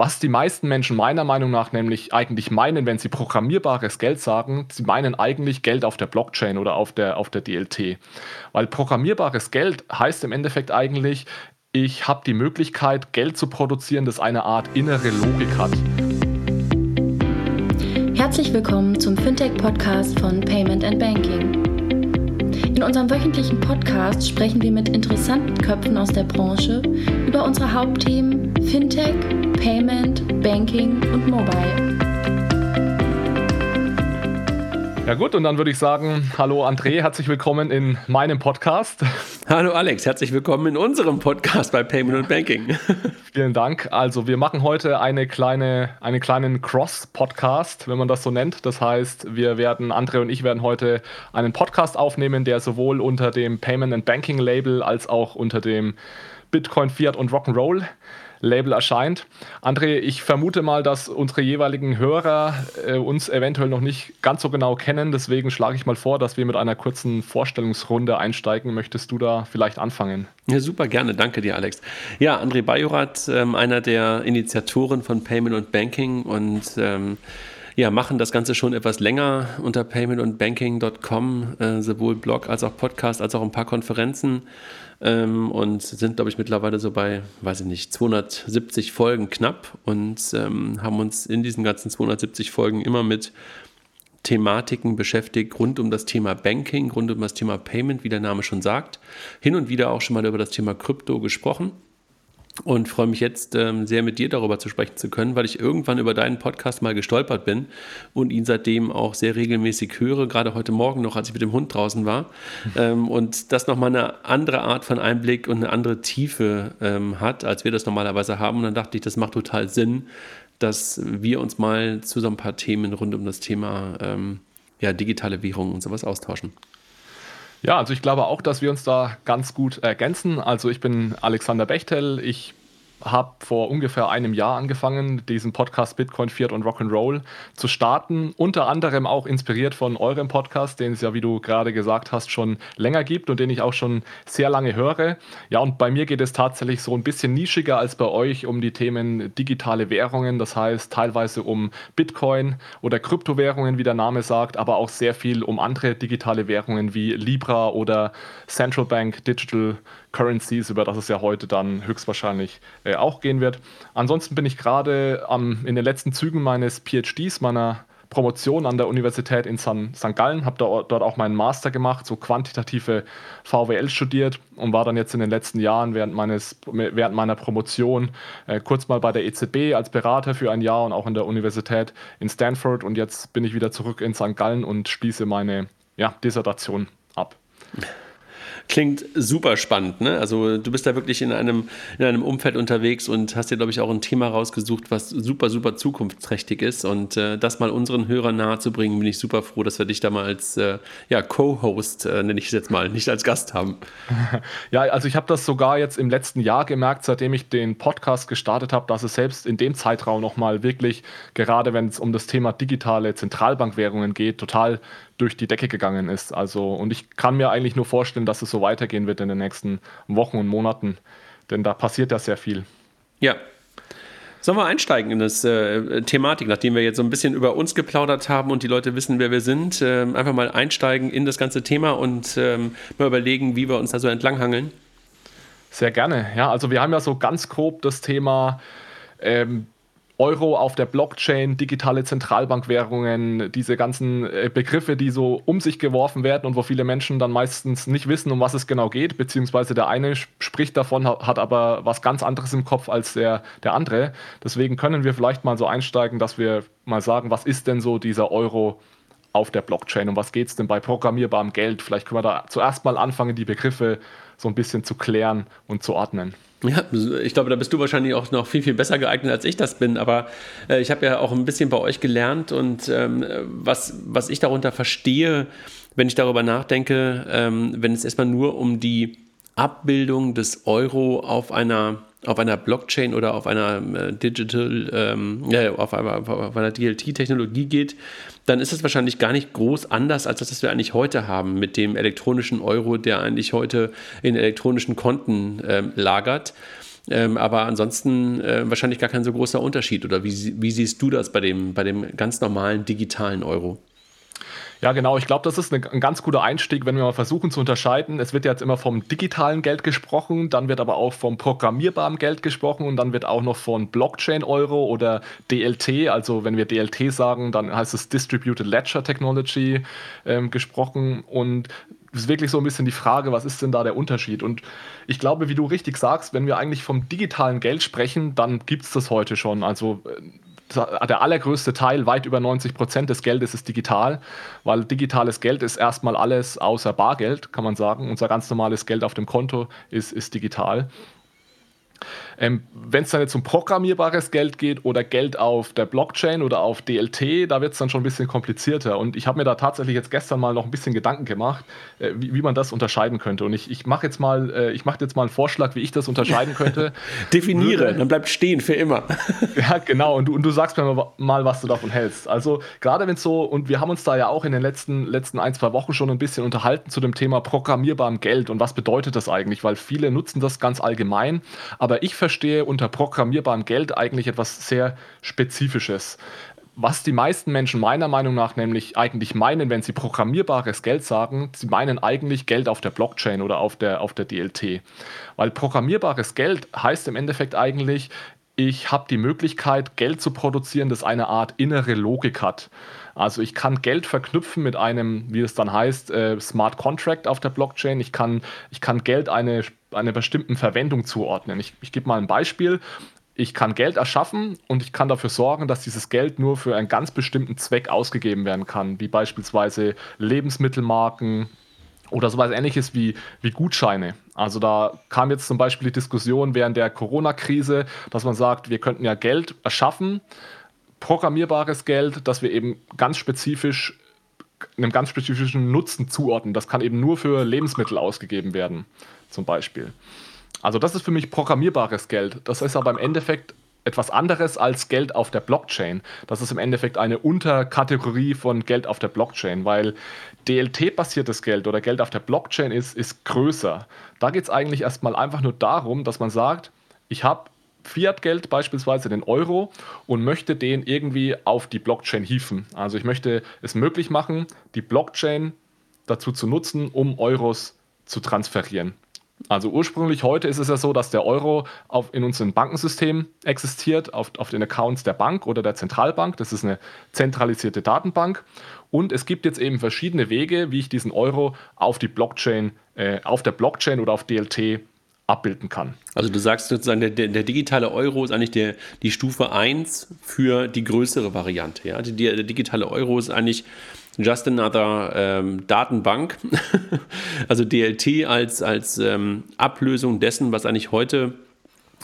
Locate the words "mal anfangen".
262.84-263.36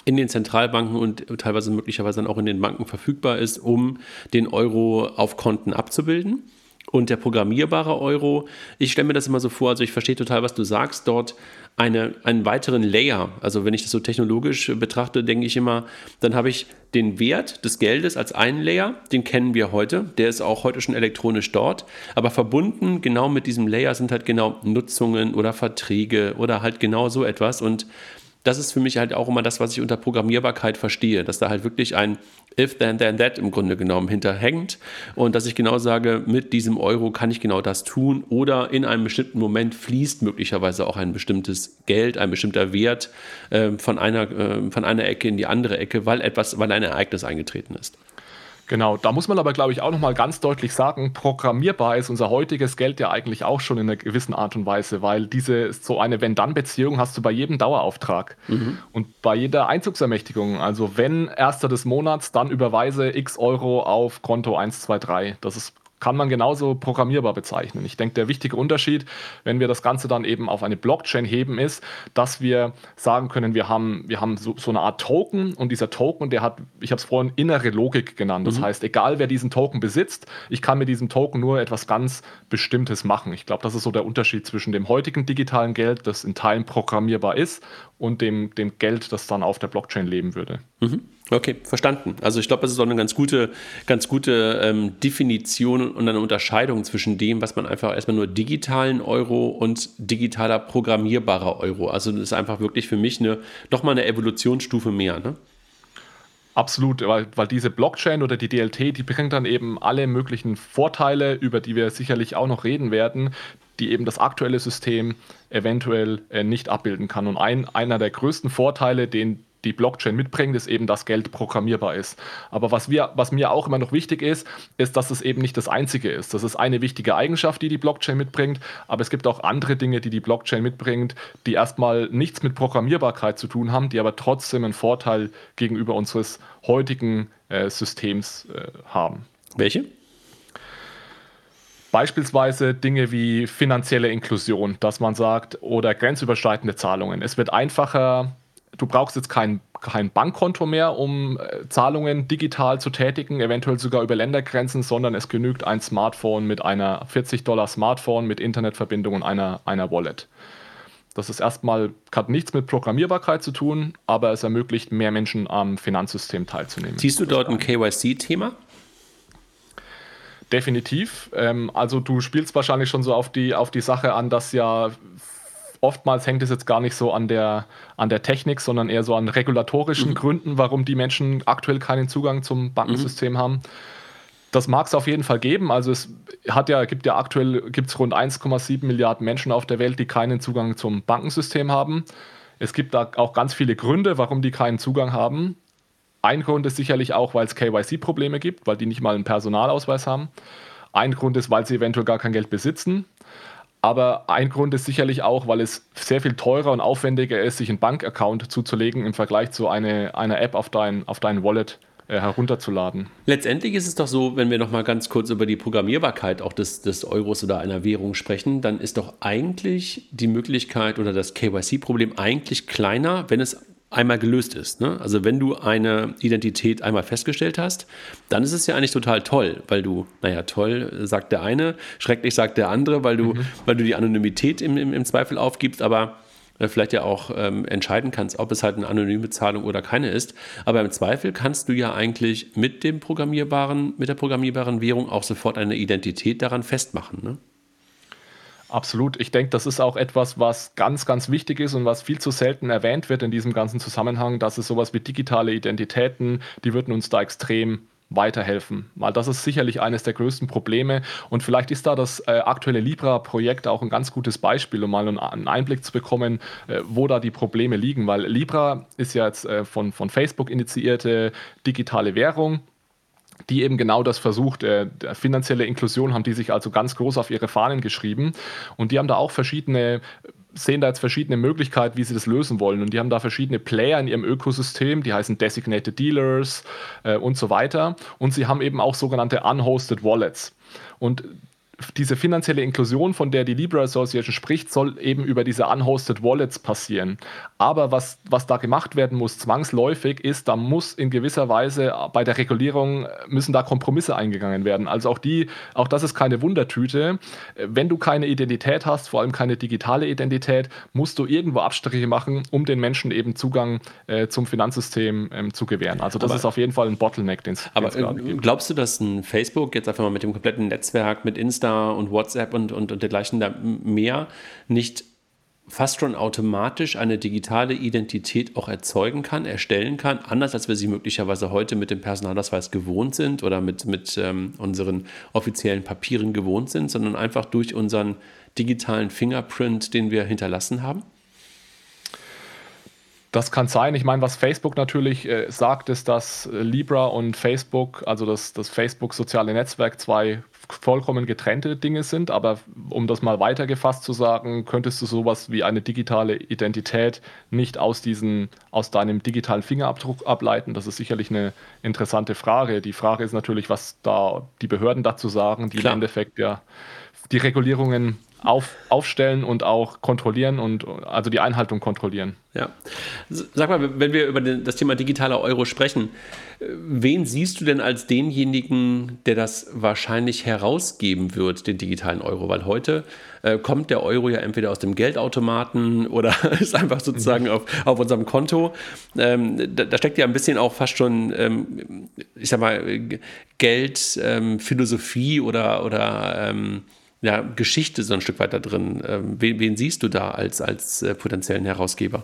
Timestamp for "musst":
310.94-311.18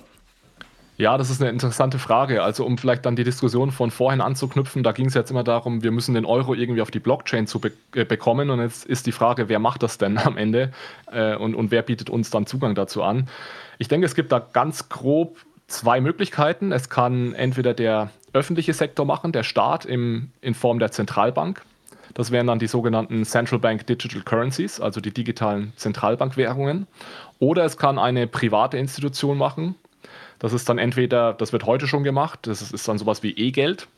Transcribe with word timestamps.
Ja, 0.98 1.16
das 1.16 1.30
ist 1.30 1.40
eine 1.40 1.50
interessante 1.50 1.98
Frage. 1.98 2.42
Also 2.42 2.64
um 2.66 2.76
vielleicht 2.76 3.06
dann 3.06 3.16
die 3.16 3.24
Diskussion 3.24 3.72
von 3.72 3.90
vorhin 3.90 4.20
anzuknüpfen, 4.20 4.82
da 4.82 4.92
ging 4.92 5.06
es 5.06 5.14
jetzt 5.14 5.30
immer 5.30 5.42
darum, 5.42 5.82
wir 5.82 5.90
müssen 5.90 6.14
den 6.14 6.26
Euro 6.26 6.54
irgendwie 6.54 6.82
auf 6.82 6.90
die 6.90 7.00
Blockchain 7.00 7.46
zu 7.46 7.60
be 7.60 7.72
äh, 7.94 8.04
bekommen. 8.04 8.50
Und 8.50 8.60
jetzt 8.60 8.84
ist 8.84 9.06
die 9.06 9.12
Frage, 9.12 9.48
wer 9.48 9.58
macht 9.58 9.82
das 9.82 9.98
denn 9.98 10.18
am 10.24 10.36
Ende 10.36 10.70
äh, 11.10 11.34
und, 11.34 11.54
und 11.54 11.70
wer 11.70 11.82
bietet 11.82 12.10
uns 12.10 12.30
dann 12.30 12.46
Zugang 12.46 12.74
dazu 12.74 13.02
an? 13.02 13.28
Ich 13.78 13.88
denke, 13.88 14.06
es 14.06 14.14
gibt 14.14 14.30
da 14.30 14.38
ganz 14.38 14.90
grob 14.90 15.38
zwei 15.66 16.00
Möglichkeiten. 16.00 16.70
Es 16.70 16.90
kann 16.90 17.34
entweder 17.34 17.74
der 17.74 18.10
öffentliche 18.34 18.74
Sektor 18.74 19.06
machen, 19.06 19.32
der 19.32 19.42
Staat 19.42 19.84
im, 19.84 20.30
in 20.40 20.54
Form 20.54 20.78
der 20.78 20.90
Zentralbank. 20.90 21.62
Das 22.14 22.30
wären 22.30 22.46
dann 22.46 22.58
die 22.58 22.66
sogenannten 22.66 23.24
Central 23.24 23.58
Bank 23.58 23.86
Digital 23.86 24.22
Currencies, 24.22 24.80
also 24.80 25.00
die 25.00 25.12
digitalen 25.12 25.72
Zentralbankwährungen. 25.76 26.86
Oder 27.38 27.64
es 27.64 27.76
kann 27.76 27.98
eine 27.98 28.26
private 28.26 28.78
Institution 28.78 29.38
machen. 29.38 29.74
Das 30.38 30.52
ist 30.52 30.68
dann 30.68 30.78
entweder, 30.78 31.32
das 31.32 31.52
wird 31.52 31.66
heute 31.66 31.86
schon 31.86 32.02
gemacht, 32.02 32.40
das 32.42 32.72
ist, 32.72 32.88
dann 32.88 32.98
sowas 32.98 33.22
wie 33.22 33.30
E-Geld. 33.30 33.88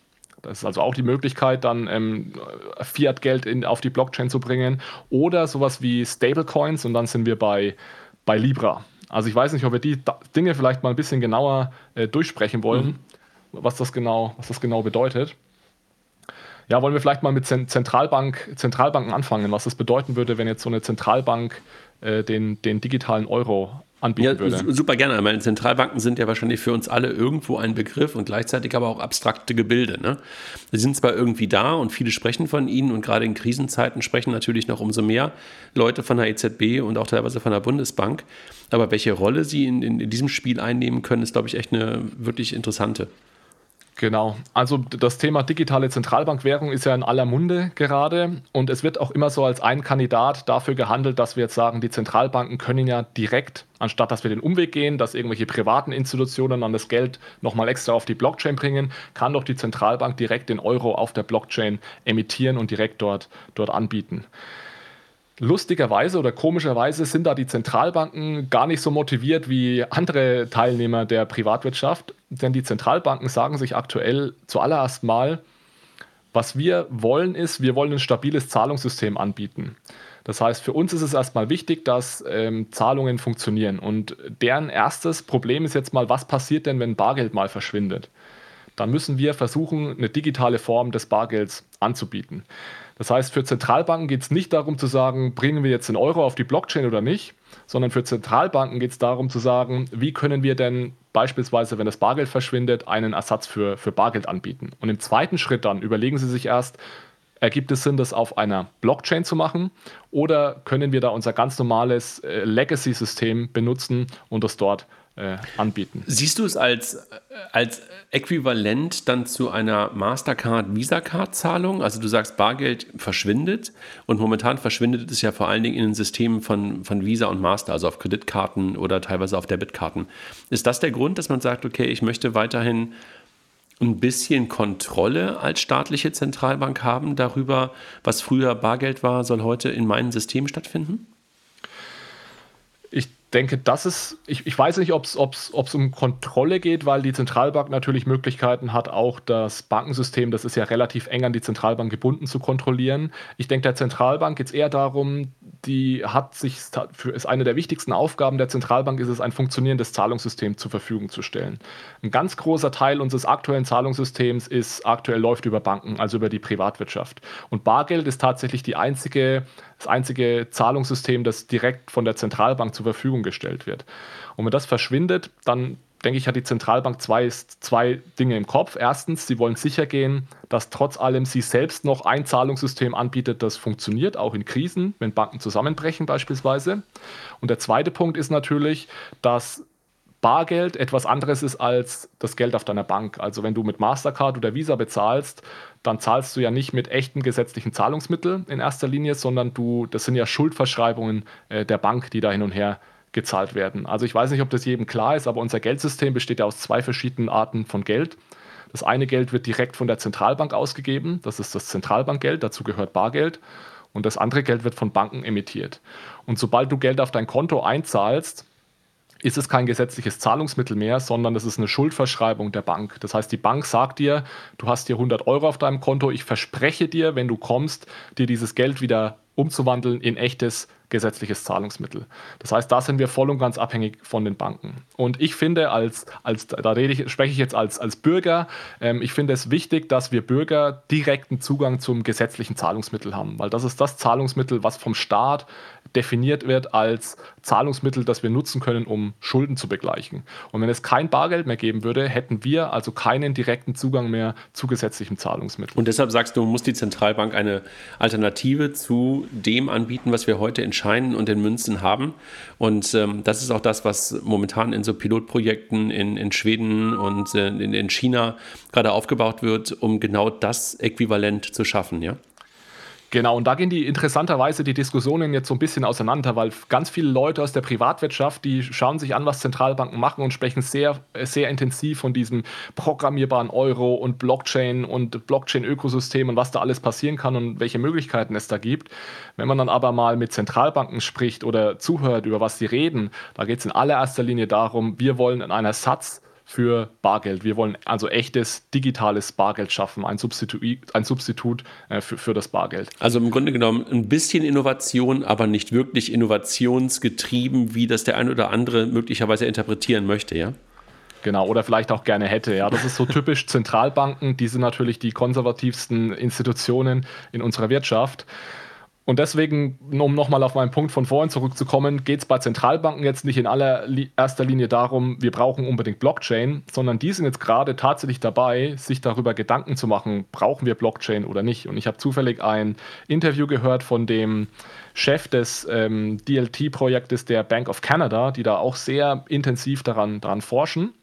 Das 0.43 0.59
ist 0.59 0.65
also 0.65 0.83
auch 0.83 0.95
die 0.95 1.03
Möglichkeit, 1.03 1.65
dann 1.65 1.89
ähm, 1.89 2.33
Fiat-Geld 2.81 3.65
auf 3.65 3.81
die 3.81 3.89
Blockchain 3.89 4.29
zu 4.29 4.41
bringen. 4.41 4.83
Oder 5.09 5.47
sowas 5.47 5.81
wie 5.81 6.05
Stablecoins 6.05 6.85
und 6.85 6.93
dann 6.93 7.07
sind 7.07 7.25
wir 7.25 7.39
bei, 7.39 7.75
bei 8.27 8.37
Libra. 8.37 8.85
Also 9.09 9.29
ich 9.29 9.35
weiß 9.35 9.53
nicht, 9.55 9.65
ob 9.65 9.73
wir 9.73 9.79
die 9.79 10.03
Dinge 10.37 10.55
vielleicht 10.55 10.83
mal 10.83 10.91
ein 10.91 10.97
bisschen 10.97 11.21
genauer 11.21 11.73
äh, 11.95 12.09
durchsprechen 12.09 12.63
wollen, 12.63 12.87
mhm. 12.87 12.97
was, 13.53 13.77
das 13.77 13.93
genau, 13.93 14.35
was 14.37 14.49
das 14.49 14.61
genau 14.61 14.83
bedeutet. 14.83 15.37
Ja, 16.69 16.81
wollen 16.83 16.95
wir 16.95 17.01
vielleicht 17.01 17.23
mal 17.23 17.33
mit 17.33 17.47
Zentralbank, 17.47 18.53
Zentralbanken 18.57 19.13
anfangen, 19.13 19.51
was 19.53 19.65
das 19.65 19.75
bedeuten 19.75 20.17
würde, 20.17 20.39
wenn 20.39 20.47
jetzt 20.47 20.63
so 20.63 20.71
eine 20.71 20.81
Zentralbank 20.81 21.61
äh, 22.01 22.23
den, 22.23 22.61
den 22.63 22.81
digitalen 22.81 23.27
Euro 23.27 23.83
anbieten 24.05 24.35
ja, 24.35 24.39
würde. 24.39 24.73
Super 24.73 24.97
gerne. 24.97 25.21
Meine 25.23 25.39
Zentralbanken 25.39 25.99
sind 25.99 26.19
ja 26.19 26.27
wahrscheinlich 26.27 26.61
für 26.61 26.73
uns 26.73 26.89
alle 26.89 27.09
irgendwo 27.09 27.57
ein 27.57 27.75
Begriff 27.75 28.15
und 28.15 28.27
gleichzeitig 28.27 28.75
aber 28.77 28.89
auch 28.89 29.01
abstrakte 29.01 29.55
Gebilde. 29.55 30.01
Ne? 30.01 30.19
Sie 30.71 30.79
sind 30.79 30.97
zwar 30.97 31.15
irgendwie 31.15 31.49
da 31.49 31.73
und 31.73 31.91
viele 31.91 32.11
sprechen 32.11 32.47
von 32.47 32.69
ihnen 32.69 32.93
und 32.93 33.01
gerade 33.01 33.25
in 33.25 33.35
Krisenzeiten 33.35 34.03
sprechen 34.03 34.31
natürlich 34.31 34.69
noch 34.69 34.81
umso 34.81 35.03
mehr 35.03 35.33
Leute 35.75 36.03
von 36.03 36.19
der 36.19 36.29
EZB 36.29 36.83
und 36.83 36.99
auch 36.99 37.07
teilweise 37.07 37.41
von 37.41 37.53
der 37.53 37.61
Bundesbank. 37.61 38.25
Aber 38.71 38.91
welche 38.91 39.13
Rolle 39.13 39.45
sie 39.45 39.67
in, 39.67 39.83
in, 39.83 40.01
in 40.01 40.11
diesem 40.11 40.29
Spiel 40.29 40.61
einnehmen 40.61 41.03
können, 41.03 41.23
ist, 41.23 41.33
glaube 41.33 41.49
ich, 41.49 41.55
echt 41.55 41.73
eine 41.73 42.03
wirklich 42.19 42.55
interessante. 42.55 43.09
Genau. 43.97 44.37
Also 44.55 44.79
das 44.79 45.19
Thema 45.19 45.45
digitale 45.45 45.89
Zentralbankwährung 45.89 46.73
ist 46.73 46.85
ja 46.85 46.95
in 46.95 47.05
aller 47.05 47.25
Munde 47.25 47.71
gerade 47.77 48.43
und 48.53 48.69
es 48.69 48.83
wird 48.83 49.01
auch 49.01 49.13
immer 49.13 49.31
so 49.31 49.45
als 49.45 49.61
ein 49.61 49.85
Kandidat 49.85 50.49
dafür 50.49 50.75
gehandelt, 50.75 51.21
dass 51.21 51.37
wir 51.37 51.45
jetzt 51.45 51.55
sagen, 51.55 51.81
die 51.81 51.91
Zentralbanken 51.91 52.59
können 52.59 52.89
ja 52.89 53.03
direkt, 53.03 53.67
anstatt 53.79 54.11
dass 54.11 54.25
wir 54.25 54.31
den 54.31 54.41
Umweg 54.41 54.73
gehen, 54.73 54.99
dass 54.99 55.15
irgendwelche 55.15 55.47
privaten 55.47 55.93
Institutionen 55.93 56.63
dann 56.63 56.73
das 56.73 56.89
Geld 56.89 57.21
nochmal 57.41 57.69
extra 57.69 57.93
auf 57.93 58.05
die 58.05 58.17
Blockchain 58.17 58.57
bringen, 58.57 58.91
kann 59.15 59.33
doch 59.33 59.45
die 59.45 59.55
Zentralbank 59.55 60.17
direkt 60.17 60.49
den 60.49 60.59
Euro 60.59 60.97
auf 60.97 61.13
der 61.13 61.23
Blockchain 61.23 61.79
emittieren 62.05 62.59
und 62.59 62.73
direkt 62.73 63.01
dort, 63.01 63.29
dort 63.55 63.71
anbieten. 63.71 64.25
Lustigerweise 65.41 66.19
oder 66.19 66.31
komischerweise 66.31 67.05
sind 67.07 67.25
da 67.25 67.35
die 67.35 67.47
Zentralbanken 67.47 68.51
gar 68.51 68.69
nicht 68.69 68.81
so 68.81 68.93
motiviert 68.93 69.49
wie 69.49 69.85
andere 69.91 70.49
Teilnehmer 70.49 71.07
der 71.07 71.25
Privatwirtschaft, 71.25 72.15
denn 72.31 72.53
die 72.53 72.63
Zentralbanken 72.63 73.29
sagen 73.29 73.59
sich 73.59 73.75
aktuell 73.75 74.35
zuallererst 74.47 75.03
mal, 75.03 75.41
was 76.33 76.57
wir 76.57 76.87
wollen 76.91 77.35
ist, 77.35 77.63
wir 77.63 77.75
wollen 77.75 77.93
ein 77.93 77.99
stabiles 77.99 78.49
Zahlungssystem 78.49 79.17
anbieten. 79.17 79.77
Das 80.25 80.41
heißt, 80.41 80.63
für 80.63 80.73
uns 80.73 80.93
ist 80.93 81.03
es 81.03 81.15
erstmal 81.15 81.51
wichtig, 81.51 81.85
dass 81.85 82.25
ähm, 82.29 82.73
Zahlungen 82.73 83.19
funktionieren. 83.19 83.79
Und 83.79 84.17
deren 84.41 84.71
erstes 84.71 85.23
Problem 85.23 85.65
ist 85.65 85.75
jetzt 85.75 85.93
mal, 85.93 86.09
was 86.09 86.27
passiert 86.27 86.67
denn, 86.67 86.81
wenn 86.81 86.97
Bargeld 86.97 87.35
mal 87.35 87.49
verschwindet? 87.49 88.09
Dann 88.75 88.91
müssen 88.91 89.19
wir 89.19 89.35
versuchen, 89.35 89.97
eine 89.97 90.09
digitale 90.09 90.59
Form 90.59 90.91
des 90.91 91.07
Bargelds 91.07 91.67
anzubieten. 91.79 92.45
Das 92.97 93.11
heißt, 93.11 93.33
für 93.33 93.43
Zentralbanken 93.43 94.07
geht 94.07 94.23
es 94.23 94.31
nicht 94.31 94.53
darum 94.53 94.79
zu 94.79 94.87
sagen, 94.87 95.35
bringen 95.35 95.65
wir 95.65 95.71
jetzt 95.71 95.89
den 95.89 95.97
Euro 95.97 96.25
auf 96.25 96.37
die 96.37 96.45
Blockchain 96.45 96.87
oder 96.87 97.01
nicht, 97.01 97.35
sondern 97.67 97.91
für 97.91 98.05
Zentralbanken 98.05 98.79
geht 98.79 98.93
es 98.93 98.99
darum 98.99 99.31
zu 99.31 99.39
sagen, 99.39 99.87
wie 99.93 100.13
können 100.13 100.43
wir 100.43 100.55
denn 100.55 100.93
beispielsweise, 101.13 101.79
wenn 101.79 101.87
das 101.87 101.97
Bargeld 101.97 102.29
verschwindet, 102.29 102.87
einen 102.87 103.13
Ersatz 103.13 103.47
für, 103.47 103.77
für 103.77 103.93
Bargeld 103.93 104.29
anbieten. 104.29 104.71
Und 104.81 104.89
im 104.89 105.01
zweiten 105.01 105.39
Schritt 105.39 105.65
dann 105.65 105.83
überlegen 105.83 106.19
Sie 106.19 106.29
sich 106.29 106.47
erst, 106.47 106.79
ergibt 107.41 107.71
es 107.73 107.83
Sinn, 107.83 107.97
das 107.97 108.13
auf 108.13 108.39
einer 108.39 108.69
Blockchain 108.81 109.25
zu 109.25 109.37
machen 109.37 109.71
oder 110.11 110.63
können 110.65 110.93
wir 110.93 111.01
da 111.01 111.09
unser 111.09 111.33
ganz 111.33 111.59
normales 111.59 112.21
äh, 112.21 112.45
Legacy-System 112.45 113.53
benutzen 113.53 114.07
und 114.29 114.45
das 114.45 114.57
dort 114.57 114.87
äh, 115.17 115.37
anbieten. 115.57 116.03
Siehst 116.07 116.39
du 116.39 116.45
es 116.45 116.57
als, 116.57 116.95
äh, 116.95 117.01
als 117.53 117.83
äquivalent 118.11 119.09
dann 119.09 119.27
zu 119.27 119.51
einer 119.51 119.91
Mastercard, 119.95 120.75
Visa-Card-Zahlung? 120.75 121.83
Also 121.83 122.01
du 122.01 122.09
sagst, 122.09 122.37
Bargeld 122.37 122.87
verschwindet 122.97 123.73
und 124.07 124.19
momentan 124.19 124.59
verschwindet 124.59 125.11
es 125.11 125.23
ja 125.23 125.33
vor 125.33 125.49
allen 125.49 125.63
Dingen 125.63 125.77
in 125.77 125.85
den 125.85 125.95
Systemen 125.95 126.41
von, 126.41 126.85
von 126.85 127.05
Visa 127.05 127.27
und 127.27 127.41
Master, 127.41 127.73
also 127.73 127.89
auf 127.89 127.99
Kreditkarten 127.99 128.77
oder 128.77 129.01
teilweise 129.01 129.39
auf 129.39 129.47
Debitkarten. 129.47 130.07
Ist 130.51 130.67
das 130.67 130.81
der 130.81 130.91
Grund, 130.91 131.19
dass 131.19 131.29
man 131.29 131.41
sagt, 131.41 131.65
okay, 131.65 131.85
ich 131.85 132.03
möchte 132.03 132.35
weiterhin 132.35 132.93
ein 133.81 133.99
bisschen 133.99 134.49
Kontrolle 134.49 135.41
als 135.41 135.61
staatliche 135.61 136.13
Zentralbank 136.13 136.83
haben 136.83 137.17
darüber, 137.17 137.73
was 138.03 138.21
früher 138.21 138.55
Bargeld 138.55 139.03
war, 139.03 139.25
soll 139.25 139.43
heute 139.43 139.69
in 139.69 139.87
meinem 139.87 140.13
System 140.13 140.49
stattfinden? 140.49 141.07
Denke, 143.35 143.59
das 143.59 143.85
ist, 143.85 144.19
ich, 144.27 144.47
ich 144.47 144.57
weiß 144.57 144.79
nicht, 144.79 144.93
ob 144.93 145.05
es 145.05 145.75
um 145.75 145.91
Kontrolle 145.91 146.61
geht, 146.61 146.87
weil 146.87 147.03
die 147.03 147.13
Zentralbank 147.13 147.69
natürlich 147.69 148.07
Möglichkeiten 148.07 148.73
hat, 148.73 148.89
auch 148.89 149.21
das 149.21 149.63
Bankensystem, 149.63 150.31
das 150.31 150.45
ist 150.45 150.55
ja 150.55 150.65
relativ 150.65 151.09
eng 151.09 151.25
an 151.25 151.33
die 151.33 151.41
Zentralbank 151.41 151.91
gebunden, 151.91 152.27
zu 152.27 152.39
kontrollieren. 152.39 153.13
Ich 153.37 153.49
denke, 153.49 153.63
der 153.63 153.75
Zentralbank 153.75 154.39
geht 154.39 154.47
es 154.47 154.53
eher 154.53 154.69
darum, 154.69 155.33
die 155.65 156.05
hat 156.05 156.35
sich, 156.35 156.59
ist 157.13 157.27
eine 157.27 157.45
der 157.45 157.57
wichtigsten 157.57 157.93
Aufgaben 157.93 158.39
der 158.39 158.49
Zentralbank, 158.49 159.01
ist 159.01 159.09
es, 159.09 159.21
ein 159.21 159.33
funktionierendes 159.33 159.93
Zahlungssystem 159.93 160.57
zur 160.57 160.71
Verfügung 160.71 161.09
zu 161.09 161.23
stellen. 161.23 161.59
Ein 162.03 162.11
ganz 162.11 162.37
großer 162.37 162.71
Teil 162.71 163.01
unseres 163.01 163.27
aktuellen 163.27 163.65
Zahlungssystems 163.65 164.47
ist 164.47 164.87
aktuell 164.87 165.21
läuft 165.21 165.47
über 165.47 165.61
Banken, 165.61 165.99
also 165.99 166.19
über 166.19 166.29
die 166.29 166.39
Privatwirtschaft. 166.39 167.21
Und 167.51 167.65
Bargeld 167.65 168.07
ist 168.07 168.21
tatsächlich 168.21 168.63
die 168.63 168.77
einzige 168.77 169.45
das 169.79 169.87
einzige 169.87 170.49
Zahlungssystem, 170.51 171.25
das 171.25 171.47
direkt 171.47 171.91
von 171.91 172.05
der 172.05 172.17
Zentralbank 172.17 172.75
zur 172.75 172.85
Verfügung 172.85 173.23
gestellt 173.23 173.67
wird. 173.67 173.85
Und 174.37 174.45
wenn 174.45 174.51
das 174.51 174.67
verschwindet, 174.67 175.31
dann 175.45 175.79
denke 176.05 176.19
ich, 176.19 176.29
hat 176.29 176.37
die 176.37 176.43
Zentralbank 176.43 177.01
zwei, 177.01 177.29
zwei 177.29 178.01
Dinge 178.19 178.37
im 178.37 178.47
Kopf. 178.47 178.77
Erstens, 178.79 179.27
sie 179.27 179.39
wollen 179.39 179.57
sicher 179.57 179.87
gehen, 179.87 180.29
dass 180.49 180.71
trotz 180.71 180.99
allem 180.99 181.25
sie 181.25 181.41
selbst 181.41 181.85
noch 181.85 182.05
ein 182.05 182.27
Zahlungssystem 182.27 182.95
anbietet, 182.95 183.43
das 183.43 183.57
funktioniert, 183.57 184.17
auch 184.17 184.35
in 184.35 184.45
Krisen, 184.45 184.95
wenn 184.99 185.13
Banken 185.13 185.41
zusammenbrechen 185.41 186.07
beispielsweise. 186.07 186.83
Und 187.41 187.49
der 187.51 187.59
zweite 187.59 187.91
Punkt 187.91 188.17
ist 188.17 188.31
natürlich, 188.31 188.89
dass 189.23 189.65
Bargeld 190.21 190.77
etwas 190.77 191.05
anderes 191.05 191.43
ist 191.43 191.57
als 191.57 192.09
das 192.19 192.37
Geld 192.37 192.55
auf 192.55 192.65
deiner 192.65 192.85
Bank. 192.85 193.21
Also 193.21 193.43
wenn 193.43 193.53
du 193.53 193.63
mit 193.63 193.79
Mastercard 193.79 194.39
oder 194.39 194.55
Visa 194.55 194.75
bezahlst, 194.77 195.43
dann 195.85 196.01
zahlst 196.01 196.35
du 196.35 196.41
ja 196.41 196.51
nicht 196.51 196.73
mit 196.73 196.89
echten 196.89 197.23
gesetzlichen 197.23 197.73
Zahlungsmitteln 197.73 198.47
in 198.49 198.59
erster 198.59 198.89
Linie, 198.89 199.15
sondern 199.15 199.55
du, 199.55 199.87
das 199.87 200.05
sind 200.05 200.17
ja 200.17 200.27
Schuldverschreibungen 200.27 201.25
äh, 201.51 201.65
der 201.65 201.79
Bank, 201.79 202.11
die 202.11 202.21
da 202.21 202.33
hin 202.33 202.43
und 202.43 202.53
her 202.53 202.81
gezahlt 203.13 203.55
werden. 203.55 203.87
Also 203.87 204.07
ich 204.07 204.15
weiß 204.15 204.31
nicht, 204.31 204.41
ob 204.41 204.51
das 204.51 204.65
jedem 204.65 204.87
klar 204.87 205.15
ist, 205.15 205.29
aber 205.29 205.41
unser 205.41 205.61
Geldsystem 205.61 206.15
besteht 206.15 206.41
ja 206.41 206.47
aus 206.47 206.59
zwei 206.59 206.83
verschiedenen 206.83 207.29
Arten 207.29 207.67
von 207.67 207.85
Geld. 207.85 208.17
Das 208.73 208.83
eine 208.83 209.07
Geld 209.07 209.33
wird 209.33 209.47
direkt 209.47 209.77
von 209.77 209.87
der 209.87 209.99
Zentralbank 209.99 210.53
ausgegeben, 210.53 211.21
das 211.23 211.39
ist 211.39 211.55
das 211.55 211.67
Zentralbankgeld, 211.67 212.43
dazu 212.43 212.65
gehört 212.65 212.93
Bargeld. 212.93 213.39
Und 213.93 214.05
das 214.07 214.19
andere 214.19 214.43
Geld 214.43 214.65
wird 214.65 214.75
von 214.75 214.91
Banken 214.91 215.23
emittiert. 215.23 215.81
Und 216.27 216.39
sobald 216.39 216.73
du 216.73 216.79
Geld 216.79 217.01
auf 217.01 217.13
dein 217.13 217.29
Konto 217.29 217.63
einzahlst, 217.63 218.45
ist 219.25 219.39
es 219.39 219.49
kein 219.49 219.65
gesetzliches 219.65 220.19
Zahlungsmittel 220.19 220.77
mehr, 220.77 221.01
sondern 221.01 221.35
es 221.35 221.45
ist 221.45 221.57
eine 221.57 221.67
Schuldverschreibung 221.67 222.53
der 222.53 222.61
Bank. 222.61 223.01
Das 223.01 223.15
heißt, 223.15 223.33
die 223.33 223.39
Bank 223.39 223.65
sagt 223.65 223.99
dir, 223.99 224.23
du 224.59 224.69
hast 224.69 224.87
hier 224.87 224.97
100 224.97 225.27
Euro 225.27 225.49
auf 225.49 225.57
deinem 225.57 225.81
Konto, 225.81 226.11
ich 226.11 226.25
verspreche 226.25 226.89
dir, 226.89 227.15
wenn 227.15 227.27
du 227.27 227.39
kommst, 227.39 227.87
dir 228.19 228.27
dieses 228.27 228.55
Geld 228.55 228.83
wieder 228.83 229.17
umzuwandeln 229.35 230.03
in 230.03 230.19
echtes 230.19 230.69
gesetzliches 230.91 231.43
Zahlungsmittel. 231.43 232.07
Das 232.39 232.53
heißt, 232.53 232.71
da 232.71 232.81
sind 232.81 232.99
wir 232.99 233.09
voll 233.09 233.31
und 233.31 233.39
ganz 233.39 233.59
abhängig 233.59 233.99
von 234.03 234.25
den 234.25 234.37
Banken. 234.37 234.85
Und 234.97 235.21
ich 235.21 235.35
finde, 235.35 235.71
als, 235.71 236.07
als 236.23 236.47
da 236.47 236.71
rede 236.71 236.93
ich, 236.93 237.11
spreche 237.11 237.33
ich 237.33 237.39
jetzt 237.39 237.55
als, 237.55 237.81
als 237.81 237.97
Bürger, 237.97 238.47
ähm, 238.81 239.03
ich 239.03 239.13
finde 239.13 239.33
es 239.33 239.51
wichtig, 239.51 239.89
dass 239.89 240.13
wir 240.13 240.25
Bürger 240.25 240.85
direkten 240.91 241.41
Zugang 241.41 241.81
zum 241.81 242.05
gesetzlichen 242.05 242.55
Zahlungsmittel 242.55 243.17
haben, 243.17 243.39
weil 243.39 243.51
das 243.51 243.65
ist 243.65 243.81
das 243.81 243.97
Zahlungsmittel, 243.97 244.63
was 244.63 244.77
vom 244.77 244.95
Staat 244.95 245.47
definiert 245.95 246.47
wird 246.47 246.75
als 246.75 247.17
Zahlungsmittel, 247.43 248.05
das 248.05 248.23
wir 248.23 248.31
nutzen 248.31 248.61
können, 248.61 248.85
um 248.85 249.15
Schulden 249.21 249.57
zu 249.57 249.69
begleichen. 249.69 250.23
Und 250.51 250.61
wenn 250.61 250.69
es 250.69 250.83
kein 250.83 251.09
Bargeld 251.09 251.47
mehr 251.47 251.57
geben 251.57 251.85
würde, 251.85 252.09
hätten 252.09 252.45
wir 252.45 252.73
also 252.73 252.91
keinen 252.91 253.35
direkten 253.35 253.75
Zugang 253.75 254.11
mehr 254.11 254.35
zu 254.53 254.67
gesetzlichem 254.67 255.19
Zahlungsmittel. 255.19 255.77
Und 255.77 255.87
deshalb 255.87 256.11
sagst 256.11 256.37
du, 256.37 256.45
muss 256.45 256.63
die 256.63 256.73
Zentralbank 256.73 257.35
eine 257.35 257.63
Alternative 257.99 258.73
zu 258.73 259.27
dem 259.31 259.69
anbieten, 259.69 260.11
was 260.11 260.27
wir 260.27 260.39
heute 260.39 260.63
in 260.63 260.73
Scheinen 260.73 261.15
und 261.15 261.29
in 261.29 261.43
Münzen 261.43 261.83
haben. 261.83 262.15
Und 262.59 262.95
ähm, 262.95 263.23
das 263.25 263.43
ist 263.43 263.51
auch 263.51 263.61
das, 263.61 263.85
was 263.85 264.21
momentan 264.23 264.73
in 264.73 264.85
so 264.85 264.95
Pilotprojekten 264.95 265.91
in, 265.91 266.17
in 266.17 266.33
Schweden 266.33 266.97
und 266.97 267.35
äh, 267.35 267.49
in, 267.49 267.75
in 267.75 267.91
China 267.91 268.37
gerade 268.73 268.93
aufgebaut 268.93 269.43
wird, 269.43 269.73
um 269.73 270.01
genau 270.01 270.31
das 270.31 270.75
Äquivalent 270.75 271.55
zu 271.55 271.65
schaffen, 271.65 272.03
ja? 272.03 272.17
Genau, 273.15 273.37
und 273.37 273.45
da 273.45 273.55
gehen 273.55 273.71
die 273.71 273.87
interessanterweise 273.87 274.65
die 274.65 274.75
Diskussionen 274.75 275.35
jetzt 275.35 275.47
so 275.47 275.55
ein 275.55 275.61
bisschen 275.61 275.85
auseinander, 275.85 276.35
weil 276.35 276.51
ganz 276.69 276.91
viele 276.91 277.13
Leute 277.13 277.45
aus 277.45 277.53
der 277.53 277.61
Privatwirtschaft, 277.61 278.45
die 278.45 278.65
schauen 278.65 278.99
sich 278.99 279.15
an, 279.15 279.25
was 279.25 279.39
Zentralbanken 279.39 280.01
machen 280.01 280.25
und 280.25 280.33
sprechen 280.33 280.63
sehr, 280.63 280.99
sehr 281.23 281.49
intensiv 281.49 282.01
von 282.01 282.13
diesem 282.13 282.43
programmierbaren 282.75 283.51
Euro 283.51 283.95
und 283.95 284.19
Blockchain 284.19 284.85
und 284.85 285.29
Blockchain-Ökosystem 285.29 286.29
und 286.29 286.35
was 286.35 286.51
da 286.51 286.59
alles 286.59 286.81
passieren 286.81 287.17
kann 287.17 287.37
und 287.37 287.61
welche 287.61 287.79
Möglichkeiten 287.79 288.35
es 288.35 288.49
da 288.49 288.59
gibt. 288.59 288.89
Wenn 289.37 289.47
man 289.47 289.59
dann 289.59 289.69
aber 289.69 289.93
mal 289.93 290.17
mit 290.17 290.33
Zentralbanken 290.33 291.01
spricht 291.01 291.45
oder 291.45 291.79
zuhört, 291.79 292.27
über 292.27 292.41
was 292.41 292.59
sie 292.59 292.67
reden, 292.67 293.11
da 293.35 293.45
geht 293.45 293.61
es 293.61 293.65
in 293.65 293.71
allererster 293.71 294.25
Linie 294.25 294.49
darum, 294.49 294.99
wir 294.99 295.19
wollen 295.19 295.41
in 295.41 295.53
einer 295.53 295.73
Satz 295.73 296.21
für 296.45 296.91
Bargeld. 297.03 297.43
Wir 297.43 297.57
wollen 297.57 297.79
also 297.85 298.09
echtes 298.09 298.69
digitales 298.71 299.33
Bargeld 299.33 299.73
schaffen, 299.73 300.05
ein 300.05 300.19
Substitut, 300.19 300.79
ein 300.95 301.05
Substitut 301.05 301.65
äh, 301.89 302.01
für, 302.01 302.19
für 302.19 302.35
das 302.35 302.49
Bargeld. 302.49 302.91
Also 302.99 303.19
im 303.19 303.31
Grunde 303.31 303.51
genommen 303.53 303.87
ein 303.91 304.09
bisschen 304.09 304.45
Innovation, 304.45 305.25
aber 305.25 305.47
nicht 305.47 305.73
wirklich 305.73 306.13
innovationsgetrieben, 306.13 307.75
wie 307.75 307.87
das 307.87 308.05
der 308.05 308.19
ein 308.19 308.29
oder 308.29 308.51
andere 308.51 308.87
möglicherweise 308.87 309.47
interpretieren 309.47 310.07
möchte, 310.07 310.37
ja? 310.37 310.53
Genau, 311.23 311.47
oder 311.47 311.65
vielleicht 311.65 311.91
auch 311.91 312.05
gerne 312.05 312.27
hätte. 312.27 312.55
Ja, 312.55 312.69
das 312.69 312.85
ist 312.85 312.97
so 312.97 313.07
typisch 313.07 313.47
Zentralbanken. 313.47 314.37
Die 314.37 314.47
sind 314.47 314.61
natürlich 314.61 314.99
die 314.99 315.11
konservativsten 315.11 316.13
Institutionen 316.13 317.07
in 317.33 317.41
unserer 317.41 317.71
Wirtschaft. 317.71 318.27
Und 319.07 319.19
deswegen, 319.19 319.79
um 320.01 320.15
nochmal 320.15 320.43
auf 320.43 320.55
meinen 320.55 320.71
Punkt 320.71 320.91
von 320.91 321.05
vorhin 321.05 321.29
zurückzukommen, 321.29 322.05
geht 322.05 322.21
es 322.21 322.25
bei 322.25 322.39
Zentralbanken 322.39 323.05
jetzt 323.05 323.27
nicht 323.27 323.37
in 323.37 323.47
allererster 323.47 324.47
Linie 324.47 324.67
darum, 324.67 325.21
wir 325.21 325.31
brauchen 325.31 325.69
unbedingt 325.69 325.99
Blockchain, 325.99 326.63
sondern 326.73 326.99
die 326.99 327.13
sind 327.13 327.27
jetzt 327.27 327.39
gerade 327.39 327.77
tatsächlich 327.77 328.19
dabei, 328.19 328.77
sich 328.77 329.03
darüber 329.03 329.35
Gedanken 329.35 329.77
zu 329.77 329.87
machen, 329.87 330.25
brauchen 330.33 330.65
wir 330.65 330.75
Blockchain 330.75 331.27
oder 331.27 331.43
nicht. 331.43 331.69
Und 331.69 331.77
ich 331.77 331.87
habe 331.87 331.99
zufällig 331.99 332.43
ein 332.43 332.77
Interview 333.07 333.47
gehört 333.47 333.83
von 333.83 334.07
dem 334.07 334.49
Chef 334.95 335.29
des 335.29 335.69
ähm, 335.71 336.17
DLT-Projektes 336.27 337.27
der 337.27 337.43
Bank 337.43 337.69
of 337.69 337.83
Canada, 337.83 338.31
die 338.31 338.43
da 338.43 338.57
auch 338.57 338.77
sehr 338.77 339.27
intensiv 339.29 339.83
daran, 339.83 340.23
daran 340.23 340.41
forschen. 340.41 340.95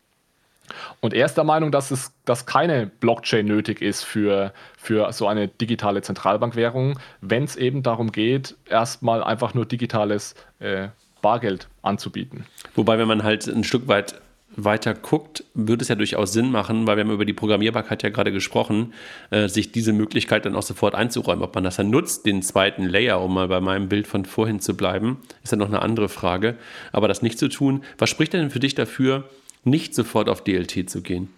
Und 0.99 1.13
er 1.13 1.25
ist 1.25 1.35
der 1.35 1.43
Meinung, 1.43 1.71
dass 1.71 1.91
es 1.91 2.13
dass 2.25 2.45
keine 2.45 2.87
Blockchain 2.87 3.45
nötig 3.45 3.81
ist 3.81 4.03
für, 4.03 4.53
für 4.77 5.11
so 5.11 5.27
eine 5.27 5.47
digitale 5.47 6.01
Zentralbankwährung, 6.01 6.99
wenn 7.21 7.43
es 7.43 7.55
eben 7.55 7.83
darum 7.83 8.11
geht, 8.11 8.55
erstmal 8.69 9.23
einfach 9.23 9.53
nur 9.53 9.65
digitales 9.65 10.35
äh, 10.59 10.89
Bargeld 11.21 11.67
anzubieten. 11.81 12.45
Wobei, 12.75 12.97
wenn 12.97 13.07
man 13.07 13.23
halt 13.23 13.47
ein 13.47 13.63
Stück 13.63 13.87
weit 13.87 14.15
weiter 14.55 14.93
guckt, 14.93 15.45
würde 15.53 15.81
es 15.81 15.87
ja 15.87 15.95
durchaus 15.95 16.33
Sinn 16.33 16.51
machen, 16.51 16.85
weil 16.85 16.97
wir 16.97 17.03
haben 17.03 17.11
über 17.11 17.25
die 17.25 17.33
Programmierbarkeit 17.33 18.03
ja 18.03 18.09
gerade 18.09 18.31
gesprochen, 18.31 18.93
äh, 19.29 19.47
sich 19.47 19.71
diese 19.71 19.93
Möglichkeit 19.93 20.45
dann 20.45 20.55
auch 20.55 20.63
sofort 20.63 20.93
einzuräumen. 20.93 21.43
Ob 21.43 21.55
man 21.55 21.63
das 21.63 21.77
dann 21.77 21.89
nutzt, 21.89 22.25
den 22.25 22.41
zweiten 22.41 22.83
Layer, 22.83 23.21
um 23.21 23.33
mal 23.33 23.47
bei 23.47 23.61
meinem 23.61 23.87
Bild 23.87 24.07
von 24.07 24.25
vorhin 24.25 24.59
zu 24.59 24.75
bleiben, 24.75 25.21
ist 25.43 25.51
ja 25.51 25.57
noch 25.57 25.67
eine 25.67 25.81
andere 25.81 26.09
Frage. 26.09 26.57
Aber 26.91 27.07
das 27.07 27.21
nicht 27.21 27.39
zu 27.39 27.47
tun, 27.47 27.83
was 27.97 28.09
spricht 28.09 28.33
denn 28.33 28.49
für 28.49 28.59
dich 28.59 28.75
dafür, 28.75 29.29
nicht 29.63 29.95
sofort 29.95 30.29
auf 30.29 30.43
DLT 30.43 30.89
zu 30.89 31.01
gehen? 31.01 31.29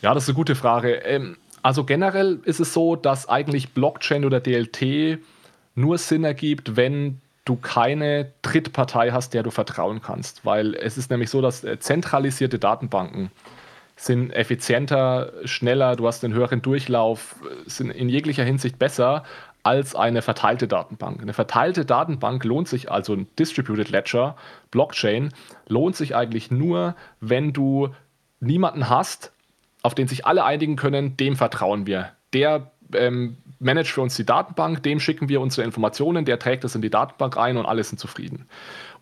Ja, 0.00 0.14
das 0.14 0.24
ist 0.24 0.30
eine 0.30 0.36
gute 0.36 0.54
Frage. 0.54 0.94
Ähm, 1.04 1.36
also 1.62 1.84
generell 1.84 2.40
ist 2.44 2.60
es 2.60 2.72
so, 2.72 2.96
dass 2.96 3.28
eigentlich 3.28 3.70
Blockchain 3.70 4.24
oder 4.24 4.40
DLT 4.40 5.18
nur 5.74 5.98
Sinn 5.98 6.24
ergibt, 6.24 6.76
wenn 6.76 7.20
du 7.44 7.56
keine 7.56 8.32
Drittpartei 8.42 9.10
hast, 9.10 9.34
der 9.34 9.42
du 9.42 9.50
vertrauen 9.50 10.00
kannst. 10.02 10.44
Weil 10.44 10.74
es 10.74 10.98
ist 10.98 11.10
nämlich 11.10 11.30
so, 11.30 11.40
dass 11.40 11.64
äh, 11.64 11.78
zentralisierte 11.78 12.58
Datenbanken 12.58 13.30
sind 13.96 14.30
effizienter, 14.30 15.32
schneller, 15.44 15.94
du 15.96 16.06
hast 16.06 16.24
einen 16.24 16.34
höheren 16.34 16.62
Durchlauf, 16.62 17.36
sind 17.66 17.90
in 17.90 18.08
jeglicher 18.08 18.42
Hinsicht 18.42 18.78
besser 18.78 19.22
als 19.62 19.94
eine 19.94 20.22
verteilte 20.22 20.66
Datenbank. 20.66 21.22
Eine 21.22 21.32
verteilte 21.32 21.84
Datenbank 21.84 22.44
lohnt 22.44 22.68
sich, 22.68 22.90
also 22.90 23.14
ein 23.14 23.28
Distributed 23.38 23.90
Ledger, 23.90 24.36
Blockchain, 24.70 25.32
lohnt 25.68 25.96
sich 25.96 26.16
eigentlich 26.16 26.50
nur, 26.50 26.96
wenn 27.20 27.52
du 27.52 27.90
niemanden 28.40 28.88
hast, 28.88 29.32
auf 29.82 29.94
den 29.94 30.08
sich 30.08 30.26
alle 30.26 30.44
einigen 30.44 30.76
können, 30.76 31.16
dem 31.16 31.36
vertrauen 31.36 31.86
wir. 31.86 32.10
Der 32.32 32.70
ähm, 32.94 33.36
managt 33.58 33.90
für 33.90 34.00
uns 34.00 34.16
die 34.16 34.26
Datenbank, 34.26 34.82
dem 34.82 35.00
schicken 35.00 35.28
wir 35.28 35.40
unsere 35.40 35.64
Informationen, 35.64 36.24
der 36.24 36.38
trägt 36.38 36.64
das 36.64 36.74
in 36.74 36.82
die 36.82 36.90
Datenbank 36.90 37.36
ein 37.36 37.56
und 37.56 37.66
alle 37.66 37.84
sind 37.84 37.98
zufrieden. 37.98 38.46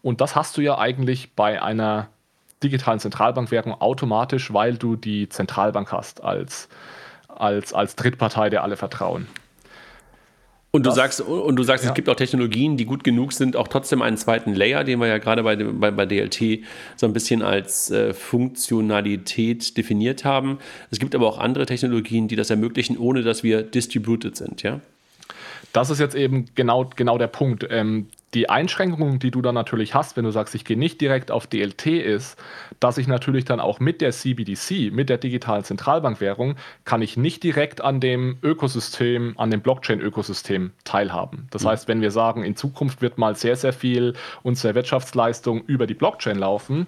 Und 0.03 0.21
das 0.21 0.37
hast 0.37 0.57
du 0.57 0.61
ja 0.61 0.79
eigentlich 0.79 1.35
bei 1.35 1.63
einer 1.63 2.09
digitalen 2.63 3.01
Zentralbankwährung 3.01 3.81
automatisch, 3.81 4.53
weil 4.53 4.77
du 4.77 4.97
die 4.97 5.29
Zentralbank 5.29 5.93
hast 5.93 6.23
als, 6.23 6.69
als, 7.29 7.73
als 7.73 7.97
Drittpartei, 7.97 8.51
der 8.51 8.63
alle 8.63 8.77
vertrauen. 8.77 9.27
Und 10.73 10.87
du 10.87 10.91
das, 10.91 10.97
sagst, 10.97 11.21
und 11.21 11.57
du 11.57 11.65
sagst, 11.65 11.85
ja. 11.85 11.91
es 11.91 11.95
gibt 11.95 12.09
auch 12.09 12.15
Technologien, 12.15 12.77
die 12.77 12.85
gut 12.85 13.03
genug 13.03 13.33
sind, 13.33 13.57
auch 13.57 13.67
trotzdem 13.67 14.03
einen 14.03 14.17
zweiten 14.17 14.55
Layer, 14.55 14.85
den 14.85 15.01
wir 15.01 15.09
ja 15.09 15.19
gerade 15.19 15.43
bei, 15.43 15.57
bei, 15.57 15.91
bei 15.91 16.07
DLT 16.07 16.61
so 16.97 17.07
ein 17.07 17.13
bisschen 17.13 17.43
als 17.43 17.91
äh, 17.91 18.15
Funktionalität 18.15 19.77
definiert 19.77 20.25
haben. 20.25 20.59
Es 20.93 21.01
gibt 21.01 21.17
aber 21.17 21.27
auch 21.27 21.39
andere 21.39 21.67
Technologien, 21.67 22.29
die 22.29 22.37
das 22.37 22.51
ermöglichen, 22.51 22.99
ohne 22.99 23.23
dass 23.23 23.43
wir 23.43 23.63
distributed 23.63 24.37
sind, 24.37 24.63
ja? 24.63 24.81
Das 25.73 25.91
ist 25.91 26.01
jetzt 26.01 26.17
eben 26.17 26.47
genau, 26.57 26.91
genau 26.97 27.17
der 27.17 27.29
Punkt. 27.29 27.67
Ähm, 27.71 28.09
die 28.35 28.49
Einschränkung, 28.49 29.19
die 29.19 29.31
du 29.31 29.43
dann 29.43 29.55
natürlich 29.55 29.95
hast, 29.95 30.17
wenn 30.17 30.25
du 30.25 30.31
sagst, 30.31 30.55
ich 30.55 30.65
gehe 30.65 30.79
nicht 30.79 31.01
direkt 31.01 31.31
auf 31.31 31.47
DLT, 31.47 31.87
ist, 31.87 32.39
dass 32.79 32.97
ich 32.97 33.09
natürlich 33.09 33.45
dann 33.45 33.59
auch 33.59 33.81
mit 33.81 34.01
der 34.01 34.13
CBDC, 34.13 34.93
mit 34.93 35.09
der 35.09 35.19
digitalen 35.19 35.65
Zentralbankwährung, 35.65 36.55
kann 36.85 37.03
ich 37.03 37.17
nicht 37.17 37.43
direkt 37.43 37.81
an 37.81 38.01
dem 38.01 38.39
Ökosystem, 38.43 39.35
an 39.37 39.51
dem 39.51 39.63
Blockchain-Ökosystem 39.63 40.71
teilhaben. 40.85 41.49
Das 41.51 41.65
mhm. 41.65 41.69
heißt, 41.69 41.89
wenn 41.89 42.01
wir 42.01 42.13
sagen, 42.13 42.45
in 42.45 42.55
Zukunft 42.55 43.03
wird 43.03 43.19
mal 43.19 43.35
sehr, 43.35 43.57
sehr 43.57 43.73
viel 43.73 44.15
unserer 44.43 44.77
Wirtschaftsleistung 44.77 45.65
über 45.65 45.89
die 45.89 45.95
Blockchain 45.95 46.39
laufen, 46.39 46.87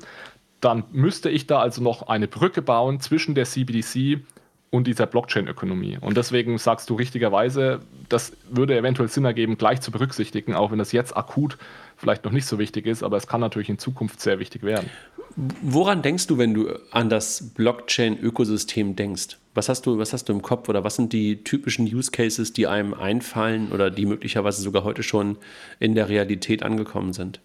dann 0.61 0.85
müsste 0.93 1.29
ich 1.29 1.49
da 1.49 1.59
also 1.61 1.83
noch 1.83 2.07
eine 2.07 2.29
Brücke 2.29 2.63
bauen 2.63 3.01
zwischen 3.01 3.35
der 3.35 3.47
CBDC 3.47 4.21
und 4.73 4.87
dieser 4.87 5.05
Blockchain-Ökonomie. 5.05 5.99
Und 6.01 6.17
deswegen 6.17 6.57
sagst 6.57 6.89
du 6.89 6.95
richtigerweise, 6.95 7.81
das 8.09 8.33
würde 8.49 8.77
eventuell 8.77 9.11
Sinn 9.11 9.27
ergeben, 9.27 9.59
gleich 9.59 9.83
zu 9.83 9.91
berücksichtigen, 9.91 10.55
auch 10.55 10.71
wenn 10.71 10.79
das 10.79 10.93
jetzt 10.93 11.15
akut 11.15 11.59
vielleicht 11.99 12.25
noch 12.25 12.33
nicht 12.33 12.47
so 12.47 12.59
wichtig 12.59 12.87
ist, 12.87 13.03
aber 13.03 13.19
es 13.19 13.27
kann 13.27 13.43
natürlich 13.43 13.69
in 13.69 13.79
Zukunft 13.79 14.21
sehr 14.23 14.39
wichtig 14.39 14.63
werden. 14.63 14.89
Woran 15.61 16.01
denkst 16.01 16.27
du, 16.27 16.39
wenn 16.39 16.55
du 16.55 16.71
an 16.91 17.11
das 17.11 17.51
Blockchain-Ökosystem 17.55 18.97
denkst? 18.97 19.37
Was 19.55 19.69
hast, 19.69 19.85
du, 19.85 19.99
was 19.99 20.15
hast 20.15 20.31
du 20.31 20.33
im 20.33 20.41
Kopf 20.41 20.71
oder 20.71 20.85
was 20.85 20.97
sind 20.97 21.13
die 21.13 21.45
typischen 21.45 21.85
Use 21.85 22.11
Cases, 22.11 22.55
die 22.55 22.67
einem 22.67 22.95
einfallen 22.95 23.73
oder 23.73 23.91
die 23.91 24.07
möglicherweise 24.07 24.63
sogar 24.63 24.85
heute 24.85 25.03
schon 25.03 25.37
in 25.81 25.95
der 25.95 26.09
Realität 26.09 26.63
angekommen 26.63 27.13
sind? 27.13 27.41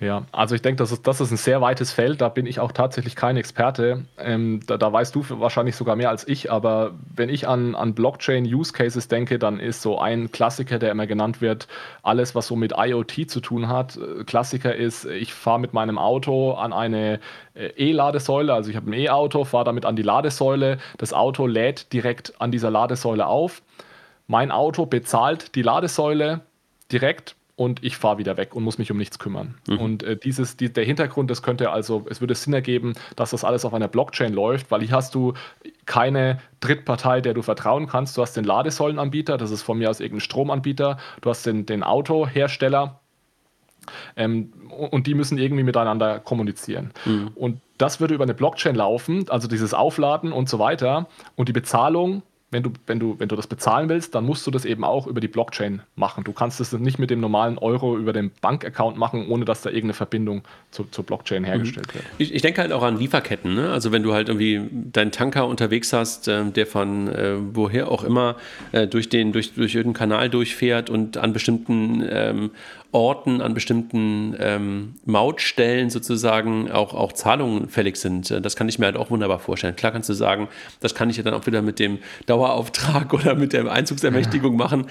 Ja, 0.00 0.24
also 0.32 0.54
ich 0.54 0.62
denke, 0.62 0.78
das 0.78 0.92
ist, 0.92 1.06
das 1.06 1.20
ist 1.20 1.30
ein 1.30 1.36
sehr 1.36 1.60
weites 1.60 1.92
Feld. 1.92 2.22
Da 2.22 2.30
bin 2.30 2.46
ich 2.46 2.58
auch 2.58 2.72
tatsächlich 2.72 3.16
kein 3.16 3.36
Experte. 3.36 4.06
Ähm, 4.16 4.60
da, 4.66 4.78
da, 4.78 4.90
weißt 4.90 5.14
du 5.14 5.22
wahrscheinlich 5.28 5.76
sogar 5.76 5.94
mehr 5.94 6.08
als 6.08 6.26
ich. 6.26 6.50
Aber 6.50 6.92
wenn 7.14 7.28
ich 7.28 7.46
an, 7.46 7.74
an 7.74 7.94
Blockchain-Use-Cases 7.94 9.08
denke, 9.08 9.38
dann 9.38 9.60
ist 9.60 9.82
so 9.82 9.98
ein 9.98 10.32
Klassiker, 10.32 10.78
der 10.78 10.90
immer 10.90 11.06
genannt 11.06 11.42
wird, 11.42 11.68
alles, 12.02 12.34
was 12.34 12.46
so 12.46 12.56
mit 12.56 12.72
IoT 12.78 13.30
zu 13.30 13.40
tun 13.40 13.68
hat. 13.68 13.98
Äh, 13.98 14.24
Klassiker 14.24 14.74
ist, 14.74 15.04
ich 15.04 15.34
fahre 15.34 15.60
mit 15.60 15.74
meinem 15.74 15.98
Auto 15.98 16.52
an 16.52 16.72
eine 16.72 17.20
äh, 17.52 17.66
E-Ladesäule. 17.76 18.54
Also 18.54 18.70
ich 18.70 18.76
habe 18.76 18.88
ein 18.88 18.94
E-Auto, 18.94 19.44
fahre 19.44 19.64
damit 19.64 19.84
an 19.84 19.96
die 19.96 20.02
Ladesäule. 20.02 20.78
Das 20.96 21.12
Auto 21.12 21.46
lädt 21.46 21.92
direkt 21.92 22.40
an 22.40 22.50
dieser 22.50 22.70
Ladesäule 22.70 23.26
auf. 23.26 23.60
Mein 24.26 24.50
Auto 24.50 24.86
bezahlt 24.86 25.54
die 25.56 25.62
Ladesäule 25.62 26.40
direkt 26.90 27.36
und 27.60 27.84
ich 27.84 27.98
fahre 27.98 28.16
wieder 28.16 28.38
weg 28.38 28.56
und 28.56 28.62
muss 28.62 28.78
mich 28.78 28.90
um 28.90 28.96
nichts 28.96 29.18
kümmern. 29.18 29.54
Mhm. 29.68 29.78
Und 29.78 30.02
äh, 30.02 30.16
dieses, 30.16 30.56
die, 30.56 30.72
der 30.72 30.82
Hintergrund, 30.82 31.30
das 31.30 31.42
könnte 31.42 31.70
also, 31.70 32.06
es 32.08 32.22
würde 32.22 32.34
Sinn 32.34 32.54
ergeben, 32.54 32.94
dass 33.16 33.32
das 33.32 33.44
alles 33.44 33.66
auf 33.66 33.74
einer 33.74 33.86
Blockchain 33.86 34.32
läuft, 34.32 34.70
weil 34.70 34.80
hier 34.80 34.92
hast 34.92 35.14
du 35.14 35.34
keine 35.84 36.38
Drittpartei, 36.60 37.20
der 37.20 37.34
du 37.34 37.42
vertrauen 37.42 37.86
kannst. 37.86 38.16
Du 38.16 38.22
hast 38.22 38.34
den 38.34 38.44
Ladesäulenanbieter, 38.44 39.36
das 39.36 39.50
ist 39.50 39.60
von 39.60 39.76
mir 39.76 39.90
aus 39.90 40.00
irgendein 40.00 40.22
Stromanbieter, 40.22 40.96
du 41.20 41.28
hast 41.28 41.44
den, 41.44 41.66
den 41.66 41.82
Autohersteller, 41.82 42.98
ähm, 44.16 44.54
und 44.70 45.06
die 45.06 45.12
müssen 45.14 45.36
irgendwie 45.36 45.62
miteinander 45.62 46.18
kommunizieren. 46.18 46.92
Mhm. 47.04 47.32
Und 47.34 47.60
das 47.76 48.00
würde 48.00 48.14
über 48.14 48.24
eine 48.24 48.34
Blockchain 48.34 48.74
laufen, 48.74 49.28
also 49.28 49.48
dieses 49.48 49.74
Aufladen 49.74 50.32
und 50.32 50.48
so 50.48 50.58
weiter. 50.58 51.08
Und 51.36 51.50
die 51.50 51.52
Bezahlung 51.52 52.22
wenn 52.52 52.64
du, 52.64 52.72
wenn, 52.86 52.98
du, 52.98 53.14
wenn 53.18 53.28
du 53.28 53.36
das 53.36 53.46
bezahlen 53.46 53.88
willst, 53.88 54.14
dann 54.14 54.24
musst 54.24 54.44
du 54.44 54.50
das 54.50 54.64
eben 54.64 54.82
auch 54.82 55.06
über 55.06 55.20
die 55.20 55.28
Blockchain 55.28 55.82
machen. 55.94 56.24
Du 56.24 56.32
kannst 56.32 56.60
es 56.60 56.72
nicht 56.72 56.98
mit 56.98 57.10
dem 57.10 57.20
normalen 57.20 57.58
Euro 57.58 57.96
über 57.96 58.12
den 58.12 58.32
Bankaccount 58.40 58.96
machen, 58.96 59.28
ohne 59.28 59.44
dass 59.44 59.62
da 59.62 59.70
irgendeine 59.70 59.94
Verbindung 59.94 60.42
zu, 60.72 60.84
zur 60.84 61.04
Blockchain 61.04 61.44
hergestellt 61.44 61.86
mhm. 61.88 61.94
wird. 61.94 62.04
Ich, 62.18 62.34
ich, 62.34 62.42
denke 62.42 62.60
halt 62.60 62.72
auch 62.72 62.82
an 62.82 62.98
Lieferketten. 62.98 63.54
Ne? 63.54 63.70
Also 63.70 63.92
wenn 63.92 64.02
du 64.02 64.12
halt 64.12 64.28
irgendwie 64.28 64.68
deinen 64.72 65.12
Tanker 65.12 65.46
unterwegs 65.46 65.92
hast, 65.92 66.26
äh, 66.26 66.44
der 66.50 66.66
von 66.66 67.08
äh, 67.08 67.36
woher 67.52 67.88
auch 67.88 68.02
immer 68.02 68.34
äh, 68.72 68.88
durch, 68.88 69.08
den, 69.08 69.30
durch, 69.30 69.54
durch 69.54 69.76
irgendeinen 69.76 70.10
Kanal 70.10 70.28
durchfährt 70.28 70.90
und 70.90 71.18
an 71.18 71.32
bestimmten 71.32 72.04
ähm, 72.10 72.50
Orten, 72.92 73.40
an 73.40 73.54
bestimmten 73.54 74.34
ähm, 74.38 74.94
Mautstellen 75.04 75.90
sozusagen 75.90 76.70
auch, 76.70 76.92
auch 76.92 77.12
Zahlungen 77.12 77.68
fällig 77.68 77.96
sind. 77.96 78.30
Das 78.44 78.56
kann 78.56 78.68
ich 78.68 78.78
mir 78.78 78.86
halt 78.86 78.96
auch 78.96 79.10
wunderbar 79.10 79.38
vorstellen. 79.38 79.76
Klar 79.76 79.92
kannst 79.92 80.08
du 80.08 80.14
sagen, 80.14 80.48
das 80.80 80.94
kann 80.94 81.08
ich 81.08 81.16
ja 81.16 81.22
dann 81.22 81.34
auch 81.34 81.46
wieder 81.46 81.62
mit 81.62 81.78
dem 81.78 81.98
Dauerauftrag 82.26 83.12
oder 83.14 83.34
mit 83.34 83.52
der 83.52 83.70
Einzugsermächtigung 83.70 84.56
machen. 84.56 84.86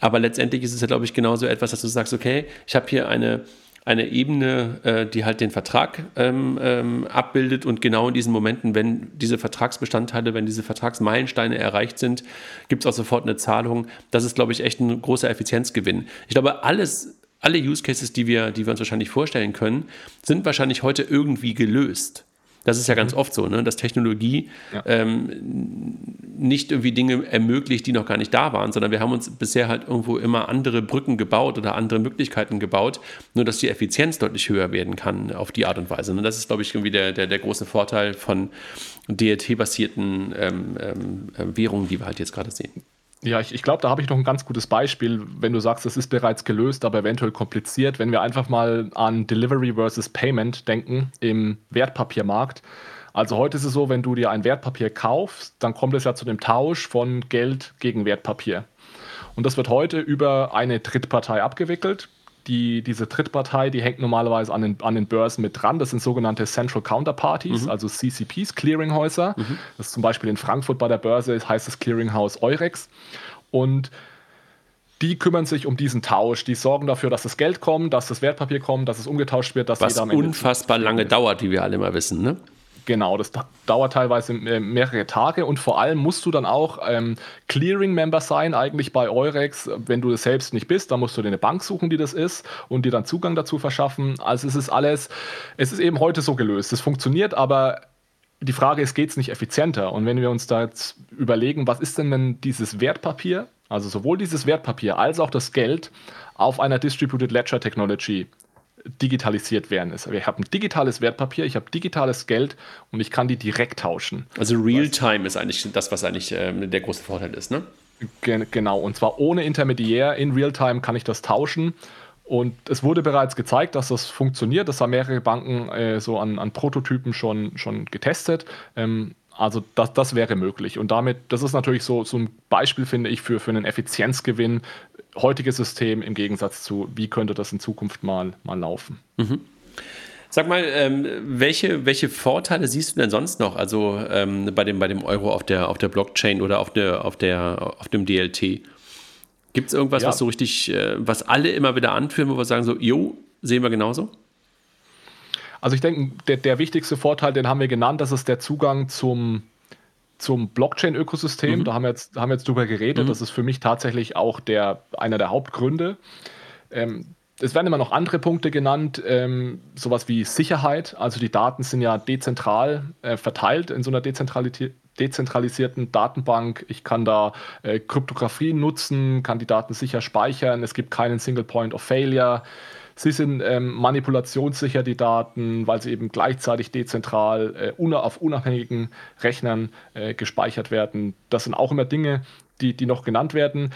Aber 0.00 0.18
letztendlich 0.18 0.62
ist 0.62 0.74
es 0.74 0.80
ja, 0.80 0.86
glaube 0.86 1.06
ich, 1.06 1.14
genauso 1.14 1.46
etwas, 1.46 1.70
dass 1.70 1.80
du 1.80 1.88
sagst, 1.88 2.12
okay, 2.12 2.44
ich 2.66 2.76
habe 2.76 2.86
hier 2.88 3.08
eine, 3.08 3.44
eine 3.84 4.08
Ebene, 4.08 4.80
äh, 4.82 5.06
die 5.06 5.24
halt 5.24 5.40
den 5.40 5.50
Vertrag 5.50 6.04
ähm, 6.16 6.58
ähm, 6.60 7.06
abbildet 7.06 7.64
und 7.64 7.80
genau 7.80 8.08
in 8.08 8.14
diesen 8.14 8.32
Momenten, 8.32 8.74
wenn 8.74 9.08
diese 9.14 9.38
Vertragsbestandteile, 9.38 10.34
wenn 10.34 10.44
diese 10.44 10.62
Vertragsmeilensteine 10.62 11.56
erreicht 11.56 11.98
sind, 11.98 12.22
gibt 12.68 12.84
es 12.84 12.86
auch 12.86 12.96
sofort 12.96 13.24
eine 13.24 13.36
Zahlung. 13.36 13.86
Das 14.10 14.24
ist, 14.24 14.34
glaube 14.34 14.52
ich, 14.52 14.62
echt 14.62 14.80
ein 14.80 15.00
großer 15.00 15.30
Effizienzgewinn. 15.30 16.06
Ich 16.28 16.34
glaube, 16.34 16.62
alles 16.64 17.17
alle 17.40 17.58
Use 17.58 17.82
Cases, 17.82 18.12
die 18.12 18.26
wir, 18.26 18.50
die 18.50 18.66
wir 18.66 18.72
uns 18.72 18.80
wahrscheinlich 18.80 19.10
vorstellen 19.10 19.52
können, 19.52 19.88
sind 20.24 20.44
wahrscheinlich 20.44 20.82
heute 20.82 21.02
irgendwie 21.02 21.54
gelöst. 21.54 22.24
Das 22.64 22.78
ist 22.78 22.86
ja 22.86 22.94
ganz 22.94 23.12
mhm. 23.12 23.18
oft 23.18 23.32
so, 23.32 23.46
ne? 23.46 23.62
dass 23.64 23.76
Technologie 23.76 24.50
ja. 24.74 24.82
ähm, 24.84 25.96
nicht 26.36 26.70
irgendwie 26.70 26.92
Dinge 26.92 27.24
ermöglicht, 27.26 27.86
die 27.86 27.92
noch 27.92 28.04
gar 28.04 28.18
nicht 28.18 28.34
da 28.34 28.52
waren, 28.52 28.72
sondern 28.72 28.90
wir 28.90 29.00
haben 29.00 29.12
uns 29.12 29.30
bisher 29.30 29.68
halt 29.68 29.88
irgendwo 29.88 30.18
immer 30.18 30.50
andere 30.50 30.82
Brücken 30.82 31.16
gebaut 31.16 31.56
oder 31.56 31.74
andere 31.74 31.98
Möglichkeiten 31.98 32.60
gebaut, 32.60 33.00
nur 33.32 33.46
dass 33.46 33.58
die 33.58 33.70
Effizienz 33.70 34.18
deutlich 34.18 34.50
höher 34.50 34.70
werden 34.70 34.96
kann 34.96 35.32
auf 35.32 35.50
die 35.50 35.64
Art 35.64 35.78
und 35.78 35.88
Weise. 35.88 36.12
Und 36.12 36.22
das 36.22 36.36
ist, 36.36 36.48
glaube 36.48 36.60
ich, 36.62 36.74
irgendwie 36.74 36.90
der, 36.90 37.12
der, 37.12 37.26
der 37.26 37.38
große 37.38 37.64
Vorteil 37.64 38.12
von 38.12 38.50
DLT-basierten 39.08 40.34
ähm, 40.38 40.76
ähm, 41.38 41.56
Währungen, 41.56 41.88
die 41.88 41.98
wir 41.98 42.06
halt 42.06 42.18
jetzt 42.18 42.32
gerade 42.32 42.50
sehen. 42.50 42.82
Ja, 43.22 43.40
ich, 43.40 43.52
ich 43.52 43.62
glaube, 43.62 43.82
da 43.82 43.90
habe 43.90 44.00
ich 44.00 44.08
noch 44.08 44.16
ein 44.16 44.24
ganz 44.24 44.44
gutes 44.44 44.68
Beispiel, 44.68 45.20
wenn 45.40 45.52
du 45.52 45.58
sagst, 45.58 45.84
es 45.86 45.96
ist 45.96 46.08
bereits 46.08 46.44
gelöst, 46.44 46.84
aber 46.84 47.00
eventuell 47.00 47.32
kompliziert. 47.32 47.98
Wenn 47.98 48.12
wir 48.12 48.22
einfach 48.22 48.48
mal 48.48 48.90
an 48.94 49.26
Delivery 49.26 49.74
versus 49.74 50.08
Payment 50.08 50.68
denken 50.68 51.10
im 51.20 51.58
Wertpapiermarkt. 51.70 52.62
Also 53.12 53.36
heute 53.36 53.56
ist 53.56 53.64
es 53.64 53.72
so, 53.72 53.88
wenn 53.88 54.02
du 54.02 54.14
dir 54.14 54.30
ein 54.30 54.44
Wertpapier 54.44 54.90
kaufst, 54.90 55.56
dann 55.58 55.74
kommt 55.74 55.94
es 55.94 56.04
ja 56.04 56.14
zu 56.14 56.24
dem 56.24 56.38
Tausch 56.38 56.86
von 56.86 57.28
Geld 57.28 57.74
gegen 57.80 58.04
Wertpapier. 58.04 58.64
Und 59.34 59.44
das 59.44 59.56
wird 59.56 59.68
heute 59.68 59.98
über 59.98 60.54
eine 60.54 60.78
Drittpartei 60.78 61.42
abgewickelt 61.42 62.08
die, 62.48 62.82
diese 62.82 63.06
Drittpartei, 63.06 63.70
die 63.70 63.82
hängt 63.82 64.00
normalerweise 64.00 64.52
an 64.52 64.62
den, 64.62 64.76
an 64.82 64.94
den 64.94 65.06
Börsen 65.06 65.42
mit 65.42 65.60
dran. 65.60 65.78
Das 65.78 65.90
sind 65.90 66.00
sogenannte 66.00 66.44
Central 66.46 66.82
Counterparties, 66.82 67.64
mhm. 67.64 67.70
also 67.70 67.88
CCPs, 67.88 68.54
Clearinghäuser. 68.54 69.34
Mhm. 69.36 69.58
Das 69.76 69.88
ist 69.88 69.92
zum 69.92 70.02
Beispiel 70.02 70.30
in 70.30 70.36
Frankfurt 70.36 70.78
bei 70.78 70.88
der 70.88 70.98
Börse, 70.98 71.38
heißt 71.46 71.68
das 71.68 71.78
Clearinghouse 71.78 72.42
Eurex. 72.42 72.88
Und 73.50 73.90
die 75.00 75.18
kümmern 75.18 75.46
sich 75.46 75.66
um 75.66 75.76
diesen 75.76 76.02
Tausch. 76.02 76.44
Die 76.44 76.54
sorgen 76.54 76.86
dafür, 76.86 77.10
dass 77.10 77.22
das 77.22 77.36
Geld 77.36 77.60
kommt, 77.60 77.92
dass 77.92 78.08
das 78.08 78.22
Wertpapier 78.22 78.60
kommt, 78.60 78.88
dass 78.88 78.98
es 78.98 79.06
umgetauscht 79.06 79.54
wird, 79.54 79.68
dass 79.68 79.80
Was 79.80 79.92
jeder 79.94 80.02
am 80.02 80.10
Ende 80.10 80.24
unfassbar 80.24 80.78
lange 80.78 81.06
dauert, 81.06 81.42
wie 81.42 81.50
wir 81.50 81.62
alle 81.62 81.78
mal 81.78 81.94
wissen, 81.94 82.22
ne? 82.22 82.36
Genau, 82.88 83.18
das 83.18 83.32
dauert 83.66 83.92
teilweise 83.92 84.32
mehrere 84.32 85.06
Tage 85.06 85.44
und 85.44 85.58
vor 85.58 85.78
allem 85.78 85.98
musst 85.98 86.24
du 86.24 86.30
dann 86.30 86.46
auch 86.46 86.78
ähm, 86.88 87.16
Clearing-Member 87.46 88.22
sein, 88.22 88.54
eigentlich 88.54 88.94
bei 88.94 89.10
Eurex. 89.10 89.68
Wenn 89.76 90.00
du 90.00 90.10
das 90.10 90.22
selbst 90.22 90.54
nicht 90.54 90.68
bist, 90.68 90.90
dann 90.90 90.98
musst 90.98 91.14
du 91.14 91.20
dir 91.20 91.28
eine 91.28 91.36
Bank 91.36 91.62
suchen, 91.62 91.90
die 91.90 91.98
das 91.98 92.14
ist 92.14 92.48
und 92.70 92.86
dir 92.86 92.90
dann 92.90 93.04
Zugang 93.04 93.34
dazu 93.34 93.58
verschaffen. 93.58 94.18
Also 94.20 94.48
es 94.48 94.54
ist 94.54 94.70
alles, 94.70 95.10
es 95.58 95.70
ist 95.70 95.80
eben 95.80 96.00
heute 96.00 96.22
so 96.22 96.34
gelöst. 96.34 96.72
Es 96.72 96.80
funktioniert, 96.80 97.34
aber 97.34 97.82
die 98.40 98.54
Frage 98.54 98.80
ist, 98.80 98.94
geht 98.94 99.10
es 99.10 99.18
nicht 99.18 99.28
effizienter? 99.28 99.92
Und 99.92 100.06
wenn 100.06 100.22
wir 100.22 100.30
uns 100.30 100.46
da 100.46 100.62
jetzt 100.62 100.96
überlegen, 101.10 101.66
was 101.66 101.80
ist 101.80 101.98
denn 101.98 102.10
denn 102.10 102.40
dieses 102.40 102.80
Wertpapier, 102.80 103.48
also 103.68 103.90
sowohl 103.90 104.16
dieses 104.16 104.46
Wertpapier 104.46 104.96
als 104.96 105.20
auch 105.20 105.28
das 105.28 105.52
Geld 105.52 105.90
auf 106.36 106.58
einer 106.58 106.78
Distributed 106.78 107.32
Ledger 107.32 107.60
Technology 107.60 108.28
digitalisiert 108.84 109.70
werden 109.70 109.92
ist. 109.92 110.06
Ich 110.06 110.26
habe 110.26 110.42
ein 110.42 110.44
digitales 110.52 111.00
Wertpapier, 111.00 111.44
ich 111.44 111.56
habe 111.56 111.70
digitales 111.70 112.26
Geld 112.26 112.56
und 112.90 113.00
ich 113.00 113.10
kann 113.10 113.28
die 113.28 113.36
direkt 113.36 113.80
tauschen. 113.80 114.26
Also 114.38 114.56
Realtime 114.60 115.26
ist 115.26 115.36
eigentlich 115.36 115.66
das, 115.72 115.92
was 115.92 116.04
eigentlich 116.04 116.32
ähm, 116.32 116.70
der 116.70 116.80
große 116.80 117.02
Vorteil 117.02 117.34
ist, 117.34 117.50
ne? 117.50 117.62
Genau, 118.22 118.78
und 118.78 118.96
zwar 118.96 119.18
ohne 119.18 119.42
Intermediär. 119.42 120.14
In 120.14 120.32
Realtime 120.32 120.80
kann 120.80 120.94
ich 120.94 121.04
das 121.04 121.20
tauschen. 121.20 121.74
Und 122.24 122.54
es 122.68 122.82
wurde 122.82 123.02
bereits 123.02 123.36
gezeigt, 123.36 123.74
dass 123.74 123.88
das 123.88 124.06
funktioniert. 124.06 124.68
Das 124.68 124.80
haben 124.80 124.90
mehrere 124.90 125.20
Banken 125.20 125.70
äh, 125.70 126.00
so 126.00 126.18
an, 126.18 126.38
an, 126.38 126.52
Prototypen 126.52 127.14
schon, 127.14 127.56
schon 127.56 127.86
getestet. 127.86 128.44
Ähm, 128.76 129.14
also 129.38 129.64
das, 129.74 129.94
das 129.94 130.14
wäre 130.14 130.36
möglich. 130.36 130.78
Und 130.78 130.90
damit, 130.90 131.16
das 131.28 131.42
ist 131.42 131.54
natürlich 131.54 131.84
so, 131.84 132.04
so 132.04 132.18
ein 132.18 132.30
Beispiel, 132.50 132.84
finde 132.84 133.08
ich, 133.08 133.22
für, 133.22 133.40
für 133.40 133.50
einen 133.50 133.64
Effizienzgewinn, 133.64 134.62
heutige 135.22 135.52
System 135.52 136.02
im 136.02 136.14
Gegensatz 136.14 136.62
zu, 136.62 136.88
wie 136.94 137.08
könnte 137.08 137.34
das 137.34 137.52
in 137.52 137.60
Zukunft 137.60 138.02
mal, 138.02 138.32
mal 138.44 138.58
laufen. 138.58 139.00
Mhm. 139.16 139.40
Sag 140.30 140.46
mal, 140.46 140.62
ähm, 140.64 141.06
welche, 141.22 141.86
welche 141.86 142.08
Vorteile 142.08 142.68
siehst 142.68 142.96
du 142.96 143.00
denn 143.00 143.10
sonst 143.10 143.40
noch? 143.40 143.56
Also 143.56 143.98
ähm, 144.10 144.50
bei, 144.54 144.64
dem, 144.64 144.78
bei 144.78 144.86
dem 144.86 145.02
Euro 145.02 145.32
auf 145.32 145.42
der, 145.42 145.68
auf 145.68 145.78
der 145.78 145.88
Blockchain 145.88 146.42
oder 146.42 146.58
auf, 146.58 146.70
der, 146.70 147.04
auf, 147.04 147.16
der, 147.16 147.74
auf 147.78 147.88
dem 147.88 148.04
DLT? 148.04 148.60
Gibt 149.54 149.68
es 149.68 149.74
irgendwas, 149.74 150.02
ja. 150.02 150.10
was 150.10 150.18
so 150.18 150.26
richtig, 150.26 150.70
äh, 150.70 150.94
was 150.98 151.22
alle 151.22 151.50
immer 151.50 151.74
wieder 151.76 151.92
anführen, 151.92 152.28
wo 152.28 152.36
wir 152.36 152.44
sagen 152.44 152.62
so, 152.62 152.76
jo, 152.78 153.16
sehen 153.40 153.62
wir 153.62 153.70
genauso? 153.70 154.10
Also 155.60 155.74
ich 155.74 155.80
denke, 155.80 156.12
der, 156.26 156.36
der 156.36 156.58
wichtigste 156.58 156.96
Vorteil, 156.96 157.32
den 157.32 157.48
haben 157.48 157.60
wir 157.60 157.68
genannt, 157.68 158.00
das 158.00 158.12
ist 158.12 158.28
der 158.28 158.38
Zugang 158.38 158.88
zum, 158.88 159.42
zum 160.18 160.50
Blockchain-Ökosystem. 160.50 161.60
Mhm. 161.60 161.64
Da 161.64 161.74
haben 161.74 161.82
wir 161.82 161.88
jetzt, 161.88 162.16
haben 162.16 162.30
wir 162.30 162.34
jetzt 162.34 162.46
drüber 162.48 162.66
geredet. 162.66 163.04
Mhm. 163.04 163.08
Das 163.08 163.20
ist 163.20 163.30
für 163.30 163.42
mich 163.42 163.60
tatsächlich 163.60 164.16
auch 164.16 164.40
der, 164.40 164.84
einer 164.96 165.18
der 165.18 165.30
Hauptgründe. 165.30 165.96
Ähm, 166.70 167.14
es 167.40 167.54
werden 167.54 167.68
immer 167.68 167.78
noch 167.78 167.92
andere 167.92 168.18
Punkte 168.18 168.50
genannt, 168.50 169.00
ähm, 169.06 169.60
sowas 169.76 170.08
wie 170.08 170.24
Sicherheit. 170.24 170.96
Also 170.98 171.20
die 171.20 171.30
Daten 171.30 171.62
sind 171.62 171.80
ja 171.80 171.96
dezentral 171.96 172.94
äh, 173.02 173.16
verteilt 173.16 173.70
in 173.70 173.84
so 173.84 173.90
einer 173.90 174.00
dezentralisierten 174.00 175.92
Datenbank. 175.92 176.66
Ich 176.68 176.82
kann 176.82 177.04
da 177.04 177.32
äh, 177.62 177.78
Kryptographie 177.78 178.52
nutzen, 178.52 179.22
kann 179.22 179.38
die 179.38 179.46
Daten 179.46 179.72
sicher 179.72 180.00
speichern. 180.00 180.64
Es 180.64 180.74
gibt 180.74 180.90
keinen 180.90 181.20
Single 181.20 181.44
Point 181.44 181.74
of 181.74 181.82
Failure. 181.82 182.42
Sie 182.98 183.12
sind 183.12 183.40
ähm, 183.42 183.74
manipulationssicher, 183.74 184.82
die 184.82 184.96
Daten, 184.96 185.68
weil 185.68 185.80
sie 185.80 185.92
eben 185.92 186.08
gleichzeitig 186.08 186.72
dezentral 186.72 187.74
äh, 187.78 187.94
auf 187.94 188.16
unabhängigen 188.16 188.90
Rechnern 189.20 189.70
äh, 189.94 190.14
gespeichert 190.14 190.72
werden. 190.72 191.14
Das 191.30 191.44
sind 191.44 191.54
auch 191.54 191.70
immer 191.70 191.84
Dinge, 191.84 192.22
die, 192.60 192.74
die 192.74 192.86
noch 192.86 193.04
genannt 193.04 193.34
werden. 193.34 193.72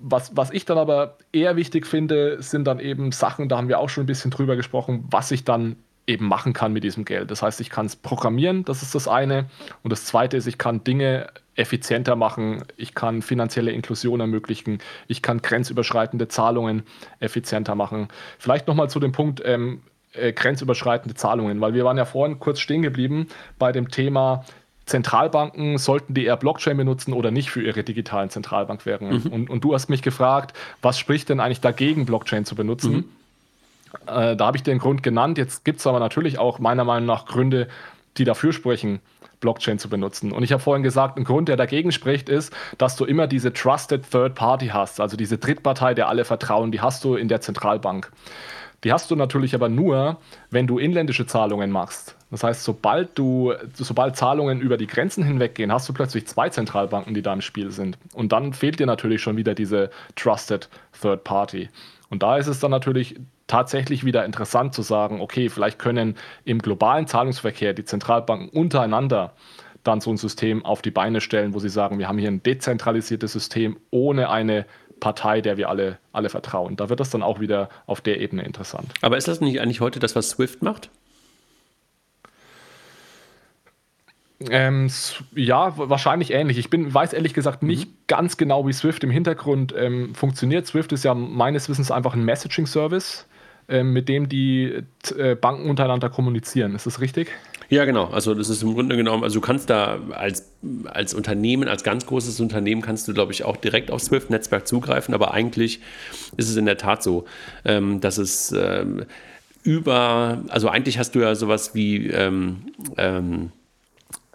Was, 0.00 0.34
was 0.38 0.50
ich 0.52 0.64
dann 0.64 0.78
aber 0.78 1.18
eher 1.32 1.56
wichtig 1.56 1.86
finde, 1.86 2.42
sind 2.42 2.64
dann 2.64 2.80
eben 2.80 3.12
Sachen, 3.12 3.50
da 3.50 3.58
haben 3.58 3.68
wir 3.68 3.78
auch 3.78 3.90
schon 3.90 4.04
ein 4.04 4.06
bisschen 4.06 4.30
drüber 4.30 4.56
gesprochen, 4.56 5.04
was 5.10 5.30
ich 5.32 5.44
dann 5.44 5.76
eben 6.06 6.26
machen 6.26 6.52
kann 6.52 6.72
mit 6.72 6.84
diesem 6.84 7.04
Geld. 7.04 7.30
Das 7.30 7.42
heißt, 7.42 7.60
ich 7.60 7.70
kann 7.70 7.86
es 7.86 7.96
programmieren, 7.96 8.64
das 8.64 8.82
ist 8.82 8.94
das 8.94 9.06
eine. 9.08 9.46
Und 9.82 9.90
das 9.92 10.04
zweite 10.04 10.36
ist, 10.36 10.46
ich 10.46 10.58
kann 10.58 10.82
Dinge 10.84 11.28
effizienter 11.54 12.16
machen, 12.16 12.64
ich 12.76 12.94
kann 12.94 13.22
finanzielle 13.22 13.72
Inklusion 13.72 14.20
ermöglichen, 14.20 14.78
ich 15.06 15.22
kann 15.22 15.42
grenzüberschreitende 15.42 16.28
Zahlungen 16.28 16.82
effizienter 17.20 17.74
machen. 17.74 18.08
Vielleicht 18.38 18.66
nochmal 18.66 18.90
zu 18.90 19.00
dem 19.00 19.12
Punkt 19.12 19.42
ähm, 19.44 19.82
äh, 20.14 20.32
grenzüberschreitende 20.32 21.14
Zahlungen, 21.14 21.60
weil 21.60 21.74
wir 21.74 21.84
waren 21.84 21.98
ja 21.98 22.04
vorhin 22.04 22.38
kurz 22.38 22.60
stehen 22.60 22.82
geblieben 22.82 23.28
bei 23.58 23.70
dem 23.70 23.88
Thema 23.88 24.44
Zentralbanken, 24.86 25.78
sollten 25.78 26.14
die 26.14 26.24
eher 26.24 26.36
Blockchain 26.36 26.76
benutzen 26.76 27.12
oder 27.12 27.30
nicht 27.30 27.50
für 27.50 27.62
ihre 27.62 27.84
digitalen 27.84 28.30
Zentralbankwährungen. 28.30 29.22
Mhm. 29.24 29.32
Und, 29.32 29.50
und, 29.50 29.64
du 29.64 29.74
hast 29.74 29.88
mich 29.88 30.02
gefragt, 30.02 30.56
was 30.80 30.98
spricht 30.98 31.28
denn 31.28 31.38
eigentlich 31.38 31.60
dagegen, 31.60 32.04
Blockchain 32.04 32.44
zu 32.44 32.54
benutzen? 32.54 32.92
Mhm. 32.92 33.04
Äh, 34.06 34.36
da 34.36 34.46
habe 34.46 34.56
ich 34.56 34.62
den 34.62 34.78
Grund 34.78 35.02
genannt. 35.02 35.38
Jetzt 35.38 35.64
gibt 35.64 35.80
es 35.80 35.86
aber 35.86 36.00
natürlich 36.00 36.38
auch 36.38 36.58
meiner 36.58 36.84
Meinung 36.84 37.06
nach 37.06 37.26
Gründe, 37.26 37.68
die 38.16 38.24
dafür 38.24 38.52
sprechen, 38.52 39.00
Blockchain 39.40 39.78
zu 39.78 39.88
benutzen. 39.88 40.32
Und 40.32 40.42
ich 40.42 40.52
habe 40.52 40.62
vorhin 40.62 40.82
gesagt, 40.82 41.18
ein 41.18 41.24
Grund, 41.24 41.48
der 41.48 41.56
dagegen 41.56 41.92
spricht, 41.92 42.28
ist, 42.28 42.54
dass 42.78 42.96
du 42.96 43.04
immer 43.04 43.26
diese 43.26 43.52
Trusted 43.52 44.10
Third 44.10 44.34
Party 44.34 44.68
hast, 44.68 45.00
also 45.00 45.16
diese 45.16 45.38
Drittpartei, 45.38 45.94
der 45.94 46.08
alle 46.08 46.24
vertrauen, 46.24 46.72
die 46.72 46.80
hast 46.80 47.04
du 47.04 47.16
in 47.16 47.28
der 47.28 47.40
Zentralbank. 47.40 48.10
Die 48.84 48.92
hast 48.92 49.10
du 49.10 49.16
natürlich 49.16 49.54
aber 49.54 49.68
nur, 49.68 50.16
wenn 50.50 50.66
du 50.66 50.78
inländische 50.78 51.26
Zahlungen 51.26 51.70
machst. 51.70 52.16
Das 52.32 52.42
heißt, 52.42 52.64
sobald 52.64 53.16
du, 53.16 53.52
sobald 53.74 54.16
Zahlungen 54.16 54.60
über 54.60 54.76
die 54.76 54.86
Grenzen 54.88 55.22
hinweggehen, 55.22 55.70
hast 55.70 55.88
du 55.88 55.92
plötzlich 55.92 56.26
zwei 56.26 56.48
Zentralbanken, 56.48 57.14
die 57.14 57.22
da 57.22 57.32
im 57.32 57.42
Spiel 57.42 57.70
sind. 57.70 57.96
Und 58.14 58.32
dann 58.32 58.54
fehlt 58.54 58.80
dir 58.80 58.86
natürlich 58.86 59.22
schon 59.22 59.36
wieder 59.36 59.54
diese 59.54 59.90
Trusted 60.16 60.68
Third 61.00 61.22
Party. 61.22 61.68
Und 62.10 62.22
da 62.22 62.38
ist 62.38 62.48
es 62.48 62.58
dann 62.58 62.70
natürlich 62.70 63.20
tatsächlich 63.46 64.04
wieder 64.04 64.24
interessant 64.24 64.74
zu 64.74 64.82
sagen, 64.82 65.20
okay, 65.20 65.48
vielleicht 65.48 65.78
können 65.78 66.16
im 66.44 66.60
globalen 66.60 67.06
Zahlungsverkehr 67.06 67.74
die 67.74 67.84
Zentralbanken 67.84 68.48
untereinander 68.48 69.34
dann 69.84 70.00
so 70.00 70.10
ein 70.10 70.16
System 70.16 70.64
auf 70.64 70.82
die 70.82 70.90
Beine 70.90 71.20
stellen, 71.20 71.54
wo 71.54 71.58
sie 71.58 71.68
sagen, 71.68 71.98
wir 71.98 72.08
haben 72.08 72.18
hier 72.18 72.30
ein 72.30 72.42
dezentralisiertes 72.42 73.32
System 73.32 73.76
ohne 73.90 74.30
eine 74.30 74.66
Partei, 75.00 75.40
der 75.40 75.56
wir 75.56 75.68
alle, 75.68 75.98
alle 76.12 76.28
vertrauen. 76.28 76.76
Da 76.76 76.88
wird 76.88 77.00
das 77.00 77.10
dann 77.10 77.24
auch 77.24 77.40
wieder 77.40 77.68
auf 77.86 78.00
der 78.00 78.20
Ebene 78.20 78.44
interessant. 78.44 78.92
Aber 79.00 79.16
ist 79.16 79.26
das 79.26 79.40
nicht 79.40 79.60
eigentlich 79.60 79.80
heute 79.80 79.98
das, 79.98 80.14
was 80.14 80.30
SWIFT 80.30 80.62
macht? 80.62 80.90
Ähm, 84.50 84.90
ja, 85.34 85.76
wahrscheinlich 85.76 86.32
ähnlich. 86.32 86.58
Ich 86.58 86.70
bin, 86.70 86.92
weiß 86.92 87.12
ehrlich 87.12 87.34
gesagt 87.34 87.62
nicht 87.62 87.88
mhm. 87.88 87.94
ganz 88.06 88.36
genau, 88.36 88.66
wie 88.66 88.72
Swift 88.72 89.04
im 89.04 89.10
Hintergrund 89.10 89.74
ähm, 89.76 90.14
funktioniert. 90.14 90.66
Swift 90.66 90.92
ist 90.92 91.04
ja 91.04 91.14
meines 91.14 91.68
Wissens 91.68 91.90
einfach 91.90 92.14
ein 92.14 92.24
Messaging-Service, 92.24 93.26
mit 93.82 94.08
dem 94.08 94.28
die 94.28 94.82
äh, 95.16 95.34
Banken 95.34 95.70
untereinander 95.70 96.10
kommunizieren. 96.10 96.74
Ist 96.74 96.86
das 96.86 97.00
richtig? 97.00 97.28
Ja, 97.72 97.86
genau. 97.86 98.04
Also 98.08 98.34
das 98.34 98.50
ist 98.50 98.62
im 98.62 98.74
Grunde 98.74 98.96
genommen, 98.96 99.24
also 99.24 99.40
du 99.40 99.40
kannst 99.40 99.70
da 99.70 99.98
als, 100.10 100.52
als 100.84 101.14
Unternehmen, 101.14 101.68
als 101.68 101.84
ganz 101.84 102.04
großes 102.04 102.38
Unternehmen, 102.40 102.82
kannst 102.82 103.08
du, 103.08 103.14
glaube 103.14 103.32
ich, 103.32 103.44
auch 103.44 103.56
direkt 103.56 103.90
auf 103.90 104.02
Swift-Netzwerk 104.02 104.68
zugreifen, 104.68 105.14
aber 105.14 105.32
eigentlich 105.32 105.80
ist 106.36 106.50
es 106.50 106.56
in 106.56 106.66
der 106.66 106.76
Tat 106.76 107.02
so, 107.02 107.24
ähm, 107.64 108.02
dass 108.02 108.18
es 108.18 108.52
ähm, 108.52 109.06
über, 109.62 110.42
also 110.48 110.68
eigentlich 110.68 110.98
hast 110.98 111.14
du 111.14 111.20
ja 111.20 111.34
sowas 111.34 111.74
wie 111.74 112.08
ähm, 112.08 112.58
ähm, 112.98 113.52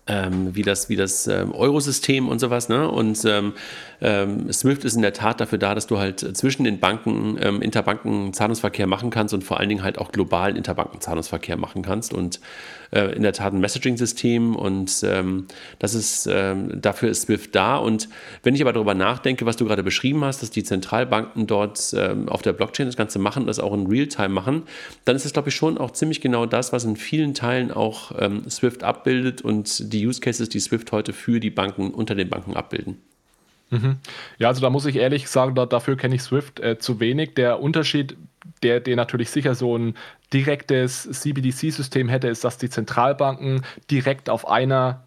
ähm, 0.07 0.55
wie 0.55 0.63
das, 0.63 0.89
wie 0.89 0.95
das 0.95 1.27
ähm, 1.27 1.53
Eurosystem 1.53 2.27
und 2.27 2.39
sowas. 2.39 2.69
Ne? 2.69 2.89
Und 2.89 3.23
ähm, 3.25 3.53
ähm, 4.01 4.51
Swift 4.51 4.85
ist 4.85 4.95
in 4.95 5.01
der 5.01 5.13
Tat 5.13 5.41
dafür 5.41 5.57
da, 5.57 5.73
dass 5.73 5.87
du 5.87 5.97
halt 5.97 6.19
zwischen 6.37 6.63
den 6.63 6.79
Banken 6.79 7.37
ähm, 7.41 7.61
Interbanken-Zahlungsverkehr 7.61 8.87
machen 8.87 9.09
kannst 9.09 9.33
und 9.33 9.43
vor 9.43 9.59
allen 9.59 9.69
Dingen 9.69 9.83
halt 9.83 9.97
auch 9.97 10.11
globalen 10.11 10.55
Interbanken-Zahlungsverkehr 10.55 11.57
machen 11.57 11.81
kannst. 11.81 12.13
Und 12.13 12.39
äh, 12.91 13.15
in 13.15 13.23
der 13.23 13.33
Tat 13.33 13.53
ein 13.53 13.59
Messaging-System 13.59 14.55
und 14.55 15.03
ähm, 15.03 15.47
das 15.79 15.93
ist, 15.93 16.27
ähm, 16.31 16.79
dafür 16.79 17.09
ist 17.09 17.23
Swift 17.23 17.55
da. 17.55 17.77
Und 17.77 18.07
wenn 18.43 18.55
ich 18.55 18.61
aber 18.61 18.73
darüber 18.73 18.93
nachdenke, 18.93 19.45
was 19.45 19.57
du 19.57 19.65
gerade 19.65 19.83
beschrieben 19.83 20.23
hast, 20.23 20.41
dass 20.41 20.51
die 20.51 20.63
Zentralbanken 20.63 21.47
dort 21.47 21.93
ähm, 21.97 22.29
auf 22.29 22.41
der 22.41 22.53
Blockchain 22.53 22.85
das 22.85 22.97
Ganze 22.97 23.19
machen 23.19 23.41
und 23.41 23.47
das 23.47 23.59
auch 23.59 23.73
in 23.73 23.87
Realtime 23.87 24.29
machen, 24.29 24.63
dann 25.05 25.15
ist 25.15 25.25
das, 25.25 25.33
glaube 25.33 25.49
ich, 25.49 25.55
schon 25.55 25.77
auch 25.77 25.91
ziemlich 25.91 26.21
genau 26.21 26.45
das, 26.45 26.71
was 26.71 26.83
in 26.83 26.95
vielen 26.95 27.33
Teilen 27.33 27.71
auch 27.71 28.11
ähm, 28.19 28.47
Swift 28.49 28.83
abbildet 28.83 29.41
und 29.41 29.91
die 29.91 30.05
Use 30.05 30.21
Cases, 30.21 30.47
die 30.49 30.59
Swift 30.59 30.91
heute 30.91 31.13
für 31.13 31.39
die 31.39 31.49
Banken 31.49 31.91
unter 31.91 32.15
den 32.15 32.29
Banken 32.29 32.55
abbilden. 32.55 33.01
Mhm. 33.69 33.97
Ja, 34.37 34.47
also 34.47 34.61
da 34.61 34.69
muss 34.69 34.85
ich 34.85 34.95
ehrlich 34.95 35.27
sagen, 35.27 35.55
da, 35.55 35.65
dafür 35.65 35.97
kenne 35.97 36.15
ich 36.15 36.21
Swift 36.21 36.59
äh, 36.59 36.77
zu 36.77 36.99
wenig. 36.99 37.33
Der 37.35 37.59
Unterschied, 37.59 38.15
der, 38.63 38.79
der 38.79 38.95
natürlich 38.95 39.29
sicher 39.29 39.55
so 39.55 39.77
ein 39.77 39.95
direktes 40.33 41.03
CBDC-System 41.03 42.07
hätte, 42.07 42.27
ist, 42.27 42.43
dass 42.43 42.57
die 42.57 42.69
Zentralbanken 42.69 43.63
direkt 43.89 44.29
auf 44.29 44.47
einer 44.47 45.03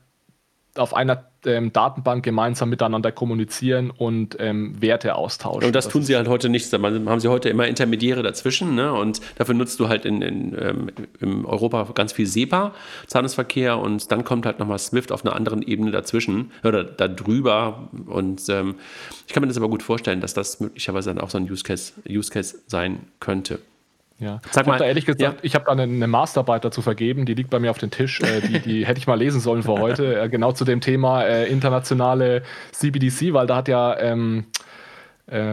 auf 0.76 0.94
einer 0.94 1.29
ähm, 1.46 1.72
Datenbank 1.72 2.24
gemeinsam 2.24 2.70
miteinander 2.70 3.12
kommunizieren 3.12 3.90
und 3.90 4.36
ähm, 4.38 4.80
Werte 4.80 5.14
austauschen. 5.14 5.66
Und 5.66 5.74
das, 5.74 5.84
das 5.84 5.92
tun 5.92 6.02
sie 6.02 6.16
halt 6.16 6.28
heute 6.28 6.48
nicht. 6.48 6.72
Da 6.72 6.80
haben 6.80 7.20
sie 7.20 7.28
heute 7.28 7.48
immer 7.48 7.66
Intermediäre 7.66 8.22
dazwischen. 8.22 8.74
Ne? 8.74 8.92
Und 8.92 9.20
dafür 9.36 9.54
nutzt 9.54 9.80
du 9.80 9.88
halt 9.88 10.04
in, 10.04 10.22
in, 10.22 10.56
ähm, 10.58 10.90
in 11.20 11.44
Europa 11.44 11.88
ganz 11.94 12.12
viel 12.12 12.26
SEPA, 12.26 12.72
Zahlungsverkehr. 13.06 13.78
Und 13.78 14.10
dann 14.12 14.24
kommt 14.24 14.46
halt 14.46 14.58
nochmal 14.58 14.78
SWIFT 14.78 15.12
auf 15.12 15.24
einer 15.24 15.34
anderen 15.34 15.62
Ebene 15.62 15.90
dazwischen 15.90 16.50
oder 16.64 16.84
darüber. 16.84 17.88
Und 18.06 18.42
ähm, 18.48 18.76
ich 19.26 19.32
kann 19.32 19.42
mir 19.42 19.48
das 19.48 19.56
aber 19.56 19.68
gut 19.68 19.82
vorstellen, 19.82 20.20
dass 20.20 20.34
das 20.34 20.60
möglicherweise 20.60 21.10
dann 21.10 21.22
auch 21.22 21.30
so 21.30 21.38
ein 21.38 21.50
Use 21.50 21.64
Case, 21.64 21.92
Use 22.08 22.30
Case 22.30 22.58
sein 22.66 23.00
könnte. 23.20 23.60
Ja. 24.20 24.40
Sag 24.50 24.66
mal, 24.66 24.74
ich 24.74 24.80
habe 24.80 24.88
ehrlich 24.88 25.06
gesagt, 25.06 25.22
ja. 25.22 25.34
ich 25.40 25.54
habe 25.54 25.64
da 25.64 25.72
eine, 25.72 25.82
eine, 25.84 26.06
Masterarbeit 26.06 26.64
dazu 26.64 26.82
vergeben, 26.82 27.24
die 27.24 27.34
liegt 27.34 27.48
bei 27.48 27.58
mir 27.58 27.70
auf 27.70 27.78
dem 27.78 27.90
Tisch. 27.90 28.20
Äh, 28.20 28.42
die, 28.42 28.60
die 28.60 28.86
hätte 28.86 28.98
ich 28.98 29.06
mal 29.06 29.18
lesen 29.18 29.40
sollen 29.40 29.62
für 29.62 29.78
heute, 29.78 30.20
äh, 30.20 30.28
genau 30.28 30.52
zu 30.52 30.64
dem 30.64 30.82
Thema 30.82 31.22
äh, 31.22 31.48
internationale 31.48 32.42
CBDC, 32.72 33.32
weil 33.32 33.46
da 33.46 33.56
hat 33.56 33.68
ja 33.68 33.98
ähm, 33.98 34.44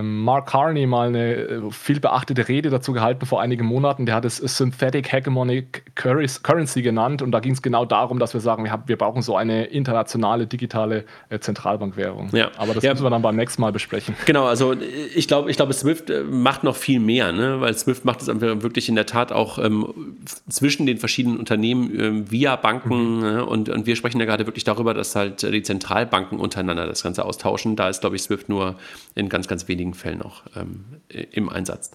Mark 0.02 0.48
Carney 0.48 0.88
mal 0.88 1.10
eine 1.10 1.36
äh, 1.36 1.72
viel 1.72 2.00
beachtete 2.00 2.48
Rede 2.48 2.70
dazu 2.70 2.94
gehalten 2.94 3.26
vor 3.28 3.42
einigen 3.42 3.66
Monaten. 3.66 4.08
Der 4.08 4.16
hat 4.16 4.26
es 4.26 4.38
Synthetic 4.38 5.12
Hegemonic 5.12 5.84
Currency 5.96 6.82
genannt 6.82 7.22
und 7.22 7.32
da 7.32 7.40
ging 7.40 7.54
es 7.54 7.62
genau 7.62 7.86
darum, 7.86 8.18
dass 8.18 8.34
wir 8.34 8.42
sagen, 8.42 8.64
wir, 8.64 8.72
haben, 8.72 8.84
wir 8.88 8.98
brauchen 8.98 9.22
so 9.22 9.36
eine 9.36 9.66
internationale 9.66 10.48
digitale 10.48 11.06
äh, 11.30 11.38
Zentralbankwährung. 11.40 12.30
Ja. 12.32 12.50
Aber 12.58 12.74
das 12.74 12.84
ja. 12.84 12.92
müssen 12.92 13.06
wir 13.06 13.12
dann 13.12 13.22
beim 13.22 13.36
nächsten 13.36 13.62
Mal 13.62 13.72
besprechen. 13.72 14.16
Genau, 14.26 14.46
also 14.46 14.74
ich 15.16 15.28
glaube, 15.28 15.52
ich 15.52 15.58
glaube, 15.58 15.74
Swift 15.74 16.10
äh, 16.10 16.24
macht 16.24 16.64
noch 16.64 16.76
viel 16.76 17.00
mehr, 17.00 17.32
ne? 17.32 17.62
weil 17.62 17.78
Swift 17.78 18.04
macht 18.04 18.22
es 18.22 18.28
wirklich 18.28 18.90
in 18.90 18.96
der 18.96 19.06
Tat 19.06 19.32
auch 19.32 19.60
ähm, 19.60 20.16
zwischen 20.50 20.88
den 20.88 20.98
verschiedenen 20.98 21.38
Unternehmen 21.38 22.00
ähm, 22.00 22.32
via 22.32 22.56
Banken 22.56 23.18
mhm. 23.18 23.20
ne? 23.20 23.46
und, 23.46 23.70
und 23.70 23.86
wir 23.86 23.96
sprechen 23.96 24.20
ja 24.20 24.26
gerade 24.26 24.48
wirklich 24.48 24.64
darüber, 24.64 24.96
dass 24.96 25.16
halt 25.16 25.44
die 25.44 25.62
Zentralbanken 25.62 26.40
untereinander 26.40 26.88
das 26.88 27.04
Ganze 27.04 27.24
austauschen. 27.24 27.76
Da 27.76 27.90
ist, 27.90 28.02
glaube 28.02 28.16
ich, 28.16 28.24
Swift 28.24 28.50
nur 28.50 28.76
in 29.14 29.30
ganz, 29.30 29.48
ganz 29.48 29.67
wenigen 29.68 29.94
Fällen 29.94 30.22
auch 30.22 30.44
ähm, 30.56 30.86
im 31.10 31.50
Einsatz. 31.50 31.92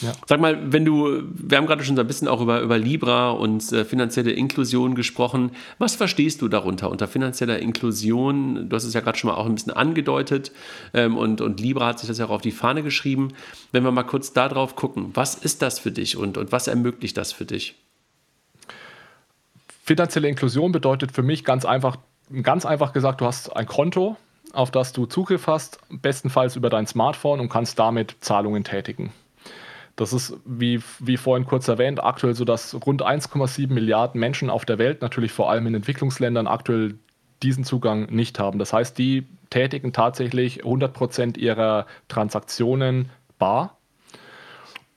Ja. 0.00 0.12
Sag 0.26 0.40
mal, 0.40 0.72
wenn 0.72 0.84
du, 0.84 1.22
wir 1.32 1.58
haben 1.58 1.66
gerade 1.66 1.84
schon 1.84 1.96
so 1.96 2.00
ein 2.00 2.06
bisschen 2.06 2.28
auch 2.28 2.40
über, 2.40 2.60
über 2.60 2.78
Libra 2.78 3.30
und 3.30 3.72
äh, 3.72 3.84
finanzielle 3.84 4.32
Inklusion 4.32 4.94
gesprochen. 4.94 5.52
Was 5.78 5.94
verstehst 5.94 6.42
du 6.42 6.48
darunter 6.48 6.90
unter 6.90 7.08
finanzieller 7.08 7.58
Inklusion? 7.58 8.68
Du 8.68 8.76
hast 8.76 8.84
es 8.84 8.94
ja 8.94 9.00
gerade 9.00 9.18
schon 9.18 9.30
mal 9.30 9.36
auch 9.36 9.46
ein 9.46 9.54
bisschen 9.54 9.72
angedeutet 9.72 10.52
ähm, 10.94 11.16
und, 11.16 11.40
und 11.40 11.60
Libra 11.60 11.86
hat 11.88 12.00
sich 12.00 12.08
das 12.08 12.18
ja 12.18 12.26
auch 12.26 12.30
auf 12.30 12.42
die 12.42 12.52
Fahne 12.52 12.82
geschrieben. 12.82 13.32
Wenn 13.72 13.84
wir 13.84 13.90
mal 13.90 14.04
kurz 14.04 14.32
darauf 14.32 14.76
gucken, 14.76 15.10
was 15.14 15.34
ist 15.34 15.62
das 15.62 15.78
für 15.78 15.90
dich 15.90 16.16
und, 16.16 16.36
und 16.36 16.52
was 16.52 16.68
ermöglicht 16.68 17.16
das 17.16 17.32
für 17.32 17.44
dich? 17.44 17.74
Finanzielle 19.84 20.28
Inklusion 20.28 20.72
bedeutet 20.72 21.12
für 21.12 21.22
mich 21.22 21.44
ganz 21.44 21.64
einfach, 21.64 21.98
ganz 22.42 22.66
einfach 22.66 22.92
gesagt, 22.92 23.20
du 23.20 23.26
hast 23.26 23.54
ein 23.54 23.66
Konto, 23.66 24.16
auf 24.56 24.70
das 24.70 24.92
du 24.92 25.06
Zugriff 25.06 25.46
hast, 25.46 25.78
bestenfalls 25.90 26.56
über 26.56 26.70
dein 26.70 26.86
Smartphone 26.86 27.40
und 27.40 27.48
kannst 27.48 27.78
damit 27.78 28.16
Zahlungen 28.20 28.64
tätigen. 28.64 29.12
Das 29.96 30.12
ist, 30.12 30.36
wie, 30.44 30.82
wie 30.98 31.16
vorhin 31.16 31.46
kurz 31.46 31.68
erwähnt, 31.68 32.04
aktuell 32.04 32.34
so, 32.34 32.44
dass 32.44 32.74
rund 32.86 33.02
1,7 33.02 33.72
Milliarden 33.72 34.20
Menschen 34.20 34.50
auf 34.50 34.64
der 34.64 34.78
Welt, 34.78 35.00
natürlich 35.00 35.32
vor 35.32 35.50
allem 35.50 35.66
in 35.66 35.74
Entwicklungsländern, 35.74 36.46
aktuell 36.46 36.98
diesen 37.42 37.64
Zugang 37.64 38.06
nicht 38.10 38.38
haben. 38.38 38.58
Das 38.58 38.72
heißt, 38.72 38.98
die 38.98 39.26
tätigen 39.50 39.92
tatsächlich 39.92 40.64
100 40.64 40.92
Prozent 40.92 41.38
ihrer 41.38 41.86
Transaktionen 42.08 43.10
bar. 43.38 43.78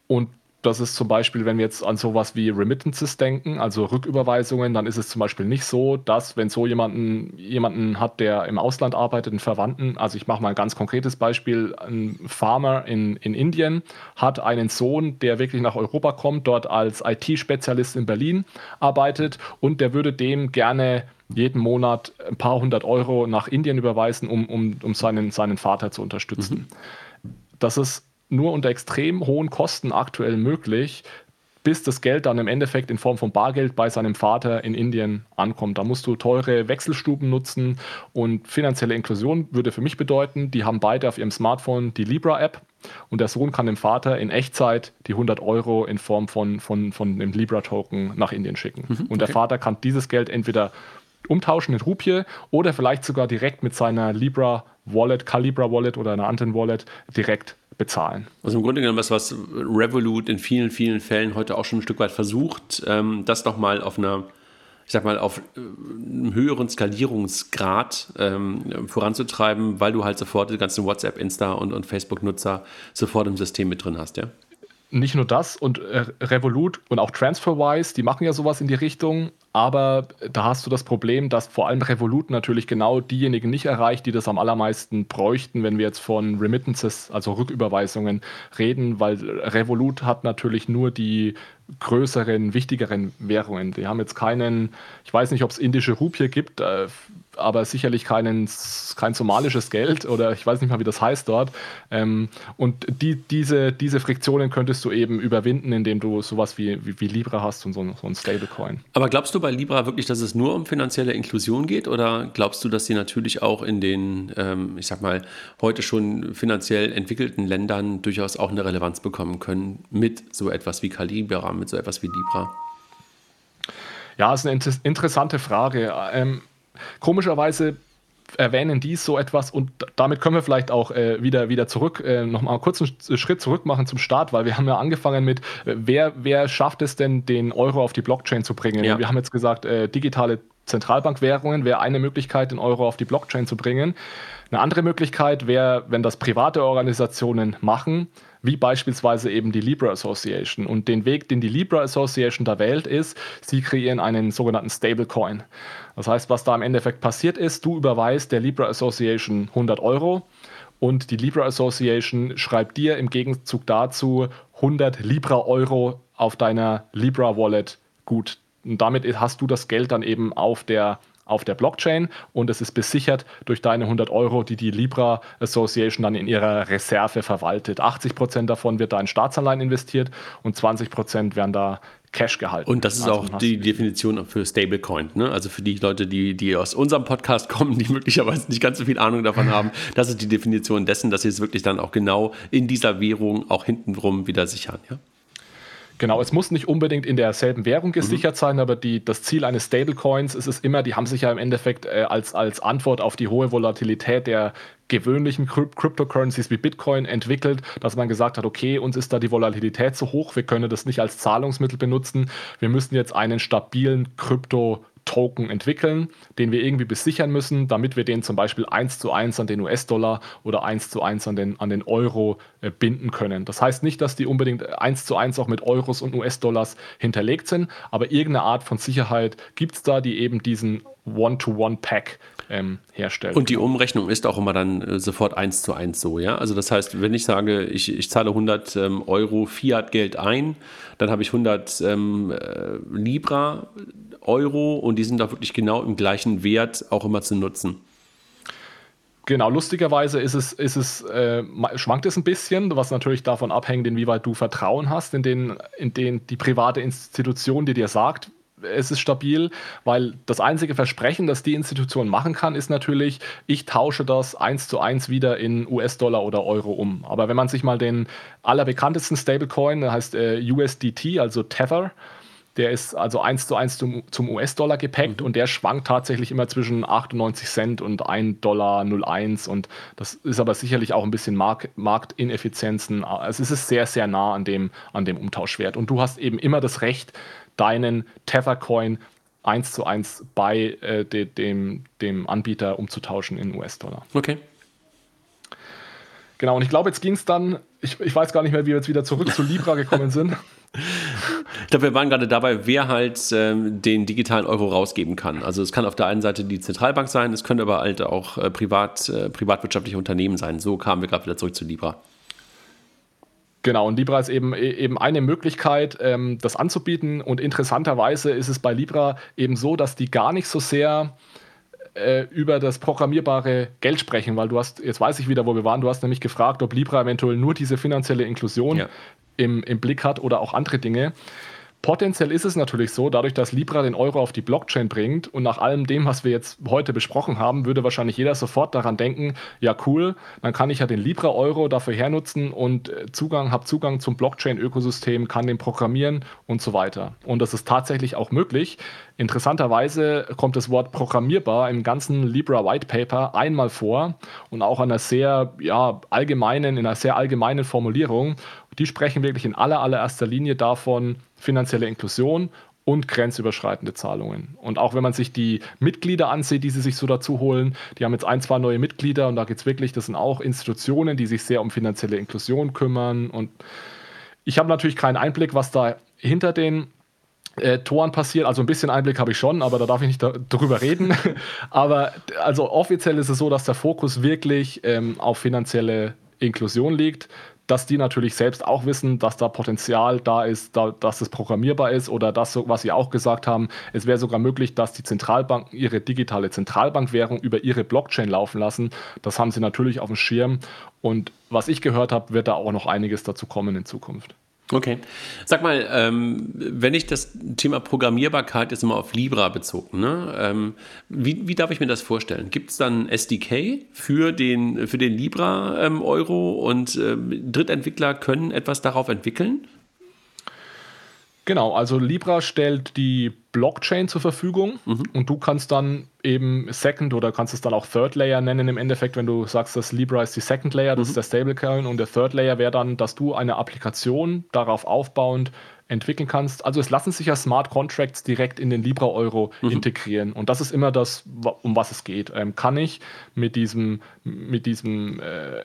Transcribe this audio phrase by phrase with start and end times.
[0.07, 0.29] Und
[0.61, 4.87] das ist zum Beispiel, wenn wir jetzt an sowas wie Remittances denken, also Rücküberweisungen, dann
[4.87, 8.93] ist es zum Beispiel nicht so, dass wenn so jemanden, jemanden hat, der im Ausland
[8.93, 13.33] arbeitet, einen Verwandten, also ich mache mal ein ganz konkretes Beispiel, ein Farmer in, in
[13.33, 13.83] Indien
[14.17, 18.43] hat einen Sohn, der wirklich nach Europa kommt, dort als IT-Spezialist in Berlin
[18.81, 24.27] arbeitet und der würde dem gerne jeden Monat ein paar hundert Euro nach Indien überweisen,
[24.27, 26.67] um, um, um seinen, seinen Vater zu unterstützen.
[27.23, 27.29] Mhm.
[27.59, 31.03] Das ist nur unter extrem hohen Kosten aktuell möglich,
[31.63, 35.25] bis das Geld dann im Endeffekt in Form von Bargeld bei seinem Vater in Indien
[35.35, 35.77] ankommt.
[35.77, 37.77] Da musst du teure Wechselstuben nutzen
[38.13, 42.61] und finanzielle Inklusion würde für mich bedeuten, die haben beide auf ihrem Smartphone die Libra-App
[43.09, 46.93] und der Sohn kann dem Vater in Echtzeit die 100 Euro in Form von, von,
[46.93, 48.85] von dem Libra-Token nach Indien schicken.
[48.87, 49.05] Mhm.
[49.07, 50.71] Und der Vater kann dieses Geld entweder
[51.27, 56.27] umtauschen in Rupie oder vielleicht sogar direkt mit seiner Libra Wallet, Calibra Wallet oder einer
[56.27, 58.27] anderen Wallet direkt bezahlen.
[58.43, 61.81] Also im Grunde genommen das, was Revolut in vielen, vielen Fällen heute auch schon ein
[61.81, 64.25] Stück weit versucht, ähm, das nochmal auf einer
[64.85, 70.57] ich sag mal, auf äh, einem höheren Skalierungsgrad ähm, voranzutreiben, weil du halt sofort die
[70.57, 74.29] ganzen WhatsApp, Insta und, und Facebook-Nutzer sofort im System mit drin hast, ja?
[74.89, 78.73] Nicht nur das und äh, Revolut und auch TransferWise, die machen ja sowas in die
[78.73, 83.65] Richtung, aber da hast du das Problem, dass vor allem Revolut natürlich genau diejenigen nicht
[83.65, 88.21] erreicht, die das am allermeisten bräuchten, wenn wir jetzt von Remittances, also Rücküberweisungen
[88.59, 91.33] reden, weil Revolut hat natürlich nur die
[91.79, 93.71] größeren, wichtigeren Währungen.
[93.71, 94.73] Die haben jetzt keinen,
[95.03, 96.87] ich weiß nicht, ob es indische Rupie gibt, äh,
[97.39, 98.49] aber sicherlich keinen,
[98.95, 101.51] kein somalisches Geld oder ich weiß nicht mal, wie das heißt dort.
[101.91, 106.99] Ähm, und die, diese, diese Friktionen könntest du eben überwinden, indem du sowas wie, wie,
[106.99, 108.81] wie Libra hast und so, so ein Stablecoin.
[108.93, 112.63] Aber glaubst du bei Libra wirklich, dass es nur um finanzielle Inklusion geht oder glaubst
[112.63, 115.21] du, dass sie natürlich auch in den, ähm, ich sag mal,
[115.61, 120.89] heute schon finanziell entwickelten Ländern durchaus auch eine Relevanz bekommen können mit so etwas wie
[120.89, 122.51] Calibra, mit so etwas wie Libra?
[124.19, 125.93] Ja, ist eine interessante Frage.
[126.11, 126.41] Ähm,
[126.99, 127.77] Komischerweise
[128.37, 132.25] erwähnen die so etwas und damit können wir vielleicht auch äh, wieder, wieder zurück, äh,
[132.25, 135.75] nochmal kurz einen Schritt zurück machen zum Start, weil wir haben ja angefangen mit, äh,
[135.75, 138.83] wer, wer schafft es denn, den Euro auf die Blockchain zu bringen?
[138.83, 138.99] Ja.
[138.99, 143.47] Wir haben jetzt gesagt, äh, digitale Zentralbankwährungen wäre eine Möglichkeit, den Euro auf die Blockchain
[143.47, 143.95] zu bringen.
[144.51, 148.07] Eine andere Möglichkeit wäre, wenn das private Organisationen machen,
[148.41, 150.65] wie beispielsweise eben die Libra Association.
[150.65, 155.43] Und den Weg, den die Libra Association da wählt, ist, sie kreieren einen sogenannten Stablecoin.
[155.99, 160.21] Das heißt, was da im Endeffekt passiert ist, du überweist der Libra Association 100 Euro
[160.79, 167.35] und die Libra Association schreibt dir im Gegenzug dazu 100 Libra Euro auf deiner Libra
[167.35, 168.37] Wallet gut.
[168.63, 172.59] Und damit hast du das Geld dann eben auf der auf der Blockchain und es
[172.59, 177.79] ist besichert durch deine 100 Euro, die die Libra Association dann in ihrer Reserve verwaltet.
[177.79, 180.09] 80 Prozent davon wird da in Staatsanleihen investiert
[180.41, 181.81] und 20 Prozent werden da
[182.11, 182.69] Cash gehalten.
[182.69, 185.11] Und das ist also auch die Definition für Stablecoin.
[185.13, 185.29] Ne?
[185.29, 188.85] Also für die Leute, die, die aus unserem Podcast kommen, die möglicherweise nicht ganz so
[188.85, 191.91] viel Ahnung davon haben, das ist die Definition dessen, dass sie es wirklich dann auch
[191.91, 194.79] genau in dieser Währung auch hintenrum wieder sichern.
[194.89, 194.99] Ja?
[195.99, 198.39] Genau, es muss nicht unbedingt in derselben Währung gesichert mhm.
[198.39, 201.37] sein, aber die, das Ziel eines Stablecoins ist es immer, die haben sich ja im
[201.37, 204.53] Endeffekt äh, als, als Antwort auf die hohe Volatilität der
[204.87, 209.95] gewöhnlichen Cryptocurrencies wie Bitcoin entwickelt, dass man gesagt hat, okay, uns ist da die Volatilität
[209.95, 214.85] zu hoch, wir können das nicht als Zahlungsmittel benutzen, wir müssen jetzt einen stabilen Krypto
[215.09, 219.39] Token entwickeln, den wir irgendwie besichern müssen, damit wir den zum Beispiel eins zu eins
[219.39, 223.43] an den US-Dollar oder eins zu eins an den, an den Euro äh, binden können.
[223.43, 227.47] Das heißt nicht, dass die unbedingt eins zu eins auch mit Euros und US-Dollars hinterlegt
[227.47, 232.19] sind, aber irgendeine Art von Sicherheit gibt es da, die eben diesen One-to-One-Pack
[232.51, 233.35] ähm, herstellt.
[233.35, 236.37] Und die Umrechnung ist auch immer dann äh, sofort eins zu eins so, ja?
[236.37, 240.55] Also das heißt, wenn ich sage, ich, ich zahle 100 ähm, Euro Fiat-Geld ein,
[240.99, 243.69] dann habe ich 100 ähm, äh, Libra
[244.29, 247.81] Euro und die sind da wirklich genau im gleichen Wert auch immer zu nutzen.
[249.25, 251.43] Genau, lustigerweise ist es, ist es, äh,
[251.75, 255.93] schwankt es ein bisschen, was natürlich davon abhängt, inwieweit du Vertrauen hast in den, in
[255.93, 258.31] den die private Institution, die dir sagt,
[258.63, 259.51] es ist stabil,
[259.83, 264.67] weil das einzige Versprechen, das die Institution machen kann, ist natürlich, ich tausche das eins
[264.67, 267.05] zu eins wieder in US-Dollar oder Euro um.
[267.05, 268.07] Aber wenn man sich mal den
[268.41, 271.91] allerbekanntesten Stablecoin, der heißt äh, USDT, also Tether,
[272.59, 275.27] der ist also 1 zu 1 zum, zum US-Dollar gepackt mhm.
[275.27, 280.41] und der schwankt tatsächlich immer zwischen 98 Cent und 1 Dollar 01 und das ist
[280.41, 283.05] aber sicherlich auch ein bisschen Mark Marktineffizienzen.
[283.05, 286.37] Also es ist sehr, sehr nah an dem, an dem Umtauschwert und du hast eben
[286.37, 287.13] immer das Recht,
[287.55, 288.99] deinen Tether-Coin
[289.43, 294.05] 1 zu 1 bei äh, de, dem, dem Anbieter umzutauschen in US-Dollar.
[294.13, 294.37] Okay.
[296.39, 298.71] Genau, und ich glaube, jetzt ging es dann, ich, ich weiß gar nicht mehr, wie
[298.71, 300.35] wir jetzt wieder zurück zu Libra gekommen sind.
[300.73, 305.41] Ich glaube, wir waren gerade dabei, wer halt ähm, den digitalen Euro rausgeben kann.
[305.41, 308.37] Also es kann auf der einen Seite die Zentralbank sein, es können aber halt auch
[308.37, 310.59] äh, privat, äh, privatwirtschaftliche Unternehmen sein.
[310.59, 311.97] So kamen wir gerade wieder zurück zu Libra.
[313.63, 317.21] Genau, und Libra ist eben, e, eben eine Möglichkeit, ähm, das anzubieten.
[317.21, 321.17] Und interessanterweise ist es bei Libra eben so, dass die gar nicht so sehr
[321.99, 325.63] äh, über das programmierbare Geld sprechen, weil du hast, jetzt weiß ich wieder, wo wir
[325.63, 328.89] waren, du hast nämlich gefragt, ob Libra eventuell nur diese finanzielle Inklusion ja
[329.39, 331.13] im, im Blick hat oder auch andere Dinge.
[331.81, 335.43] Potenziell ist es natürlich so, dadurch, dass Libra den Euro auf die Blockchain bringt und
[335.43, 339.35] nach allem dem, was wir jetzt heute besprochen haben, würde wahrscheinlich jeder sofort daran denken,
[339.61, 343.63] ja cool, dann kann ich ja den Libra Euro dafür hernutzen und äh, Zugang, habe
[343.63, 347.13] Zugang zum Blockchain-Ökosystem, kann den programmieren und so weiter.
[347.25, 348.77] Und das ist tatsächlich auch möglich.
[349.15, 354.15] Interessanterweise kommt das Wort programmierbar im ganzen Libra White Paper einmal vor
[354.49, 358.35] und auch an einer sehr ja, allgemeinen, in einer sehr allgemeinen Formulierung.
[358.77, 362.49] Die sprechen wirklich in aller, allererster Linie davon, finanzielle Inklusion
[362.85, 364.57] und grenzüberschreitende Zahlungen.
[364.61, 368.05] Und auch wenn man sich die Mitglieder ansieht, die sie sich so dazu holen, die
[368.05, 371.15] haben jetzt ein, zwei neue Mitglieder und da geht es wirklich, das sind auch Institutionen,
[371.15, 373.29] die sich sehr um finanzielle Inklusion kümmern.
[373.29, 373.51] Und
[374.43, 376.87] ich habe natürlich keinen Einblick, was da hinter den
[377.57, 378.47] äh, Toren passiert.
[378.47, 381.13] Also ein bisschen Einblick habe ich schon, aber da darf ich nicht da, drüber reden.
[381.69, 387.29] aber also offiziell ist es so, dass der Fokus wirklich ähm, auf finanzielle Inklusion liegt
[387.69, 391.91] dass die natürlich selbst auch wissen, dass da Potenzial da ist, da, dass es programmierbar
[391.91, 395.77] ist oder das, was sie auch gesagt haben, es wäre sogar möglich, dass die Zentralbanken
[395.77, 398.89] ihre digitale Zentralbankwährung über ihre Blockchain laufen lassen.
[399.21, 400.59] Das haben sie natürlich auf dem Schirm
[401.01, 404.35] und was ich gehört habe, wird da auch noch einiges dazu kommen in Zukunft.
[404.71, 404.99] Okay.
[405.45, 410.35] Sag mal, ähm, wenn ich das Thema Programmierbarkeit jetzt immer auf Libra bezogen, ne?
[410.37, 410.75] Ähm,
[411.09, 412.51] wie, wie, darf ich mir das vorstellen?
[412.51, 418.81] Gibt es dann SDK für den, für den Libra-Euro ähm, und ähm, Drittentwickler können etwas
[418.81, 419.65] darauf entwickeln?
[421.49, 425.01] Genau, also Libra stellt die Blockchain zur Verfügung mhm.
[425.13, 428.77] und du kannst dann eben Second oder kannst es dann auch Third Layer nennen im
[428.77, 431.09] Endeffekt, wenn du sagst, dass Libra ist die Second Layer, das mhm.
[431.09, 435.51] ist der Stablecoin und der Third Layer wäre dann, dass du eine Applikation darauf aufbauend
[435.89, 436.63] entwickeln kannst.
[436.65, 439.71] Also es lassen sich ja Smart Contracts direkt in den Libra-Euro mhm.
[439.71, 440.33] integrieren.
[440.33, 441.23] Und das ist immer das,
[441.63, 442.31] um was es geht.
[442.33, 443.01] Ähm, kann ich
[443.33, 445.63] mit diesem, mit diesem, äh,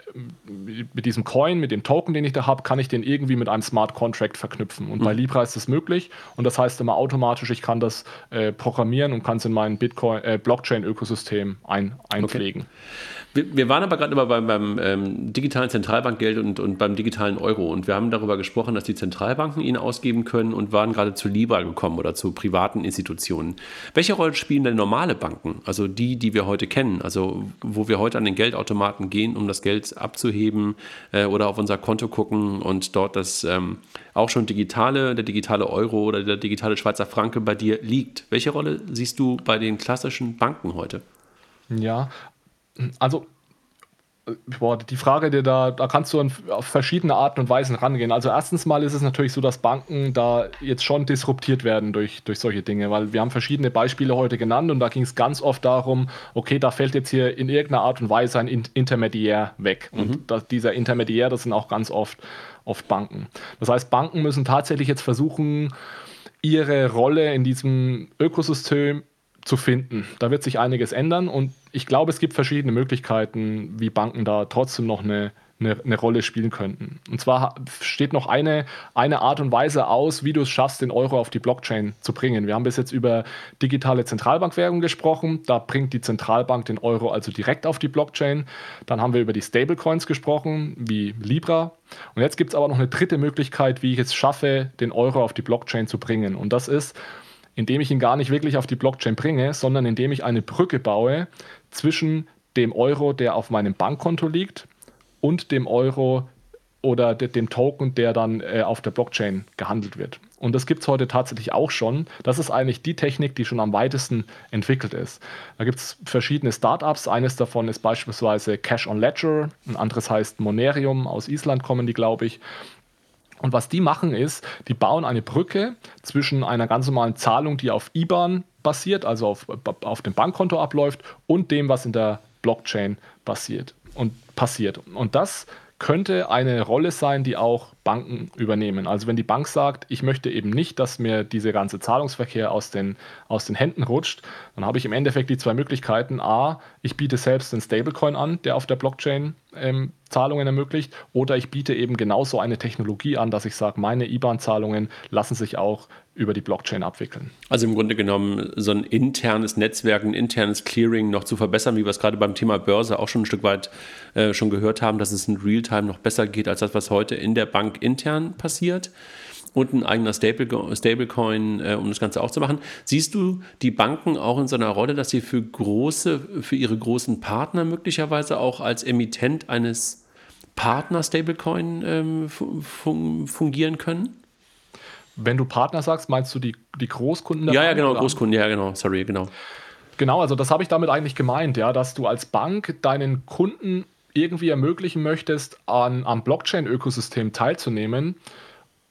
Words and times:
mit 0.94 1.04
diesem 1.04 1.24
Coin, 1.24 1.60
mit 1.60 1.70
dem 1.70 1.82
Token, 1.82 2.14
den 2.14 2.24
ich 2.24 2.32
da 2.32 2.46
habe, 2.46 2.62
kann 2.62 2.78
ich 2.78 2.88
den 2.88 3.02
irgendwie 3.02 3.36
mit 3.36 3.50
einem 3.50 3.62
Smart 3.62 3.94
Contract 3.94 4.38
verknüpfen. 4.38 4.90
Und 4.90 5.00
mhm. 5.00 5.04
bei 5.04 5.12
Libra 5.12 5.42
ist 5.42 5.56
das 5.56 5.68
möglich. 5.68 6.10
Und 6.36 6.44
das 6.44 6.58
heißt 6.58 6.80
immer 6.80 6.96
automatisch, 6.96 7.50
ich 7.50 7.60
kann 7.60 7.78
das 7.78 8.04
äh, 8.30 8.50
programmieren 8.50 9.12
und 9.12 9.22
kann 9.22 9.36
es 9.36 9.44
in 9.44 9.52
mein 9.52 9.76
Bitcoin, 9.76 10.24
äh, 10.24 10.38
Blockchain-Ökosystem 10.42 11.58
ein, 11.64 11.98
einpflegen. 12.08 12.62
Okay. 12.62 12.70
Wir, 13.34 13.56
wir 13.56 13.68
waren 13.68 13.82
aber 13.82 13.96
gerade 13.96 14.12
immer 14.12 14.26
beim, 14.26 14.46
beim 14.46 14.78
ähm, 14.80 15.32
digitalen 15.32 15.68
Zentralbankgeld 15.68 16.38
und, 16.38 16.60
und 16.60 16.78
beim 16.78 16.94
digitalen 16.94 17.36
Euro 17.36 17.66
und 17.72 17.88
wir 17.88 17.96
haben 17.96 18.12
darüber 18.12 18.36
gesprochen, 18.36 18.76
dass 18.76 18.84
die 18.84 18.94
Zentralbanken 18.94 19.60
ihn 19.60 19.76
ausgeben 19.76 20.24
können 20.24 20.54
und 20.54 20.70
waren 20.70 20.92
gerade 20.92 21.14
zu 21.14 21.28
Libra 21.28 21.62
gekommen 21.62 21.98
oder 21.98 22.14
zu 22.14 22.30
privaten 22.30 22.84
Institutionen. 22.84 23.56
Welche 23.92 24.12
Rolle 24.12 24.34
spielen 24.34 24.62
denn 24.62 24.76
normale 24.76 25.16
Banken, 25.16 25.60
also 25.64 25.88
die, 25.88 26.16
die 26.16 26.32
wir 26.32 26.46
heute 26.46 26.68
kennen, 26.68 27.02
also 27.02 27.50
wo 27.60 27.88
wir 27.88 27.98
heute 27.98 28.18
an 28.18 28.24
den 28.24 28.36
Geldautomaten 28.36 29.10
gehen, 29.10 29.36
um 29.36 29.48
das 29.48 29.62
Geld 29.62 29.98
abzuheben 29.98 30.76
äh, 31.10 31.24
oder 31.24 31.48
auf 31.48 31.58
unser 31.58 31.76
Konto 31.76 32.06
gucken 32.06 32.62
und 32.62 32.94
dort 32.94 33.16
das 33.16 33.42
ähm, 33.42 33.78
auch 34.14 34.28
schon 34.28 34.46
digitale, 34.46 35.16
der 35.16 35.24
digitale 35.24 35.68
Euro 35.68 36.04
oder 36.04 36.22
der 36.22 36.36
digitale 36.36 36.76
Schweizer 36.76 37.04
Franke 37.04 37.40
bei 37.40 37.56
dir 37.56 37.80
liegt. 37.82 38.26
Welche 38.30 38.50
Rolle 38.50 38.80
siehst 38.92 39.18
du 39.18 39.38
bei 39.38 39.58
den 39.58 39.76
klassischen 39.76 40.36
Banken 40.36 40.74
heute? 40.74 41.02
Ja, 41.68 42.10
also 42.98 43.26
boah, 44.58 44.78
die 44.78 44.96
Frage, 44.96 45.30
die 45.30 45.42
da, 45.42 45.70
da 45.70 45.86
kannst 45.86 46.12
du 46.12 46.20
auf 46.20 46.64
verschiedene 46.64 47.14
Arten 47.14 47.40
und 47.40 47.48
Weisen 47.48 47.76
rangehen. 47.76 48.10
Also 48.10 48.30
erstens 48.30 48.64
mal 48.64 48.82
ist 48.82 48.94
es 48.94 49.02
natürlich 49.02 49.32
so, 49.32 49.40
dass 49.40 49.58
Banken 49.58 50.14
da 50.14 50.48
jetzt 50.60 50.82
schon 50.82 51.04
disruptiert 51.06 51.64
werden 51.64 51.92
durch, 51.92 52.22
durch 52.22 52.38
solche 52.38 52.62
Dinge, 52.62 52.90
weil 52.90 53.12
wir 53.12 53.20
haben 53.20 53.30
verschiedene 53.30 53.70
Beispiele 53.70 54.16
heute 54.16 54.38
genannt 54.38 54.70
und 54.70 54.80
da 54.80 54.88
ging 54.88 55.02
es 55.02 55.14
ganz 55.14 55.42
oft 55.42 55.64
darum, 55.64 56.08
okay, 56.32 56.58
da 56.58 56.70
fällt 56.70 56.94
jetzt 56.94 57.10
hier 57.10 57.36
in 57.36 57.48
irgendeiner 57.48 57.82
Art 57.82 58.00
und 58.00 58.08
Weise 58.08 58.38
ein 58.38 58.48
Intermediär 58.48 59.52
weg. 59.58 59.90
Mhm. 59.92 60.00
Und 60.00 60.30
das, 60.30 60.46
dieser 60.48 60.72
Intermediär, 60.72 61.28
das 61.28 61.42
sind 61.42 61.52
auch 61.52 61.68
ganz 61.68 61.90
oft, 61.90 62.18
oft 62.64 62.88
Banken. 62.88 63.26
Das 63.60 63.68
heißt, 63.68 63.90
Banken 63.90 64.22
müssen 64.22 64.44
tatsächlich 64.44 64.88
jetzt 64.88 65.02
versuchen, 65.02 65.74
ihre 66.40 66.90
Rolle 66.90 67.34
in 67.34 67.44
diesem 67.44 68.08
Ökosystem 68.18 69.02
zu 69.44 69.56
finden. 69.56 70.06
Da 70.18 70.30
wird 70.30 70.42
sich 70.42 70.58
einiges 70.58 70.92
ändern 70.92 71.28
und 71.28 71.52
ich 71.72 71.86
glaube, 71.86 72.10
es 72.10 72.18
gibt 72.18 72.34
verschiedene 72.34 72.72
Möglichkeiten, 72.72 73.74
wie 73.78 73.90
Banken 73.90 74.24
da 74.24 74.46
trotzdem 74.46 74.86
noch 74.86 75.02
eine, 75.02 75.32
eine, 75.60 75.76
eine, 75.84 75.98
Rolle 75.98 76.22
spielen 76.22 76.50
könnten. 76.50 77.00
Und 77.10 77.20
zwar 77.20 77.54
steht 77.80 78.12
noch 78.12 78.26
eine, 78.26 78.64
eine 78.94 79.20
Art 79.20 79.40
und 79.40 79.52
Weise 79.52 79.86
aus, 79.86 80.24
wie 80.24 80.32
du 80.32 80.42
es 80.42 80.48
schaffst, 80.48 80.80
den 80.80 80.90
Euro 80.90 81.18
auf 81.18 81.30
die 81.30 81.38
Blockchain 81.38 81.94
zu 82.00 82.12
bringen. 82.12 82.46
Wir 82.46 82.54
haben 82.54 82.62
bis 82.62 82.76
jetzt 82.76 82.92
über 82.92 83.24
digitale 83.60 84.04
Zentralbankwährung 84.04 84.80
gesprochen. 84.80 85.42
Da 85.46 85.58
bringt 85.58 85.92
die 85.92 86.00
Zentralbank 86.00 86.64
den 86.64 86.78
Euro 86.78 87.10
also 87.10 87.30
direkt 87.30 87.66
auf 87.66 87.78
die 87.78 87.88
Blockchain. 87.88 88.46
Dann 88.86 89.00
haben 89.00 89.12
wir 89.12 89.20
über 89.20 89.32
die 89.32 89.42
Stablecoins 89.42 90.06
gesprochen, 90.06 90.74
wie 90.78 91.14
Libra. 91.20 91.72
Und 92.14 92.22
jetzt 92.22 92.36
gibt 92.36 92.50
es 92.50 92.54
aber 92.54 92.68
noch 92.68 92.78
eine 92.78 92.88
dritte 92.88 93.18
Möglichkeit, 93.18 93.82
wie 93.82 93.92
ich 93.92 93.98
es 93.98 94.14
schaffe, 94.14 94.70
den 94.80 94.90
Euro 94.90 95.22
auf 95.22 95.34
die 95.34 95.42
Blockchain 95.42 95.86
zu 95.86 95.98
bringen. 95.98 96.34
Und 96.34 96.52
das 96.52 96.66
ist, 96.66 96.96
indem 97.54 97.80
ich 97.80 97.90
ihn 97.90 97.98
gar 97.98 98.16
nicht 98.16 98.30
wirklich 98.30 98.56
auf 98.56 98.66
die 98.66 98.76
Blockchain 98.76 99.14
bringe, 99.14 99.54
sondern 99.54 99.86
indem 99.86 100.12
ich 100.12 100.24
eine 100.24 100.42
Brücke 100.42 100.78
baue 100.78 101.28
zwischen 101.70 102.28
dem 102.56 102.72
Euro, 102.72 103.12
der 103.12 103.34
auf 103.34 103.50
meinem 103.50 103.74
Bankkonto 103.74 104.28
liegt, 104.28 104.68
und 105.20 105.50
dem 105.50 105.66
Euro 105.66 106.28
oder 106.82 107.14
dem 107.14 107.48
Token, 107.48 107.94
der 107.94 108.12
dann 108.12 108.40
äh, 108.40 108.62
auf 108.62 108.82
der 108.82 108.90
Blockchain 108.90 109.46
gehandelt 109.56 109.96
wird. 109.96 110.20
Und 110.38 110.54
das 110.54 110.66
gibt 110.66 110.82
es 110.82 110.88
heute 110.88 111.08
tatsächlich 111.08 111.52
auch 111.52 111.70
schon. 111.70 112.06
Das 112.22 112.38
ist 112.38 112.50
eigentlich 112.50 112.82
die 112.82 112.94
Technik, 112.94 113.34
die 113.34 113.46
schon 113.46 113.58
am 113.58 113.72
weitesten 113.72 114.24
entwickelt 114.50 114.92
ist. 114.92 115.22
Da 115.56 115.64
gibt 115.64 115.78
es 115.78 115.96
verschiedene 116.04 116.52
Startups. 116.52 117.08
Eines 117.08 117.36
davon 117.36 117.68
ist 117.68 117.78
beispielsweise 117.78 118.58
Cash 118.58 118.86
on 118.86 119.00
Ledger, 119.00 119.48
ein 119.66 119.76
anderes 119.76 120.10
heißt 120.10 120.40
Monerium. 120.40 121.06
Aus 121.06 121.28
Island 121.28 121.62
kommen 121.62 121.86
die, 121.86 121.94
glaube 121.94 122.26
ich. 122.26 122.40
Und 123.44 123.52
was 123.52 123.68
die 123.68 123.82
machen 123.82 124.14
ist, 124.14 124.42
die 124.68 124.72
bauen 124.72 125.04
eine 125.04 125.20
Brücke 125.20 125.76
zwischen 126.00 126.42
einer 126.44 126.66
ganz 126.66 126.86
normalen 126.86 127.14
Zahlung, 127.14 127.58
die 127.58 127.70
auf 127.70 127.90
IBAN 127.92 128.42
basiert, 128.62 129.04
also 129.04 129.26
auf, 129.28 129.46
auf 129.82 130.00
dem 130.00 130.14
Bankkonto 130.14 130.58
abläuft, 130.58 131.02
und 131.26 131.50
dem, 131.50 131.68
was 131.68 131.84
in 131.84 131.92
der 131.92 132.20
Blockchain 132.40 132.96
basiert 133.26 133.74
und 133.94 134.14
passiert. 134.34 134.80
Und 134.94 135.14
das 135.14 135.44
könnte 135.84 136.30
eine 136.30 136.62
Rolle 136.62 136.90
sein, 136.92 137.24
die 137.24 137.36
auch 137.36 137.74
Banken 137.84 138.30
übernehmen. 138.36 138.86
Also 138.86 139.06
wenn 139.06 139.16
die 139.16 139.22
Bank 139.22 139.46
sagt, 139.46 139.84
ich 139.90 140.02
möchte 140.02 140.30
eben 140.30 140.48
nicht, 140.48 140.78
dass 140.78 140.98
mir 140.98 141.24
dieser 141.24 141.52
ganze 141.52 141.78
Zahlungsverkehr 141.78 142.52
aus 142.52 142.70
den, 142.70 142.96
aus 143.28 143.44
den 143.44 143.54
Händen 143.54 143.82
rutscht, 143.82 144.22
dann 144.56 144.64
habe 144.64 144.78
ich 144.78 144.86
im 144.86 144.94
Endeffekt 144.94 145.28
die 145.28 145.36
zwei 145.36 145.52
Möglichkeiten. 145.52 146.20
A, 146.20 146.58
ich 146.80 146.96
biete 146.96 147.18
selbst 147.18 147.52
einen 147.52 147.60
Stablecoin 147.60 148.16
an, 148.16 148.40
der 148.44 148.56
auf 148.56 148.64
der 148.64 148.76
Blockchain 148.76 149.34
ähm, 149.54 149.92
Zahlungen 150.08 150.46
ermöglicht, 150.46 150.94
oder 151.12 151.36
ich 151.36 151.50
biete 151.50 151.74
eben 151.74 151.98
genauso 151.98 152.40
eine 152.40 152.56
Technologie 152.56 153.18
an, 153.18 153.30
dass 153.30 153.44
ich 153.44 153.54
sage, 153.54 153.78
meine 153.78 154.06
IBAN-Zahlungen 154.08 154.88
lassen 155.10 155.34
sich 155.34 155.58
auch 155.58 155.88
über 156.14 156.32
die 156.32 156.40
Blockchain 156.40 156.82
abwickeln. 156.82 157.30
Also 157.48 157.66
im 157.66 157.74
Grunde 157.74 157.96
genommen 157.96 158.52
so 158.56 158.70
ein 158.70 158.84
internes 158.84 159.56
Netzwerk, 159.56 160.04
ein 160.04 160.14
internes 160.14 160.64
Clearing 160.64 161.10
noch 161.10 161.24
zu 161.24 161.36
verbessern, 161.36 161.76
wie 161.76 161.84
wir 161.84 161.90
es 161.90 161.98
gerade 161.98 162.16
beim 162.16 162.34
Thema 162.34 162.58
Börse 162.58 162.98
auch 162.98 163.08
schon 163.08 163.22
ein 163.22 163.26
Stück 163.26 163.42
weit 163.42 163.70
äh, 164.14 164.32
schon 164.32 164.50
gehört 164.50 164.80
haben, 164.80 164.98
dass 164.98 165.10
es 165.10 165.26
in 165.26 165.36
Realtime 165.36 165.82
noch 165.82 165.98
besser 165.98 166.26
geht 166.26 166.46
als 166.46 166.60
das, 166.60 166.72
was 166.72 166.90
heute 166.90 167.16
in 167.16 167.34
der 167.34 167.46
Bank 167.46 167.78
intern 167.80 168.34
passiert. 168.36 168.92
Und 169.54 169.72
ein 169.72 169.84
eigener 169.84 170.12
Stable, 170.12 170.74
Stablecoin, 170.74 171.60
äh, 171.60 171.74
um 171.74 171.88
das 171.88 172.00
Ganze 172.00 172.20
auch 172.22 172.30
zu 172.30 172.40
machen. 172.40 172.58
Siehst 172.84 173.14
du 173.14 173.40
die 173.62 173.70
Banken 173.70 174.16
auch 174.16 174.38
in 174.38 174.48
so 174.48 174.56
einer 174.56 174.68
Rolle, 174.68 174.94
dass 174.94 175.10
sie 175.10 175.20
für 175.20 175.42
große, 175.42 176.42
für 176.42 176.56
ihre 176.56 176.76
großen 176.76 177.20
Partner 177.20 177.64
möglicherweise 177.64 178.38
auch 178.38 178.60
als 178.60 178.82
Emittent 178.82 179.48
eines 179.48 180.04
Partner-Stablecoin 180.56 181.82
ähm, 181.84 182.28
fun 182.28 183.26
fungieren 183.26 183.78
können? 183.78 184.23
Wenn 185.16 185.36
du 185.36 185.44
Partner 185.44 185.82
sagst, 185.82 186.08
meinst 186.08 186.34
du 186.34 186.38
die, 186.38 186.56
die 186.80 186.88
Großkunden? 186.88 187.52
Ja, 187.52 187.64
ja, 187.64 187.72
genau? 187.72 187.94
Großkunden, 187.94 188.32
ja, 188.38 188.48
genau, 188.48 188.74
sorry, 188.74 189.04
genau. 189.04 189.28
Genau, 189.96 190.20
also 190.20 190.34
das 190.34 190.50
habe 190.50 190.62
ich 190.62 190.68
damit 190.68 190.90
eigentlich 190.90 191.14
gemeint, 191.14 191.56
ja, 191.56 191.72
dass 191.72 191.94
du 191.94 192.06
als 192.06 192.26
Bank 192.26 192.76
deinen 192.82 193.26
Kunden 193.26 193.84
irgendwie 194.12 194.48
ermöglichen 194.48 195.02
möchtest, 195.02 195.58
an, 195.66 196.04
am 196.04 196.22
Blockchain-Ökosystem 196.22 197.32
teilzunehmen. 197.32 198.16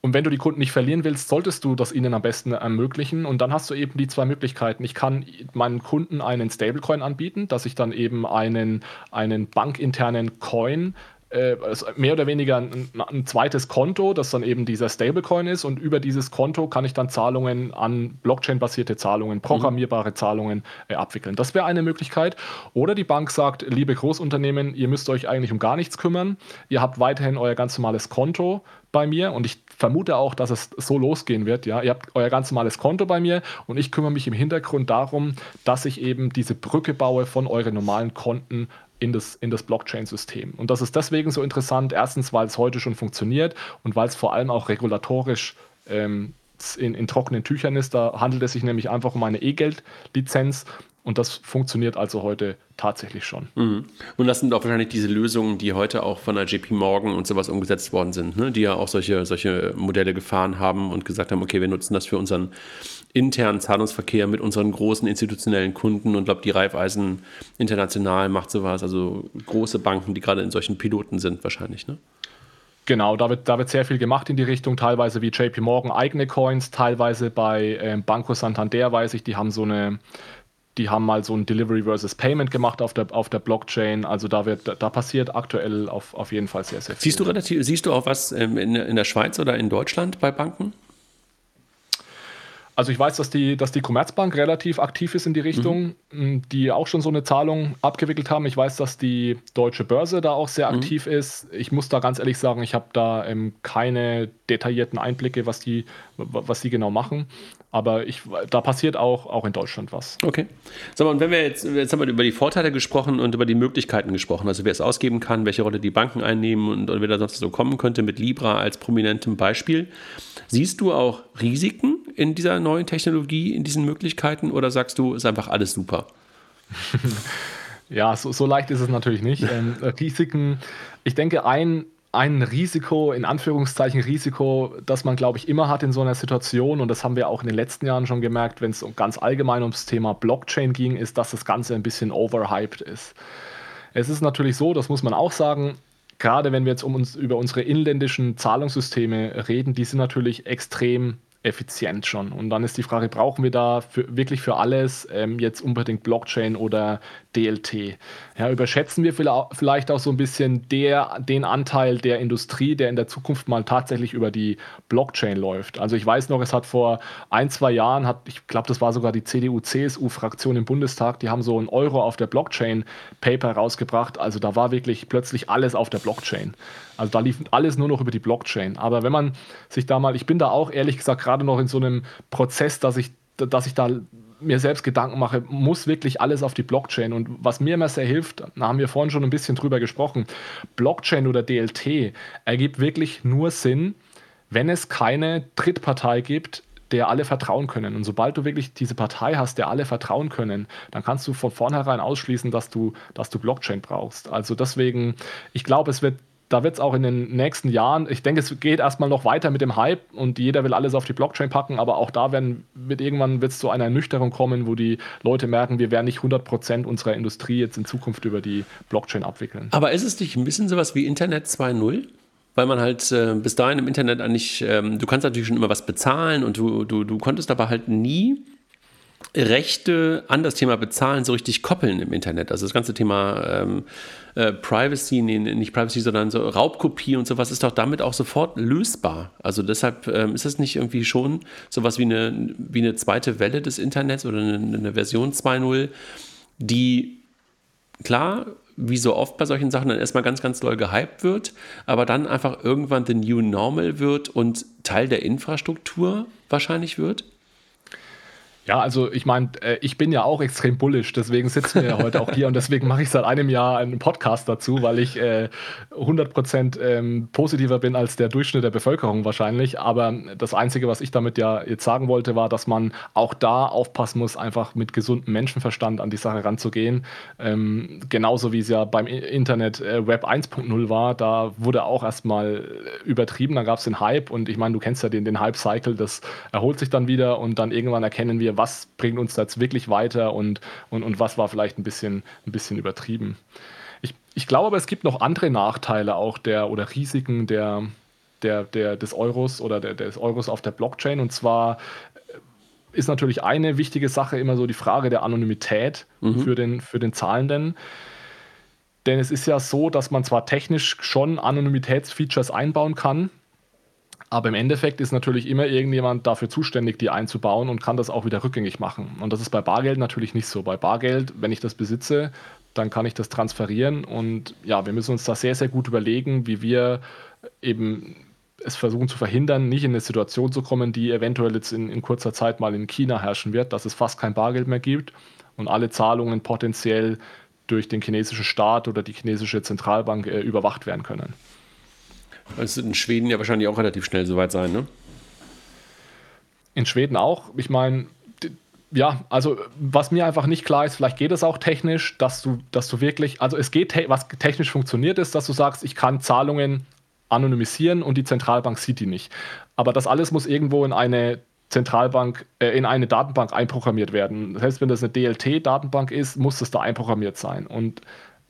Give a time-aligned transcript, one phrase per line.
[0.01, 3.25] Und wenn du die Kunden nicht verlieren willst, solltest du das ihnen am besten ermöglichen.
[3.25, 4.83] Und dann hast du eben die zwei Möglichkeiten.
[4.83, 10.93] Ich kann meinen Kunden einen Stablecoin anbieten, dass ich dann eben einen, einen bankinternen Coin
[11.33, 11.57] äh,
[11.95, 15.99] mehr oder weniger ein, ein, zweites Konto, das dann eben dieser Stablecoin ist und über
[15.99, 20.15] dieses Konto kann ich dann Zahlungen an Blockchain-basierte Zahlungen, programmierbare mhm.
[20.15, 21.35] Zahlungen äh, abwickeln.
[21.35, 22.35] Das wäre eine Möglichkeit.
[22.73, 26.37] Oder die Bank sagt, liebe Großunternehmen, ihr müsst euch eigentlich um gar nichts kümmern.
[26.69, 28.61] Ihr habt weiterhin euer ganz normales Konto
[28.91, 31.65] bei mir und ich vermute auch, dass es so losgehen wird.
[31.65, 34.91] Ja, ihr habt euer ganz normales Konto bei mir und ich kümmere mich im Hintergrund
[34.91, 38.67] darum, dass ich eben diese Brücke baue von euren normalen Konten
[39.03, 40.53] in das, in das Blockchain-System.
[40.55, 41.91] Und das ist deswegen so interessant.
[41.91, 45.55] Erstens, weil es heute schon funktioniert und weil es vor allem auch regulatorisch
[45.87, 46.33] ähm,
[46.77, 47.93] in, in, trockenen Tüchern ist.
[47.93, 50.65] Da handelt es sich nämlich einfach um eine E-Geld-Lizenz
[51.03, 53.49] und das funktioniert also heute tatsächlich schon.
[53.55, 53.85] Mhm.
[54.15, 57.27] Und das sind auch wahrscheinlich diese Lösungen, die heute auch von der JP Morgan und
[57.27, 58.51] sowas umgesetzt worden sind, ne?
[58.51, 62.05] die ja auch solche, solche Modelle gefahren haben und gesagt haben, okay, wir nutzen das
[62.05, 62.53] für unseren
[63.13, 67.19] internen Zahlungsverkehr mit unseren großen institutionellen Kunden und glaube, die Raiffeisen
[67.57, 71.97] International macht sowas, also große Banken, die gerade in solchen Piloten sind wahrscheinlich, ne?
[72.85, 75.89] Genau, da wird, da wird sehr viel gemacht in die Richtung, teilweise wie JP Morgan
[75.89, 79.99] eigene Coins, teilweise bei ähm, Banco Santander weiß ich, die haben so eine,
[80.77, 84.05] die haben mal so ein Delivery versus Payment gemacht auf der, auf der Blockchain.
[84.05, 87.01] Also da wird, da passiert aktuell auf, auf jeden Fall sehr, sehr viel.
[87.03, 90.19] Siehst du relativ, siehst du auch was ähm, in, in der Schweiz oder in Deutschland
[90.19, 90.73] bei Banken?
[92.75, 96.41] Also ich weiß, dass die, dass die Commerzbank relativ aktiv ist in die Richtung, mhm.
[96.51, 98.47] die auch schon so eine Zahlung abgewickelt haben.
[98.47, 100.79] Ich weiß, dass die Deutsche Börse da auch sehr mhm.
[100.79, 101.47] aktiv ist.
[101.51, 105.85] Ich muss da ganz ehrlich sagen, ich habe da ähm, keine detaillierten Einblicke, was die,
[106.17, 107.27] was die genau machen.
[107.73, 108.21] Aber ich,
[108.51, 110.19] da passiert auch, auch in Deutschland was.
[110.21, 110.45] Okay.
[110.93, 113.47] Sag mal, und wenn wir jetzt, jetzt haben wir über die Vorteile gesprochen und über
[113.47, 117.01] die Möglichkeiten gesprochen, also wer es ausgeben kann, welche Rolle die Banken einnehmen und, und
[117.01, 119.87] wer da sonst so kommen könnte mit Libra als prominentem Beispiel.
[120.49, 125.25] Siehst du auch Risiken in dieser neuen Technologie, in diesen Möglichkeiten oder sagst du, ist
[125.25, 126.05] einfach alles super?
[127.89, 129.41] ja, so, so leicht ist es natürlich nicht.
[129.41, 130.59] Ähm, Risiken,
[131.03, 135.91] ich denke, ein ein Risiko, in Anführungszeichen Risiko, das man, glaube ich, immer hat in
[135.91, 138.69] so einer Situation, und das haben wir auch in den letzten Jahren schon gemerkt, wenn
[138.69, 143.15] es ganz allgemein ums Thema Blockchain ging, ist, dass das Ganze ein bisschen overhyped ist.
[143.93, 145.75] Es ist natürlich so, das muss man auch sagen,
[146.19, 151.17] gerade wenn wir jetzt um uns über unsere inländischen Zahlungssysteme reden, die sind natürlich extrem
[151.43, 152.31] effizient schon.
[152.31, 156.01] Und dann ist die Frage, brauchen wir da für, wirklich für alles ähm, jetzt unbedingt
[156.01, 157.01] Blockchain oder
[157.35, 157.97] DLT?
[158.37, 162.95] Ja, überschätzen wir vielleicht auch so ein bisschen der, den Anteil der Industrie, der in
[162.95, 165.79] der Zukunft mal tatsächlich über die Blockchain läuft.
[165.79, 168.93] Also ich weiß noch, es hat vor ein, zwei Jahren, hat, ich glaube, das war
[168.93, 174.17] sogar die CDU-CSU-Fraktion im Bundestag, die haben so ein Euro auf der Blockchain-Paper rausgebracht.
[174.17, 176.55] Also da war wirklich plötzlich alles auf der Blockchain.
[176.97, 178.77] Also da lief alles nur noch über die Blockchain.
[178.77, 179.33] Aber wenn man
[179.69, 182.79] sich da mal, ich bin da auch ehrlich gesagt gerade noch in so einem Prozess,
[182.79, 183.89] dass ich, dass ich da
[184.39, 187.13] mir selbst Gedanken mache, muss wirklich alles auf die Blockchain.
[187.13, 190.25] Und was mir immer sehr hilft, da haben wir vorhin schon ein bisschen drüber gesprochen,
[190.75, 192.13] Blockchain oder DLT
[192.45, 193.95] ergibt wirklich nur Sinn,
[194.49, 197.95] wenn es keine Drittpartei gibt, der alle vertrauen können.
[197.95, 201.49] Und sobald du wirklich diese Partei hast, der alle vertrauen können, dann kannst du von
[201.49, 204.31] vornherein ausschließen, dass du, dass du Blockchain brauchst.
[204.31, 205.15] Also deswegen,
[205.53, 206.19] ich glaube, es wird
[206.53, 209.49] da wird es auch in den nächsten Jahren, ich denke, es geht erstmal noch weiter
[209.49, 212.65] mit dem Hype und jeder will alles auf die Blockchain packen, aber auch da werden,
[212.75, 216.19] wird irgendwann wird es zu einer Ernüchterung kommen, wo die Leute merken, wir werden nicht
[216.19, 219.69] 100% unserer Industrie jetzt in Zukunft über die Blockchain abwickeln.
[219.71, 222.07] Aber ist es nicht ein bisschen sowas wie Internet 2.0?
[222.55, 225.69] weil man halt äh, bis dahin im Internet eigentlich, ähm, du kannst natürlich schon immer
[225.69, 228.43] was bezahlen und du, du, du konntest aber halt nie
[229.35, 232.51] Rechte an das Thema Bezahlen so richtig koppeln im Internet.
[232.51, 233.83] Also das ganze Thema ähm,
[234.35, 238.57] äh, Privacy, nee, nicht Privacy, sondern so Raubkopie und sowas ist doch damit auch sofort
[238.57, 239.31] lösbar.
[239.41, 243.61] Also deshalb ähm, ist das nicht irgendwie schon sowas wie eine, wie eine zweite Welle
[243.61, 245.89] des Internets oder eine, eine Version 2.0,
[246.59, 247.19] die
[248.03, 248.45] klar
[248.75, 251.53] wie so oft bei solchen Sachen dann erstmal ganz, ganz doll gehypt wird,
[251.85, 257.23] aber dann einfach irgendwann the new normal wird und Teil der Infrastruktur wahrscheinlich wird?
[258.65, 261.97] Ja, also ich meine, äh, ich bin ja auch extrem bullish, deswegen sitzen wir ja
[261.97, 265.19] heute auch hier und deswegen mache ich seit einem Jahr einen Podcast dazu, weil ich
[265.19, 265.49] äh,
[265.91, 269.81] 100% ähm, positiver bin als der Durchschnitt der Bevölkerung wahrscheinlich.
[269.81, 273.65] Aber das Einzige, was ich damit ja jetzt sagen wollte, war, dass man auch da
[273.65, 277.03] aufpassen muss, einfach mit gesundem Menschenverstand an die Sache ranzugehen.
[277.39, 282.63] Ähm, genauso wie es ja beim Internet äh, Web 1.0 war, da wurde auch erstmal
[283.03, 285.95] übertrieben, dann gab es den Hype und ich meine, du kennst ja den, den Hype-Cycle,
[285.95, 286.21] das
[286.53, 289.89] erholt sich dann wieder und dann irgendwann erkennen wir, was bringt uns da jetzt wirklich
[289.89, 293.37] weiter und, und, und was war vielleicht ein bisschen, ein bisschen übertrieben.
[294.01, 297.83] Ich, ich glaube aber, es gibt noch andere Nachteile auch der oder Risiken der,
[298.41, 301.19] der, der, des Euros oder der, des Euros auf der Blockchain.
[301.19, 301.77] Und zwar
[302.91, 306.39] ist natürlich eine wichtige Sache immer so die Frage der Anonymität mhm.
[306.41, 307.75] für, den, für den Zahlenden
[309.05, 313.29] Denn es ist ja so, dass man zwar technisch schon Anonymitätsfeatures einbauen kann,
[314.33, 318.25] aber im Endeffekt ist natürlich immer irgendjemand dafür zuständig, die einzubauen und kann das auch
[318.25, 319.17] wieder rückgängig machen.
[319.21, 320.63] Und das ist bei Bargeld natürlich nicht so.
[320.63, 322.31] Bei Bargeld, wenn ich das besitze,
[322.73, 324.03] dann kann ich das transferieren.
[324.03, 327.01] Und ja, wir müssen uns da sehr, sehr gut überlegen, wie wir
[327.61, 328.15] eben
[328.65, 332.01] es versuchen zu verhindern, nicht in eine Situation zu kommen, die eventuell jetzt in, in
[332.01, 335.13] kurzer Zeit mal in China herrschen wird, dass es fast kein Bargeld mehr gibt
[335.57, 337.19] und alle Zahlungen potenziell
[337.67, 341.35] durch den chinesischen Staat oder die chinesische Zentralbank äh, überwacht werden können.
[342.57, 344.87] Es wird in Schweden ja wahrscheinlich auch relativ schnell soweit sein, ne?
[346.75, 347.51] In Schweden auch.
[347.55, 348.07] Ich meine,
[348.91, 352.59] ja, also was mir einfach nicht klar ist, vielleicht geht es auch technisch, dass du,
[352.71, 356.21] dass du wirklich, also es geht, was technisch funktioniert ist, dass du sagst, ich kann
[356.21, 356.85] Zahlungen
[357.29, 359.31] anonymisieren und die Zentralbank sieht die nicht.
[359.75, 361.39] Aber das alles muss irgendwo in eine
[361.69, 364.57] Zentralbank, äh, in eine Datenbank einprogrammiert werden.
[364.59, 367.65] Selbst wenn das eine DLT-Datenbank ist, muss das da einprogrammiert sein.
[367.65, 368.01] Und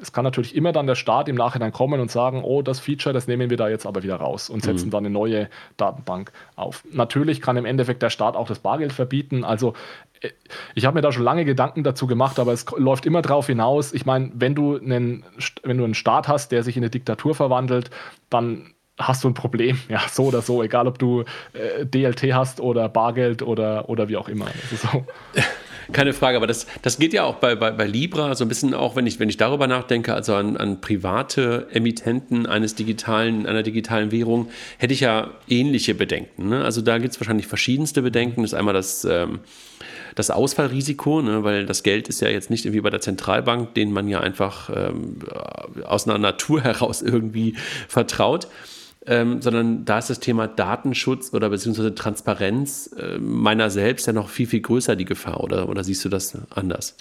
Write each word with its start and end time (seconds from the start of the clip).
es 0.04 0.12
kann 0.12 0.26
natürlich 0.26 0.54
immer 0.54 0.74
dann 0.74 0.86
der 0.86 0.96
Staat 0.96 1.30
im 1.30 1.36
Nachhinein 1.36 1.72
kommen 1.72 2.02
und 2.02 2.12
sagen, 2.12 2.44
oh, 2.44 2.62
das 2.62 2.82
Feature, 2.82 3.14
das 3.14 3.28
nehmen 3.28 3.50
wir 3.50 3.56
da 3.56 3.70
jetzt 3.70 3.86
aber 3.86 4.04
wieder 4.04 4.18
raus 4.18 4.50
und 4.50 4.62
setzen 4.62 4.88
mhm. 4.88 4.92
dann 4.92 5.06
eine 5.06 5.14
neue 5.14 5.50
Datenbank 5.78 6.34
auf. 6.58 6.84
Natürlich 6.92 7.42
kann 7.42 7.56
im 7.56 7.66
Endeffekt 7.66 8.02
der 8.02 8.10
Staat 8.10 8.36
auch 8.36 8.48
das 8.48 8.60
Bargeld 8.60 8.92
verbieten. 8.92 9.46
Also 9.46 9.74
äh, 10.20 10.30
ich 10.76 10.86
habe 10.86 10.96
mir 10.96 11.02
da 11.02 11.14
schon 11.14 11.24
lange 11.24 11.46
Gedanken 11.46 11.84
dazu 11.84 12.06
gemacht, 12.06 12.38
aber 12.38 12.52
es 12.52 12.66
läuft 12.76 13.06
immer 13.06 13.22
darauf 13.22 13.48
hinaus. 13.48 13.94
Ich 13.94 14.06
meine, 14.06 14.30
wenn 14.34 14.56
du 14.56 14.78
einen, 14.78 15.24
wenn 15.64 15.78
du 15.78 15.86
einen 15.86 15.96
Staat 15.96 16.28
hast, 16.28 16.52
der 16.52 16.64
sich 16.64 16.76
in 16.76 16.84
eine 16.84 16.90
Diktatur 16.90 17.34
verwandelt, 17.34 17.90
dann 18.30 18.74
hast 19.00 19.24
du 19.24 19.30
ein 19.30 19.34
Problem, 19.34 19.80
ja, 19.88 20.02
so 20.12 20.26
oder 20.26 20.42
so, 20.42 20.62
egal 20.62 20.86
ob 20.86 21.00
du 21.00 21.24
äh, 21.54 21.86
DLT 21.86 22.34
hast 22.34 22.60
oder 22.60 22.90
Bargeld 22.90 23.42
oder, 23.42 23.88
oder 23.88 24.10
wie 24.10 24.18
auch 24.18 24.28
immer. 24.28 24.48
So. 24.70 25.06
Keine 25.92 26.14
Frage, 26.14 26.38
aber 26.38 26.48
das, 26.48 26.68
das 26.82 26.98
geht 26.98 27.14
ja 27.14 27.24
auch 27.24 27.36
bei, 27.36 27.56
bei, 27.56 27.72
bei 27.72 27.86
Libra 27.86 28.36
so 28.36 28.46
ein 28.46 28.48
bisschen 28.48 28.74
auch, 28.74 28.96
wenn 28.96 29.06
ich, 29.06 29.20
wenn 29.20 29.30
ich 29.30 29.38
darüber 29.38 29.68
nachdenke, 29.68 30.14
also 30.14 30.36
an, 30.36 30.58
an 30.58 30.82
private 30.82 31.68
Emittenten 31.72 32.46
eines 32.46 32.76
digitalen, 32.76 33.46
einer 33.46 33.64
digitalen 33.64 34.12
Währung, 34.12 34.50
hätte 34.78 34.94
ich 34.94 35.02
ja 35.02 35.32
ähnliche 35.50 35.96
Bedenken. 35.96 36.50
Ne? 36.50 36.64
Also 36.64 36.82
da 36.82 36.98
gibt 36.98 37.14
es 37.14 37.20
wahrscheinlich 37.20 37.48
verschiedenste 37.48 38.02
Bedenken. 38.02 38.42
Das 38.42 38.54
ist 38.54 38.58
einmal 38.58 38.74
das, 38.74 39.06
ähm, 39.06 39.40
das 40.16 40.32
Ausfallrisiko, 40.32 41.22
ne? 41.22 41.44
weil 41.44 41.66
das 41.66 41.84
Geld 41.84 42.08
ist 42.08 42.22
ja 42.22 42.30
jetzt 42.30 42.50
nicht 42.50 42.66
irgendwie 42.66 42.82
bei 42.82 42.90
der 42.90 43.02
Zentralbank, 43.02 43.74
den 43.74 43.92
man 43.92 44.08
ja 44.08 44.22
einfach 44.22 44.70
ähm, 44.76 45.18
aus 45.84 46.08
einer 46.08 46.18
Natur 46.18 46.62
heraus 46.62 47.02
irgendwie 47.02 47.56
vertraut 47.88 48.48
ähm, 49.06 49.42
sondern 49.42 49.86
da 49.86 50.00
ist 50.00 50.10
das 50.10 50.20
Thema 50.20 50.48
Datenschutz 50.48 51.34
oder 51.34 51.50
beziehungsweise 51.50 51.94
Transparenz 51.96 52.94
äh, 52.98 53.18
meiner 53.18 53.70
selbst 53.70 54.08
ja 54.08 54.14
noch 54.14 54.30
viel, 54.30 54.48
viel 54.48 54.62
größer 54.62 54.96
die 54.96 55.06
Gefahr 55.06 55.42
oder, 55.42 55.70
oder 55.70 55.84
siehst 55.84 56.06
du 56.06 56.10
das 56.10 56.38
anders? 56.50 56.96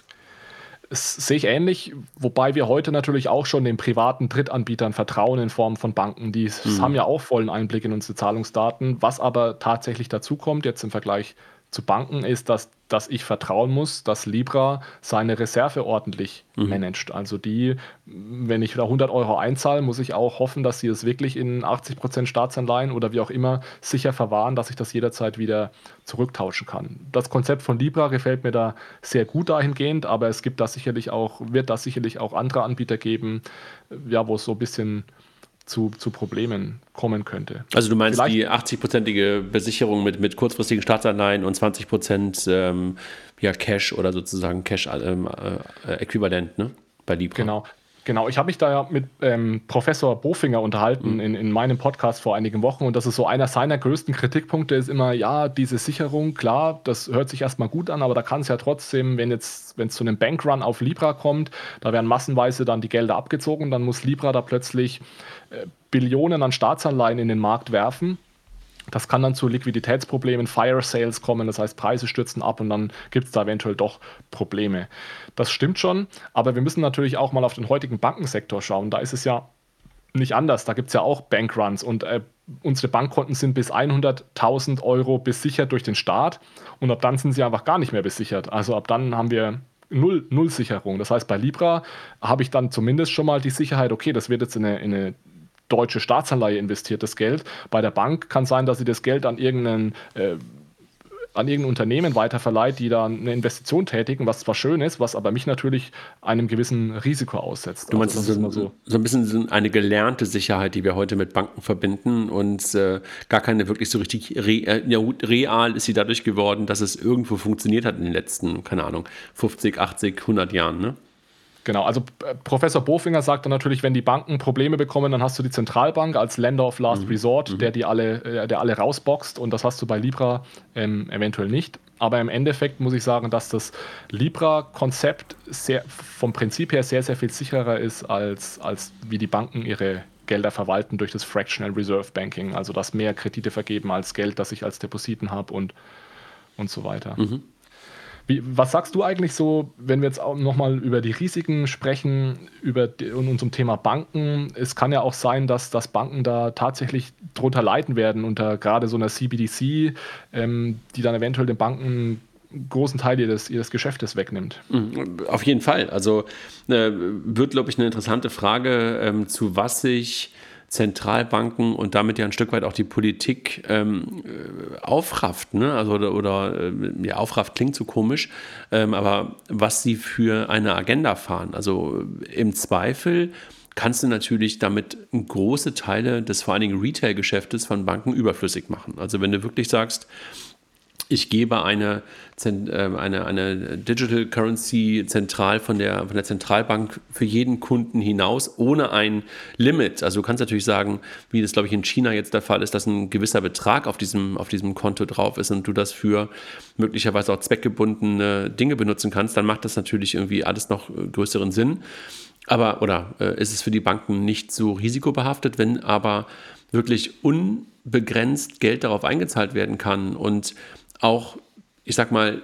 Das 0.92 1.14
sehe 1.14 1.38
ich 1.38 1.44
ähnlich, 1.44 1.94
wobei 2.18 2.54
wir 2.54 2.68
heute 2.68 2.92
natürlich 2.92 3.28
auch 3.28 3.46
schon 3.46 3.64
den 3.64 3.78
privaten 3.78 4.28
Drittanbietern 4.28 4.92
vertrauen 4.92 5.38
in 5.38 5.48
Form 5.48 5.76
von 5.76 5.94
Banken. 5.94 6.32
Die 6.32 6.50
mhm. 6.64 6.82
haben 6.82 6.94
ja 6.94 7.04
auch 7.04 7.22
vollen 7.22 7.48
Einblick 7.48 7.86
in 7.86 7.92
unsere 7.92 8.14
Zahlungsdaten. 8.14 9.00
Was 9.00 9.18
aber 9.18 9.58
tatsächlich 9.58 10.10
dazu 10.10 10.36
kommt, 10.36 10.66
jetzt 10.66 10.84
im 10.84 10.90
Vergleich 10.90 11.34
zu 11.72 11.82
Banken, 11.82 12.24
ist, 12.24 12.48
dass 12.48 12.70
dass 12.92 13.08
ich 13.08 13.24
vertrauen 13.24 13.70
muss, 13.70 14.04
dass 14.04 14.26
Libra 14.26 14.82
seine 15.00 15.38
Reserve 15.38 15.86
ordentlich 15.86 16.44
mhm. 16.56 16.68
managt. 16.68 17.12
Also 17.12 17.38
die, 17.38 17.76
wenn 18.04 18.62
ich 18.62 18.74
da 18.74 18.82
100 18.82 19.10
Euro 19.10 19.36
einzahle, 19.36 19.82
muss 19.82 19.98
ich 19.98 20.14
auch 20.14 20.38
hoffen, 20.38 20.62
dass 20.62 20.80
sie 20.80 20.88
es 20.88 21.04
wirklich 21.04 21.36
in 21.36 21.64
80 21.64 21.96
Prozent 21.96 22.28
Staatsanleihen 22.28 22.92
oder 22.92 23.12
wie 23.12 23.20
auch 23.20 23.30
immer 23.30 23.60
sicher 23.80 24.12
verwahren, 24.12 24.56
dass 24.56 24.70
ich 24.70 24.76
das 24.76 24.92
jederzeit 24.92 25.38
wieder 25.38 25.70
zurücktauschen 26.04 26.66
kann. 26.66 27.00
Das 27.12 27.30
Konzept 27.30 27.62
von 27.62 27.78
Libra 27.78 28.08
gefällt 28.08 28.44
mir 28.44 28.52
da 28.52 28.74
sehr 29.00 29.24
gut 29.24 29.48
dahingehend, 29.48 30.04
aber 30.04 30.28
es 30.28 30.42
gibt 30.42 30.60
da 30.60 30.66
sicherlich 30.66 31.10
auch, 31.10 31.40
wird 31.40 31.70
da 31.70 31.76
sicherlich 31.76 32.20
auch 32.20 32.34
andere 32.34 32.62
Anbieter 32.62 32.98
geben, 32.98 33.42
ja, 34.08 34.26
wo 34.26 34.34
es 34.34 34.44
so 34.44 34.52
ein 34.52 34.58
bisschen 34.58 35.04
zu, 35.66 35.90
zu 35.96 36.10
Problemen 36.10 36.80
kommen 36.92 37.24
könnte. 37.24 37.64
Also 37.74 37.88
du 37.88 37.96
meinst 37.96 38.20
Vielleicht, 38.20 38.34
die 38.34 38.48
80-prozentige 38.48 39.42
Besicherung 39.42 40.02
mit, 40.02 40.20
mit 40.20 40.36
kurzfristigen 40.36 40.82
Staatsanleihen 40.82 41.44
und 41.44 41.54
20 41.54 41.88
Prozent 41.88 42.44
ähm, 42.48 42.96
ja, 43.40 43.52
Cash 43.52 43.92
oder 43.92 44.12
sozusagen 44.12 44.64
Cash-Äquivalent 44.64 46.50
ähm, 46.58 46.64
äh, 46.64 46.68
ne? 46.68 46.70
bei 47.06 47.14
Libra. 47.14 47.36
Genau. 47.36 47.64
Genau, 48.04 48.28
ich 48.28 48.36
habe 48.36 48.46
mich 48.46 48.58
da 48.58 48.70
ja 48.70 48.86
mit 48.90 49.04
ähm, 49.20 49.62
Professor 49.68 50.20
Bofinger 50.20 50.60
unterhalten 50.60 51.14
mhm. 51.14 51.20
in, 51.20 51.34
in 51.36 51.52
meinem 51.52 51.78
Podcast 51.78 52.20
vor 52.20 52.34
einigen 52.34 52.60
Wochen 52.60 52.84
und 52.84 52.96
das 52.96 53.06
ist 53.06 53.14
so 53.14 53.26
einer 53.26 53.46
seiner 53.46 53.78
größten 53.78 54.12
Kritikpunkte 54.12 54.74
ist 54.74 54.88
immer, 54.88 55.12
ja, 55.12 55.48
diese 55.48 55.78
Sicherung, 55.78 56.34
klar, 56.34 56.80
das 56.82 57.08
hört 57.08 57.28
sich 57.28 57.42
erstmal 57.42 57.68
gut 57.68 57.90
an, 57.90 58.02
aber 58.02 58.14
da 58.14 58.22
kann 58.22 58.40
es 58.40 58.48
ja 58.48 58.56
trotzdem, 58.56 59.18
wenn 59.18 59.30
jetzt, 59.30 59.78
wenn 59.78 59.86
es 59.86 59.94
zu 59.94 60.02
einem 60.02 60.16
Bankrun 60.16 60.62
auf 60.62 60.80
Libra 60.80 61.12
kommt, 61.12 61.52
da 61.80 61.92
werden 61.92 62.06
massenweise 62.06 62.64
dann 62.64 62.80
die 62.80 62.88
Gelder 62.88 63.14
abgezogen, 63.14 63.70
dann 63.70 63.82
muss 63.82 64.02
Libra 64.02 64.32
da 64.32 64.42
plötzlich 64.42 65.00
äh, 65.50 65.66
Billionen 65.92 66.42
an 66.42 66.50
Staatsanleihen 66.50 67.20
in 67.20 67.28
den 67.28 67.38
Markt 67.38 67.70
werfen 67.70 68.18
das 68.92 69.08
kann 69.08 69.22
dann 69.22 69.34
zu 69.34 69.48
Liquiditätsproblemen, 69.48 70.46
Fire 70.46 70.82
Sales 70.82 71.20
kommen, 71.20 71.48
das 71.48 71.58
heißt 71.58 71.76
Preise 71.76 72.06
stürzen 72.06 72.42
ab 72.42 72.60
und 72.60 72.70
dann 72.70 72.92
gibt 73.10 73.26
es 73.26 73.32
da 73.32 73.42
eventuell 73.42 73.74
doch 73.74 73.98
Probleme. 74.30 74.88
Das 75.34 75.50
stimmt 75.50 75.80
schon, 75.80 76.06
aber 76.34 76.54
wir 76.54 76.62
müssen 76.62 76.80
natürlich 76.80 77.16
auch 77.16 77.32
mal 77.32 77.42
auf 77.42 77.54
den 77.54 77.68
heutigen 77.68 77.98
Bankensektor 77.98 78.62
schauen. 78.62 78.90
Da 78.90 78.98
ist 78.98 79.12
es 79.12 79.24
ja 79.24 79.48
nicht 80.14 80.34
anders. 80.34 80.64
Da 80.64 80.74
gibt 80.74 80.88
es 80.88 80.94
ja 80.94 81.00
auch 81.00 81.22
Bankruns 81.22 81.82
und 81.82 82.04
äh, 82.04 82.20
unsere 82.62 82.88
Bankkonten 82.88 83.34
sind 83.34 83.54
bis 83.54 83.72
100.000 83.72 84.82
Euro 84.82 85.18
besichert 85.18 85.72
durch 85.72 85.82
den 85.82 85.94
Staat 85.94 86.38
und 86.80 86.90
ab 86.90 87.00
dann 87.00 87.16
sind 87.16 87.32
sie 87.32 87.42
einfach 87.42 87.64
gar 87.64 87.78
nicht 87.78 87.92
mehr 87.92 88.02
besichert. 88.02 88.52
Also 88.52 88.76
ab 88.76 88.88
dann 88.88 89.16
haben 89.16 89.30
wir 89.30 89.60
Null, 89.88 90.26
Null 90.30 90.50
Sicherung. 90.50 90.98
Das 90.98 91.10
heißt, 91.10 91.28
bei 91.28 91.36
Libra 91.36 91.82
habe 92.20 92.42
ich 92.42 92.50
dann 92.50 92.70
zumindest 92.70 93.12
schon 93.12 93.26
mal 93.26 93.40
die 93.40 93.50
Sicherheit, 93.50 93.92
okay, 93.92 94.12
das 94.12 94.28
wird 94.28 94.40
jetzt 94.42 94.56
in 94.56 94.64
eine, 94.64 94.78
in 94.78 94.94
eine 94.94 95.14
deutsche 95.72 96.00
Staatsanleihe 96.00 96.58
investiert, 96.58 97.02
das 97.02 97.16
Geld. 97.16 97.44
Bei 97.70 97.80
der 97.80 97.90
Bank 97.90 98.28
kann 98.28 98.46
sein, 98.46 98.66
dass 98.66 98.78
sie 98.78 98.84
das 98.84 99.02
Geld 99.02 99.26
an 99.26 99.38
irgendeinen 99.38 99.94
äh, 100.14 100.36
an 101.34 101.48
irgendein 101.48 101.70
Unternehmen 101.70 102.14
weiterverleiht, 102.14 102.78
die 102.78 102.88
da 102.88 103.06
eine 103.06 103.32
Investition 103.32 103.86
tätigen, 103.86 104.26
was 104.26 104.40
zwar 104.40 104.54
schön 104.54 104.80
ist, 104.80 105.00
was 105.00 105.16
aber 105.16 105.32
mich 105.32 105.46
natürlich 105.46 105.92
einem 106.20 106.46
gewissen 106.46 106.92
Risiko 106.92 107.38
aussetzt. 107.38 107.92
Du 107.92 107.98
meinst, 107.98 108.16
also, 108.16 108.34
so, 108.34 108.50
so. 108.50 108.72
so, 108.84 108.96
ein 108.98 109.02
bisschen 109.02 109.50
eine 109.50 109.70
gelernte 109.70 110.26
Sicherheit, 110.26 110.74
die 110.74 110.84
wir 110.84 110.94
heute 110.94 111.16
mit 111.16 111.32
Banken 111.32 111.62
verbinden 111.62 112.28
und 112.28 112.74
äh, 112.74 113.00
gar 113.28 113.40
keine 113.40 113.68
wirklich 113.68 113.88
so 113.88 113.98
richtig 113.98 114.36
re, 114.36 114.66
äh, 114.66 114.82
ja, 114.86 114.98
real 115.22 115.76
ist 115.76 115.86
sie 115.86 115.94
dadurch 115.94 116.24
geworden, 116.24 116.66
dass 116.66 116.80
es 116.80 116.96
irgendwo 116.96 117.36
funktioniert 117.36 117.84
hat 117.84 117.96
in 117.96 118.04
den 118.04 118.12
letzten, 118.12 118.62
keine 118.62 118.84
Ahnung, 118.84 119.08
50, 119.34 119.78
80, 119.78 120.20
100 120.20 120.52
Jahren, 120.52 120.80
ne? 120.80 120.96
Genau, 121.64 121.84
also 121.84 122.02
äh, 122.24 122.34
Professor 122.34 122.84
Bofinger 122.84 123.22
sagt 123.22 123.46
dann 123.46 123.50
natürlich, 123.50 123.82
wenn 123.82 123.94
die 123.94 124.02
Banken 124.02 124.38
Probleme 124.38 124.76
bekommen, 124.76 125.12
dann 125.12 125.22
hast 125.22 125.38
du 125.38 125.42
die 125.42 125.50
Zentralbank 125.50 126.16
als 126.16 126.36
Lender 126.36 126.66
of 126.66 126.78
Last 126.78 127.04
mhm. 127.04 127.08
Resort, 127.08 127.52
mhm. 127.52 127.58
der 127.58 127.70
die 127.70 127.84
alle, 127.84 128.24
äh, 128.24 128.48
der 128.48 128.60
alle 128.60 128.76
rausboxt 128.76 129.38
und 129.38 129.50
das 129.50 129.64
hast 129.64 129.80
du 129.80 129.86
bei 129.86 129.98
Libra 129.98 130.44
ähm, 130.74 131.08
eventuell 131.10 131.48
nicht. 131.48 131.78
Aber 131.98 132.20
im 132.20 132.28
Endeffekt 132.28 132.80
muss 132.80 132.94
ich 132.94 133.04
sagen, 133.04 133.30
dass 133.30 133.48
das 133.48 133.70
Libra-Konzept 134.10 135.36
vom 135.86 136.32
Prinzip 136.32 136.72
her 136.72 136.82
sehr, 136.82 137.04
sehr 137.04 137.14
viel 137.14 137.30
sicherer 137.30 137.78
ist, 137.78 138.02
als, 138.02 138.58
als 138.58 138.92
wie 139.08 139.18
die 139.18 139.28
Banken 139.28 139.64
ihre 139.64 140.02
Gelder 140.26 140.50
verwalten 140.50 140.98
durch 140.98 141.12
das 141.12 141.22
Fractional 141.22 141.72
Reserve 141.72 142.08
Banking, 142.12 142.56
also 142.56 142.72
dass 142.72 142.92
mehr 142.92 143.14
Kredite 143.14 143.52
vergeben 143.52 143.92
als 143.92 144.14
Geld, 144.14 144.40
das 144.40 144.50
ich 144.50 144.64
als 144.64 144.80
Depositen 144.80 145.30
habe 145.30 145.52
und, 145.52 145.74
und 146.56 146.70
so 146.70 146.82
weiter. 146.82 147.14
Mhm. 147.16 147.44
Wie, 148.26 148.42
was 148.44 148.72
sagst 148.72 148.94
du 148.94 149.02
eigentlich 149.02 149.34
so, 149.34 149.72
wenn 149.76 150.00
wir 150.00 150.08
jetzt 150.08 150.20
auch 150.20 150.36
nochmal 150.36 150.78
über 150.78 151.00
die 151.00 151.10
Risiken 151.10 151.66
sprechen, 151.66 152.48
über 152.62 152.86
die, 152.86 153.10
und 153.10 153.28
unserem 153.28 153.50
Thema 153.50 153.76
Banken? 153.76 154.48
Es 154.54 154.76
kann 154.76 154.92
ja 154.92 155.00
auch 155.00 155.12
sein, 155.12 155.46
dass, 155.46 155.70
dass 155.70 155.88
Banken 155.88 156.22
da 156.22 156.52
tatsächlich 156.52 157.12
drunter 157.34 157.62
leiden 157.62 157.96
werden, 157.96 158.24
unter 158.24 158.58
gerade 158.58 158.88
so 158.88 158.96
einer 158.96 159.08
CBDC, 159.08 159.94
ähm, 160.32 160.80
die 160.94 161.02
dann 161.02 161.14
eventuell 161.14 161.46
den 161.46 161.56
Banken 161.56 162.20
großen 162.68 162.98
Teil 162.98 163.18
ihres, 163.18 163.50
ihres 163.50 163.70
Geschäftes 163.70 164.16
wegnimmt. 164.16 164.60
Mhm, 164.68 165.26
auf 165.26 165.42
jeden 165.44 165.60
Fall. 165.60 165.90
Also 165.90 166.24
äh, 166.68 166.90
wird, 166.92 167.52
glaube 167.52 167.70
ich, 167.70 167.78
eine 167.78 167.86
interessante 167.86 168.30
Frage, 168.30 169.00
ähm, 169.02 169.28
zu 169.28 169.56
was 169.56 169.80
sich 169.80 170.32
Zentralbanken 170.72 171.74
und 171.74 171.94
damit 171.94 172.18
ja 172.18 172.24
ein 172.24 172.32
Stück 172.32 172.50
weit 172.50 172.64
auch 172.64 172.72
die 172.72 172.82
Politik 172.82 173.62
ähm, 173.68 174.22
äh, 174.24 174.78
aufrafft, 174.80 175.52
ne? 175.52 175.74
Also 175.74 175.92
oder, 175.92 176.14
oder 176.14 176.58
äh, 176.58 176.72
ja, 177.02 177.16
aufrafft 177.16 177.54
klingt 177.54 177.76
so 177.76 177.84
komisch, 177.84 178.30
ähm, 178.70 178.94
aber 178.94 179.36
was 179.50 179.82
sie 179.82 179.96
für 179.96 180.48
eine 180.48 180.74
Agenda 180.74 181.14
fahren. 181.14 181.52
Also 181.52 182.04
im 182.34 182.54
Zweifel 182.54 183.34
kannst 183.74 184.02
du 184.02 184.08
natürlich 184.08 184.60
damit 184.60 184.96
große 185.12 185.74
Teile 185.74 186.22
des 186.22 186.40
vor 186.40 186.54
allen 186.54 186.62
Dingen 186.62 186.80
Retail-Geschäftes 186.80 187.66
von 187.66 187.84
Banken 187.84 188.14
überflüssig 188.14 188.70
machen. 188.70 188.94
Also 188.96 189.20
wenn 189.20 189.30
du 189.30 189.42
wirklich 189.42 189.68
sagst, 189.68 190.06
ich 191.12 191.28
gebe 191.30 191.62
eine, 191.62 192.02
äh, 192.44 192.50
eine, 192.96 193.26
eine 193.26 193.78
Digital 193.78 194.26
Currency 194.26 195.04
zentral 195.06 195.60
von 195.60 195.78
der, 195.78 196.06
von 196.06 196.14
der 196.14 196.24
Zentralbank 196.24 197.00
für 197.10 197.24
jeden 197.24 197.60
Kunden 197.60 198.00
hinaus 198.00 198.58
ohne 198.58 198.90
ein 198.90 199.22
Limit. 199.58 200.02
Also 200.02 200.20
du 200.20 200.26
kannst 200.26 200.40
natürlich 200.40 200.64
sagen, 200.64 201.00
wie 201.30 201.42
das 201.42 201.52
glaube 201.52 201.68
ich 201.68 201.74
in 201.74 201.84
China 201.84 202.12
jetzt 202.12 202.34
der 202.34 202.42
Fall 202.42 202.62
ist, 202.62 202.74
dass 202.74 202.86
ein 202.86 203.10
gewisser 203.10 203.40
Betrag 203.40 203.86
auf 203.86 203.98
diesem, 203.98 204.38
auf 204.38 204.48
diesem 204.48 204.74
Konto 204.74 205.04
drauf 205.04 205.36
ist 205.38 205.50
und 205.50 205.66
du 205.66 205.72
das 205.72 205.92
für 205.92 206.30
möglicherweise 206.76 207.32
auch 207.32 207.40
zweckgebundene 207.40 208.50
Dinge 208.50 208.76
benutzen 208.76 209.10
kannst, 209.10 209.36
dann 209.36 209.46
macht 209.46 209.64
das 209.64 209.76
natürlich 209.76 210.14
irgendwie 210.14 210.44
alles 210.44 210.68
noch 210.68 210.90
größeren 211.12 211.52
Sinn. 211.52 211.80
Aber, 212.46 212.82
oder 212.82 213.14
äh, 213.20 213.40
ist 213.40 213.52
es 213.52 213.62
für 213.62 213.70
die 213.70 213.80
Banken 213.80 214.24
nicht 214.24 214.50
so 214.50 214.72
risikobehaftet, 214.72 215.58
wenn 215.58 215.80
aber 215.84 216.26
wirklich 216.72 217.22
unbegrenzt 217.22 218.58
Geld 218.58 218.82
darauf 218.82 219.04
eingezahlt 219.04 219.54
werden 219.54 219.78
kann 219.78 220.16
und 220.16 220.54
auch, 221.02 221.36
ich 221.84 221.94
sag 221.94 222.12
mal, 222.12 222.42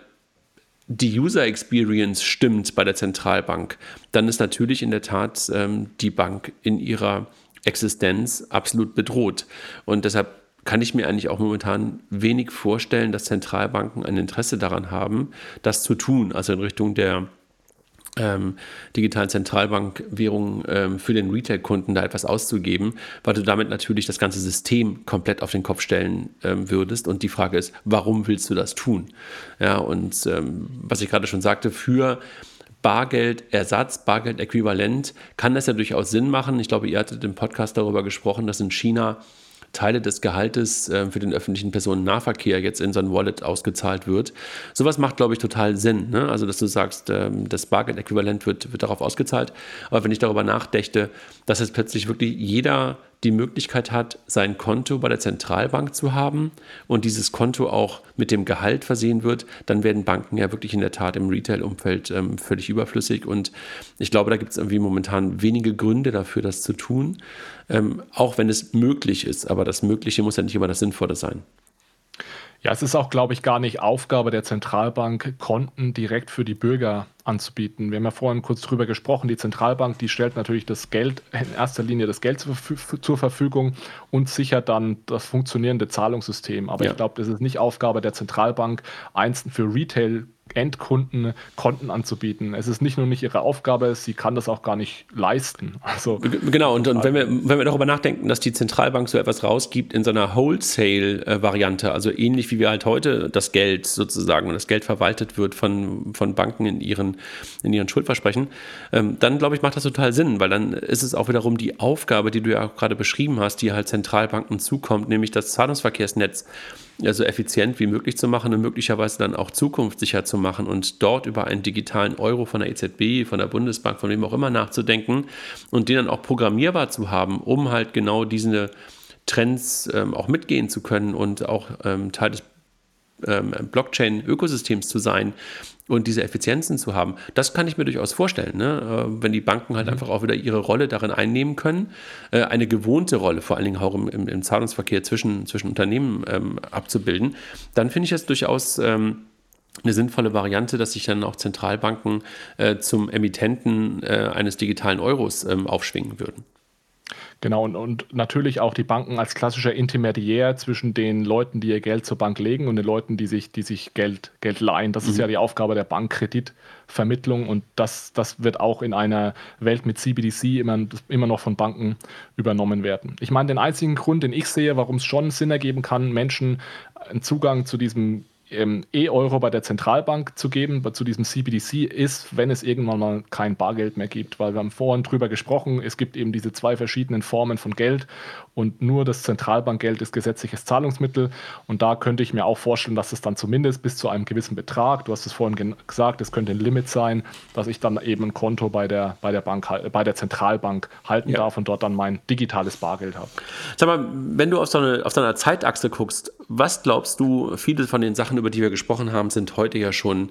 die 0.88 1.18
User 1.18 1.44
Experience 1.44 2.22
stimmt 2.22 2.74
bei 2.74 2.82
der 2.82 2.94
Zentralbank, 2.94 3.78
dann 4.10 4.26
ist 4.26 4.40
natürlich 4.40 4.82
in 4.82 4.90
der 4.90 5.02
Tat 5.02 5.50
ähm, 5.54 5.90
die 6.00 6.10
Bank 6.10 6.52
in 6.62 6.78
ihrer 6.78 7.26
Existenz 7.64 8.46
absolut 8.48 8.94
bedroht. 8.94 9.46
Und 9.84 10.04
deshalb 10.04 10.28
kann 10.64 10.82
ich 10.82 10.94
mir 10.94 11.08
eigentlich 11.08 11.28
auch 11.28 11.38
momentan 11.38 12.00
wenig 12.10 12.50
vorstellen, 12.50 13.12
dass 13.12 13.24
Zentralbanken 13.24 14.04
ein 14.04 14.16
Interesse 14.16 14.58
daran 14.58 14.90
haben, 14.90 15.30
das 15.62 15.82
zu 15.82 15.94
tun, 15.94 16.32
also 16.32 16.52
in 16.52 16.60
Richtung 16.60 16.94
der 16.94 17.28
ähm, 18.18 18.56
digitalen 18.96 19.28
Zentralbankwährungen 19.28 20.64
ähm, 20.68 20.98
für 20.98 21.14
den 21.14 21.30
Retail-Kunden 21.30 21.94
da 21.94 22.04
etwas 22.04 22.24
auszugeben, 22.24 22.94
weil 23.24 23.34
du 23.34 23.42
damit 23.42 23.68
natürlich 23.68 24.06
das 24.06 24.18
ganze 24.18 24.40
System 24.40 25.04
komplett 25.06 25.42
auf 25.42 25.50
den 25.50 25.62
Kopf 25.62 25.80
stellen 25.80 26.30
ähm, 26.42 26.70
würdest. 26.70 27.08
Und 27.08 27.22
die 27.22 27.28
Frage 27.28 27.58
ist, 27.58 27.72
warum 27.84 28.26
willst 28.26 28.48
du 28.50 28.54
das 28.54 28.74
tun? 28.74 29.06
Ja, 29.58 29.78
und 29.78 30.26
ähm, 30.26 30.68
was 30.82 31.00
ich 31.00 31.10
gerade 31.10 31.26
schon 31.26 31.40
sagte, 31.40 31.70
für 31.70 32.20
Bargeldersatz, 32.82 34.04
Bargeldäquivalent 34.04 35.14
kann 35.36 35.54
das 35.54 35.66
ja 35.66 35.72
durchaus 35.72 36.10
Sinn 36.10 36.30
machen. 36.30 36.60
Ich 36.60 36.68
glaube, 36.68 36.88
ihr 36.88 36.98
hattet 36.98 37.24
im 37.24 37.34
Podcast 37.34 37.76
darüber 37.76 38.04
gesprochen, 38.04 38.46
dass 38.46 38.60
in 38.60 38.70
China 38.70 39.18
Teile 39.72 40.00
des 40.00 40.20
Gehaltes 40.20 40.88
äh, 40.88 41.10
für 41.10 41.18
den 41.18 41.32
öffentlichen 41.32 41.70
Personennahverkehr 41.70 42.60
jetzt 42.60 42.80
in 42.80 42.92
so 42.92 43.12
Wallet 43.12 43.42
ausgezahlt 43.42 44.06
wird. 44.06 44.32
Sowas 44.74 44.98
macht, 44.98 45.16
glaube 45.16 45.34
ich, 45.34 45.38
total 45.38 45.76
Sinn. 45.76 46.10
Ne? 46.10 46.28
Also, 46.28 46.46
dass 46.46 46.58
du 46.58 46.66
sagst, 46.66 47.10
ähm, 47.10 47.48
das 47.48 47.66
Bargeld-Äquivalent 47.66 48.46
wird, 48.46 48.72
wird 48.72 48.82
darauf 48.82 49.00
ausgezahlt. 49.00 49.52
Aber 49.90 50.02
wenn 50.04 50.12
ich 50.12 50.18
darüber 50.18 50.42
nachdächte, 50.42 51.10
dass 51.46 51.60
jetzt 51.60 51.74
plötzlich 51.74 52.08
wirklich 52.08 52.34
jeder 52.34 52.98
die 53.24 53.30
Möglichkeit 53.32 53.90
hat, 53.90 54.18
sein 54.26 54.58
Konto 54.58 54.98
bei 54.98 55.08
der 55.08 55.18
Zentralbank 55.18 55.94
zu 55.94 56.14
haben 56.14 56.52
und 56.86 57.04
dieses 57.04 57.32
Konto 57.32 57.68
auch 57.68 58.02
mit 58.16 58.30
dem 58.30 58.44
Gehalt 58.44 58.84
versehen 58.84 59.22
wird, 59.22 59.44
dann 59.66 59.82
werden 59.82 60.04
Banken 60.04 60.36
ja 60.36 60.52
wirklich 60.52 60.72
in 60.72 60.80
der 60.80 60.92
Tat 60.92 61.16
im 61.16 61.28
Retail-Umfeld 61.28 62.10
ähm, 62.10 62.38
völlig 62.38 62.68
überflüssig. 62.68 63.26
Und 63.26 63.50
ich 63.98 64.10
glaube, 64.10 64.30
da 64.30 64.36
gibt 64.36 64.52
es 64.52 64.56
irgendwie 64.56 64.78
momentan 64.78 65.42
wenige 65.42 65.74
Gründe 65.74 66.12
dafür, 66.12 66.42
das 66.42 66.62
zu 66.62 66.72
tun, 66.72 67.18
ähm, 67.68 68.02
auch 68.12 68.38
wenn 68.38 68.48
es 68.48 68.72
möglich 68.72 69.26
ist. 69.26 69.50
Aber 69.50 69.64
das 69.64 69.82
Mögliche 69.82 70.22
muss 70.22 70.36
ja 70.36 70.42
nicht 70.44 70.54
immer 70.54 70.68
das 70.68 70.78
Sinnvolle 70.78 71.16
sein. 71.16 71.42
Ja, 72.60 72.72
es 72.72 72.82
ist 72.82 72.96
auch, 72.96 73.08
glaube 73.08 73.32
ich, 73.34 73.42
gar 73.42 73.60
nicht 73.60 73.80
Aufgabe 73.80 74.32
der 74.32 74.42
Zentralbank, 74.42 75.38
Konten 75.38 75.94
direkt 75.94 76.30
für 76.30 76.44
die 76.44 76.54
Bürger 76.54 77.06
anzubieten. 77.22 77.90
Wir 77.90 77.96
haben 77.96 78.04
ja 78.04 78.10
vorhin 78.10 78.42
kurz 78.42 78.62
drüber 78.62 78.84
gesprochen, 78.84 79.28
die 79.28 79.36
Zentralbank, 79.36 79.98
die 79.98 80.08
stellt 80.08 80.34
natürlich 80.34 80.66
das 80.66 80.90
Geld, 80.90 81.22
in 81.32 81.54
erster 81.54 81.84
Linie 81.84 82.06
das 82.06 82.20
Geld 82.20 82.40
zur, 82.40 83.16
Verfügung 83.16 83.74
und 84.10 84.28
sichert 84.28 84.68
dann 84.68 84.96
das 85.06 85.26
funktionierende 85.26 85.86
Zahlungssystem. 85.86 86.68
Aber 86.68 86.84
ja. 86.84 86.90
ich 86.90 86.96
glaube, 86.96 87.14
das 87.16 87.28
ist 87.28 87.40
nicht 87.40 87.58
Aufgabe 87.58 88.00
der 88.00 88.12
Zentralbank, 88.12 88.82
einzeln 89.14 89.52
für 89.52 89.72
Retail 89.72 90.26
Endkunden 90.56 91.34
Konten 91.56 91.90
anzubieten. 91.90 92.54
Es 92.54 92.68
ist 92.68 92.82
nicht 92.82 92.98
nur 92.98 93.06
nicht 93.06 93.22
ihre 93.22 93.40
Aufgabe, 93.40 93.94
sie 93.94 94.14
kann 94.14 94.34
das 94.34 94.48
auch 94.48 94.62
gar 94.62 94.76
nicht 94.76 95.06
leisten. 95.14 95.76
Also, 95.80 96.18
genau, 96.18 96.74
und, 96.74 96.88
und 96.88 97.04
wenn, 97.04 97.14
wir, 97.14 97.26
wenn 97.28 97.58
wir 97.58 97.64
darüber 97.64 97.86
nachdenken, 97.86 98.28
dass 98.28 98.40
die 98.40 98.52
Zentralbank 98.52 99.08
so 99.08 99.18
etwas 99.18 99.42
rausgibt 99.42 99.92
in 99.92 100.04
so 100.04 100.10
einer 100.10 100.34
Wholesale-Variante, 100.34 101.92
also 101.92 102.10
ähnlich 102.10 102.50
wie 102.50 102.58
wir 102.58 102.68
halt 102.68 102.84
heute 102.84 103.30
das 103.30 103.52
Geld 103.52 103.86
sozusagen, 103.86 104.50
das 104.50 104.66
Geld 104.66 104.84
verwaltet 104.84 105.38
wird 105.38 105.54
von, 105.54 106.14
von 106.14 106.34
Banken 106.34 106.66
in 106.66 106.80
ihren, 106.80 107.16
in 107.62 107.72
ihren 107.72 107.88
Schuldversprechen, 107.88 108.48
ähm, 108.92 109.16
dann 109.18 109.38
glaube 109.38 109.56
ich, 109.56 109.62
macht 109.62 109.76
das 109.76 109.82
total 109.82 110.12
Sinn, 110.12 110.40
weil 110.40 110.48
dann 110.48 110.72
ist 110.72 111.02
es 111.02 111.14
auch 111.14 111.28
wiederum 111.28 111.58
die 111.58 111.80
Aufgabe, 111.80 112.30
die 112.30 112.40
du 112.40 112.50
ja 112.50 112.64
auch 112.64 112.76
gerade 112.76 112.96
beschrieben 112.96 113.40
hast, 113.40 113.62
die 113.62 113.72
halt 113.72 113.88
Zentralbanken 113.88 114.58
zukommt, 114.58 115.08
nämlich 115.08 115.30
das 115.30 115.52
Zahlungsverkehrsnetz 115.52 116.44
ja, 117.00 117.12
so 117.12 117.24
effizient 117.24 117.78
wie 117.78 117.86
möglich 117.86 118.16
zu 118.16 118.26
machen 118.26 118.52
und 118.52 118.60
möglicherweise 118.60 119.18
dann 119.18 119.36
auch 119.36 119.50
zukunftssicher 119.50 120.24
zu 120.24 120.36
machen 120.36 120.66
und 120.66 121.02
dort 121.02 121.26
über 121.26 121.46
einen 121.46 121.62
digitalen 121.62 122.16
Euro 122.16 122.44
von 122.44 122.60
der 122.60 122.70
EZB, 122.70 123.28
von 123.28 123.38
der 123.38 123.46
Bundesbank, 123.46 124.00
von 124.00 124.10
wem 124.10 124.24
auch 124.24 124.32
immer 124.32 124.50
nachzudenken 124.50 125.26
und 125.70 125.88
den 125.88 125.96
dann 125.96 126.10
auch 126.10 126.22
programmierbar 126.22 126.90
zu 126.90 127.10
haben, 127.10 127.38
um 127.38 127.70
halt 127.70 127.92
genau 127.92 128.24
diese 128.24 128.70
Trends 129.26 129.88
ähm, 129.92 130.14
auch 130.14 130.26
mitgehen 130.26 130.68
zu 130.68 130.82
können 130.82 131.14
und 131.14 131.48
auch 131.48 131.68
ähm, 131.84 132.10
Teil 132.10 132.30
des 132.30 132.42
ähm, 133.26 133.52
Blockchain-Ökosystems 133.70 134.88
zu 134.88 134.98
sein, 134.98 135.34
und 135.88 136.06
diese 136.06 136.22
Effizienzen 136.22 136.78
zu 136.78 136.94
haben, 136.94 137.16
das 137.34 137.54
kann 137.54 137.66
ich 137.66 137.76
mir 137.76 137.84
durchaus 137.84 138.12
vorstellen, 138.12 138.56
ne? 138.56 139.06
Äh, 139.08 139.22
wenn 139.22 139.32
die 139.32 139.40
Banken 139.40 139.76
halt 139.76 139.86
mhm. 139.86 139.92
einfach 139.92 140.08
auch 140.08 140.22
wieder 140.22 140.34
ihre 140.34 140.58
Rolle 140.58 140.86
darin 140.86 141.10
einnehmen 141.10 141.56
können, 141.56 141.90
äh, 142.30 142.42
eine 142.42 142.66
gewohnte 142.66 143.16
Rolle, 143.16 143.40
vor 143.40 143.56
allen 143.56 143.64
Dingen 143.64 143.78
auch 143.78 143.94
im, 143.94 144.08
im, 144.08 144.28
im 144.28 144.42
Zahlungsverkehr 144.42 145.02
zwischen, 145.02 145.46
zwischen 145.46 145.68
Unternehmen 145.68 146.24
ähm, 146.28 146.58
abzubilden, 146.70 147.34
dann 147.74 147.90
finde 147.90 148.06
ich 148.06 148.12
es 148.12 148.26
durchaus 148.26 148.78
ähm, 148.78 149.24
eine 149.82 149.92
sinnvolle 149.92 150.32
Variante, 150.32 150.78
dass 150.78 150.92
sich 150.92 151.04
dann 151.04 151.24
auch 151.24 151.36
Zentralbanken 151.36 152.22
äh, 152.56 152.78
zum 152.78 153.08
Emittenten 153.10 154.02
äh, 154.02 154.30
eines 154.34 154.56
digitalen 154.56 155.00
Euros 155.00 155.44
ähm, 155.44 155.66
aufschwingen 155.66 156.20
würden. 156.20 156.44
Genau, 157.40 157.64
und, 157.64 157.76
und 157.76 158.12
natürlich 158.12 158.60
auch 158.60 158.74
die 158.74 158.82
Banken 158.82 159.18
als 159.18 159.34
klassischer 159.34 159.72
Intermediär 159.72 160.56
zwischen 160.56 160.94
den 160.94 161.24
Leuten, 161.24 161.60
die 161.60 161.68
ihr 161.68 161.80
Geld 161.80 162.04
zur 162.04 162.18
Bank 162.18 162.38
legen 162.38 162.68
und 162.68 162.76
den 162.76 162.84
Leuten, 162.84 163.16
die 163.16 163.26
sich, 163.26 163.52
die 163.52 163.62
sich 163.62 163.94
Geld, 163.94 164.32
Geld 164.40 164.60
leihen. 164.60 164.92
Das 164.92 165.04
mhm. 165.04 165.10
ist 165.10 165.18
ja 165.18 165.26
die 165.26 165.36
Aufgabe 165.36 165.74
der 165.74 165.84
Bankkreditvermittlung 165.84 167.48
und 167.48 167.64
das, 167.76 168.12
das 168.12 168.42
wird 168.42 168.60
auch 168.60 168.82
in 168.82 168.92
einer 168.92 169.34
Welt 169.60 169.86
mit 169.86 169.98
CBDC 169.98 170.58
immer, 170.58 170.78
immer 171.08 171.26
noch 171.26 171.40
von 171.40 171.56
Banken 171.56 171.96
übernommen 172.36 172.82
werden. 172.82 173.16
Ich 173.20 173.30
meine, 173.30 173.48
den 173.48 173.58
einzigen 173.58 173.94
Grund, 173.94 174.22
den 174.22 174.32
ich 174.32 174.46
sehe, 174.46 174.76
warum 174.76 174.96
es 174.96 175.04
schon 175.04 175.30
Sinn 175.30 175.50
ergeben 175.50 175.82
kann, 175.82 176.12
Menschen 176.12 176.60
einen 177.08 177.22
Zugang 177.22 177.66
zu 177.66 177.76
diesem 177.76 178.24
ähm, 178.50 178.84
E-Euro 178.92 179.38
bei 179.38 179.50
der 179.50 179.62
Zentralbank 179.62 180.38
zu 180.38 180.50
geben, 180.50 180.82
zu 180.94 181.04
diesem 181.04 181.24
CBDC, 181.24 181.84
ist, 181.84 182.36
wenn 182.36 182.50
es 182.50 182.62
irgendwann 182.62 182.98
mal 182.98 183.24
kein 183.30 183.56
Bargeld 183.56 183.96
mehr 183.96 184.08
gibt. 184.08 184.40
Weil 184.40 184.54
wir 184.54 184.58
haben 184.58 184.70
vorhin 184.70 185.02
drüber 185.02 185.28
gesprochen, 185.28 185.82
es 185.82 185.96
gibt 185.96 186.16
eben 186.16 186.32
diese 186.32 186.52
zwei 186.52 186.76
verschiedenen 186.76 187.22
Formen 187.22 187.58
von 187.58 187.74
Geld 187.74 188.06
und 188.58 188.82
nur 188.82 189.04
das 189.04 189.22
Zentralbankgeld 189.22 190.02
ist 190.02 190.12
gesetzliches 190.12 190.64
Zahlungsmittel. 190.64 191.30
Und 191.68 191.80
da 191.80 191.94
könnte 191.94 192.24
ich 192.24 192.34
mir 192.34 192.44
auch 192.44 192.58
vorstellen, 192.58 192.96
dass 192.96 193.12
es 193.12 193.20
dann 193.20 193.36
zumindest 193.36 193.82
bis 193.82 193.96
zu 193.96 194.08
einem 194.08 194.24
gewissen 194.24 194.56
Betrag, 194.56 195.04
du 195.04 195.12
hast 195.12 195.26
es 195.26 195.32
vorhin 195.32 195.76
gesagt, 195.86 196.20
es 196.20 196.32
könnte 196.32 196.50
ein 196.50 196.58
Limit 196.58 196.88
sein, 196.88 197.22
dass 197.54 197.68
ich 197.68 197.78
dann 197.78 198.00
eben 198.02 198.24
ein 198.24 198.34
Konto 198.34 198.68
bei 198.68 198.88
der, 198.88 199.16
bei 199.20 199.30
der, 199.30 199.42
Bank, 199.42 199.68
bei 199.92 200.02
der 200.02 200.16
Zentralbank 200.16 200.88
halten 201.04 201.28
ja. 201.28 201.36
darf 201.36 201.56
und 201.56 201.68
dort 201.68 201.84
dann 201.84 201.94
mein 201.94 202.18
digitales 202.28 202.76
Bargeld 202.78 203.14
habe. 203.14 203.28
Sag 203.76 203.86
mal, 203.86 204.04
wenn 204.12 204.50
du 204.50 204.60
auf 204.60 204.66
so, 204.66 204.78
eine, 204.78 205.06
auf 205.06 205.12
so 205.12 205.20
einer 205.20 205.36
Zeitachse 205.36 205.88
guckst, 205.88 206.32
was 206.48 206.82
glaubst 206.82 207.20
du, 207.20 207.56
viele 207.56 207.86
von 207.86 208.00
den 208.00 208.16
Sachen, 208.16 208.38
über 208.38 208.50
die 208.50 208.60
wir 208.60 208.70
gesprochen 208.70 209.12
haben, 209.12 209.30
sind 209.30 209.56
heute 209.56 209.78
ja 209.78 209.92
schon 209.92 210.30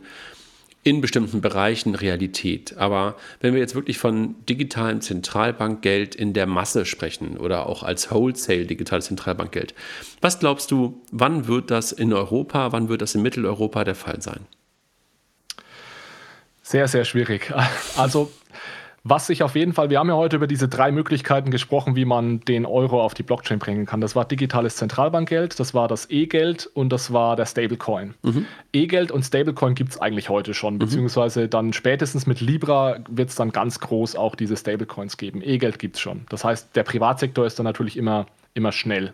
in 0.87 1.01
bestimmten 1.01 1.41
Bereichen 1.41 1.95
Realität. 1.95 2.77
Aber 2.77 3.17
wenn 3.41 3.53
wir 3.53 3.59
jetzt 3.59 3.75
wirklich 3.75 3.97
von 3.97 4.35
digitalem 4.45 5.01
Zentralbankgeld 5.01 6.15
in 6.15 6.31
der 6.31 6.45
Masse 6.45 6.85
sprechen 6.85 7.35
oder 7.35 7.65
auch 7.65 7.83
als 7.83 8.09
Wholesale 8.09 8.65
digitales 8.65 9.07
Zentralbankgeld, 9.07 9.73
was 10.21 10.39
glaubst 10.39 10.71
du, 10.71 11.01
wann 11.11 11.47
wird 11.47 11.71
das 11.71 11.91
in 11.91 12.13
Europa, 12.13 12.71
wann 12.71 12.87
wird 12.87 13.01
das 13.01 13.15
in 13.15 13.21
Mitteleuropa 13.21 13.83
der 13.83 13.95
Fall 13.95 14.21
sein? 14.21 14.47
Sehr, 16.63 16.87
sehr 16.87 17.03
schwierig. 17.03 17.53
Also 17.97 18.31
Was 19.09 19.27
sich 19.27 19.41
auf 19.41 19.55
jeden 19.55 19.71
Fall, 19.71 19.89
wir 19.89 19.99
haben 19.99 20.09
ja 20.09 20.15
heute 20.15 20.35
über 20.35 20.47
diese 20.47 20.67
drei 20.67 20.91
Möglichkeiten 20.91 21.49
gesprochen, 21.49 21.95
wie 21.95 22.03
man 22.03 22.41
den 22.41 22.65
Euro 22.65 23.01
auf 23.01 23.13
die 23.13 23.23
Blockchain 23.23 23.57
bringen 23.57 23.85
kann. 23.85 24.01
Das 24.01 24.17
war 24.17 24.25
digitales 24.25 24.75
Zentralbankgeld, 24.75 25.57
das 25.61 25.73
war 25.73 25.87
das 25.87 26.09
E-Geld 26.09 26.69
und 26.73 26.89
das 26.89 27.13
war 27.13 27.37
der 27.37 27.45
Stablecoin. 27.45 28.15
Mhm. 28.23 28.45
E-Geld 28.73 29.11
und 29.11 29.23
Stablecoin 29.23 29.75
gibt 29.75 29.91
es 29.91 30.01
eigentlich 30.01 30.27
heute 30.27 30.53
schon, 30.53 30.73
mhm. 30.73 30.79
beziehungsweise 30.79 31.47
dann 31.47 31.71
spätestens 31.71 32.27
mit 32.27 32.41
Libra 32.41 32.97
wird 33.09 33.29
es 33.29 33.35
dann 33.35 33.53
ganz 33.53 33.79
groß 33.79 34.17
auch 34.17 34.35
diese 34.35 34.57
Stablecoins 34.57 35.15
geben. 35.15 35.41
E-Geld 35.41 35.79
gibt 35.79 35.95
es 35.95 36.01
schon. 36.01 36.25
Das 36.27 36.43
heißt, 36.43 36.75
der 36.75 36.83
Privatsektor 36.83 37.45
ist 37.45 37.57
dann 37.57 37.63
natürlich 37.63 37.95
immer, 37.95 38.25
immer 38.55 38.73
schnell 38.73 39.13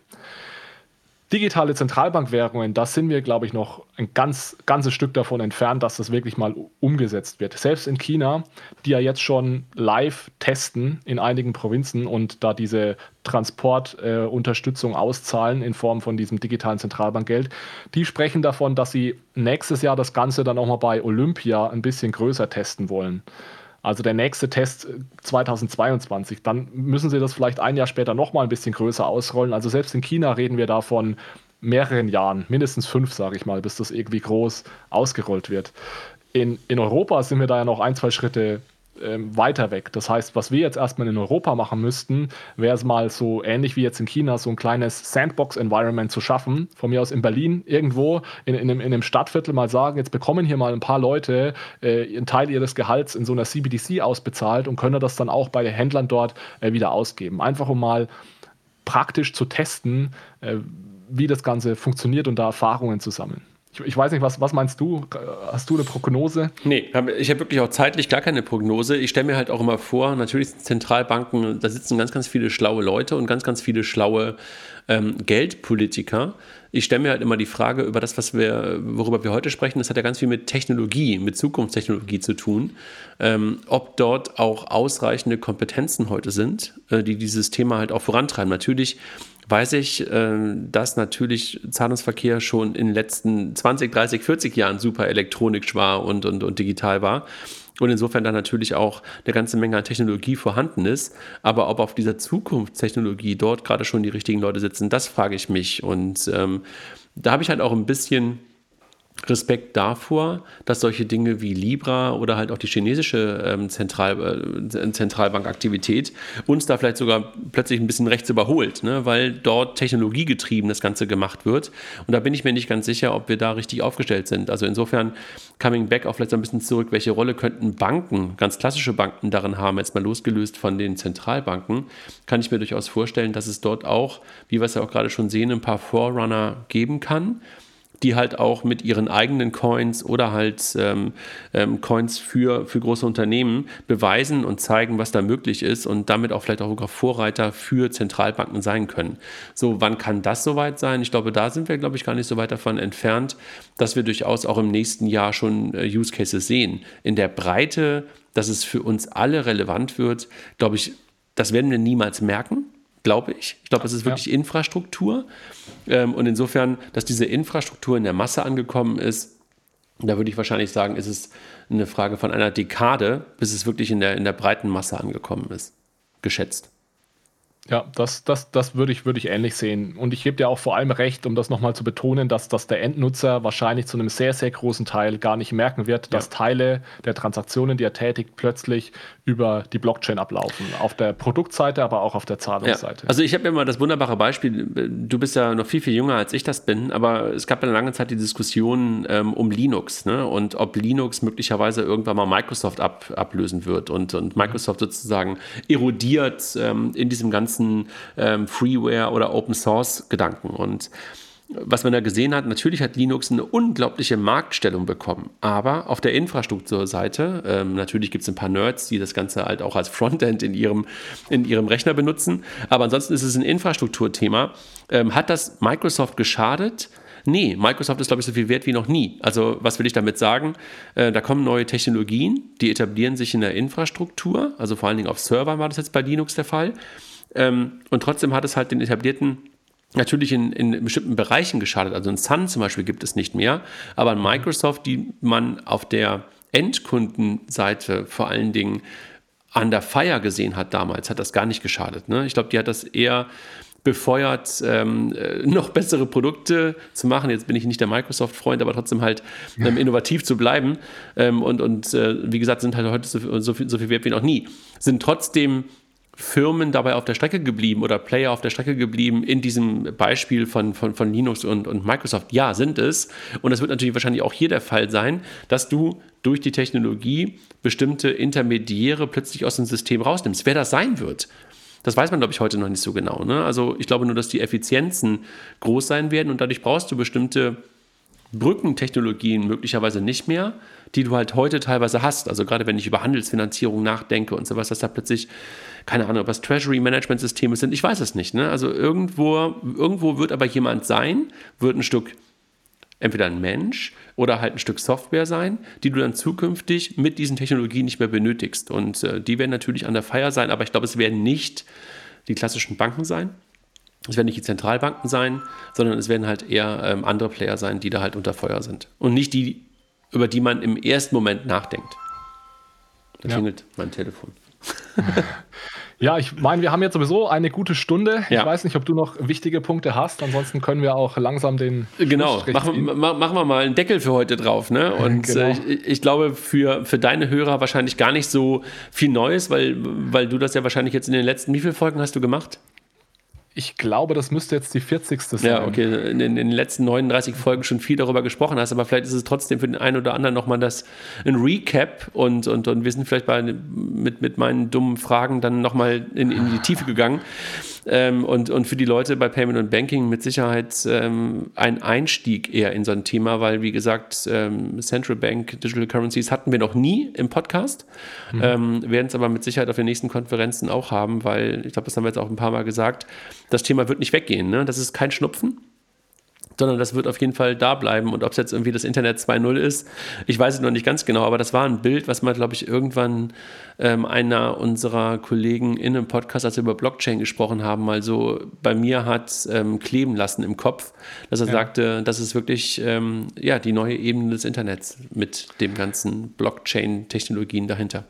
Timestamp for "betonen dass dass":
181.86-182.68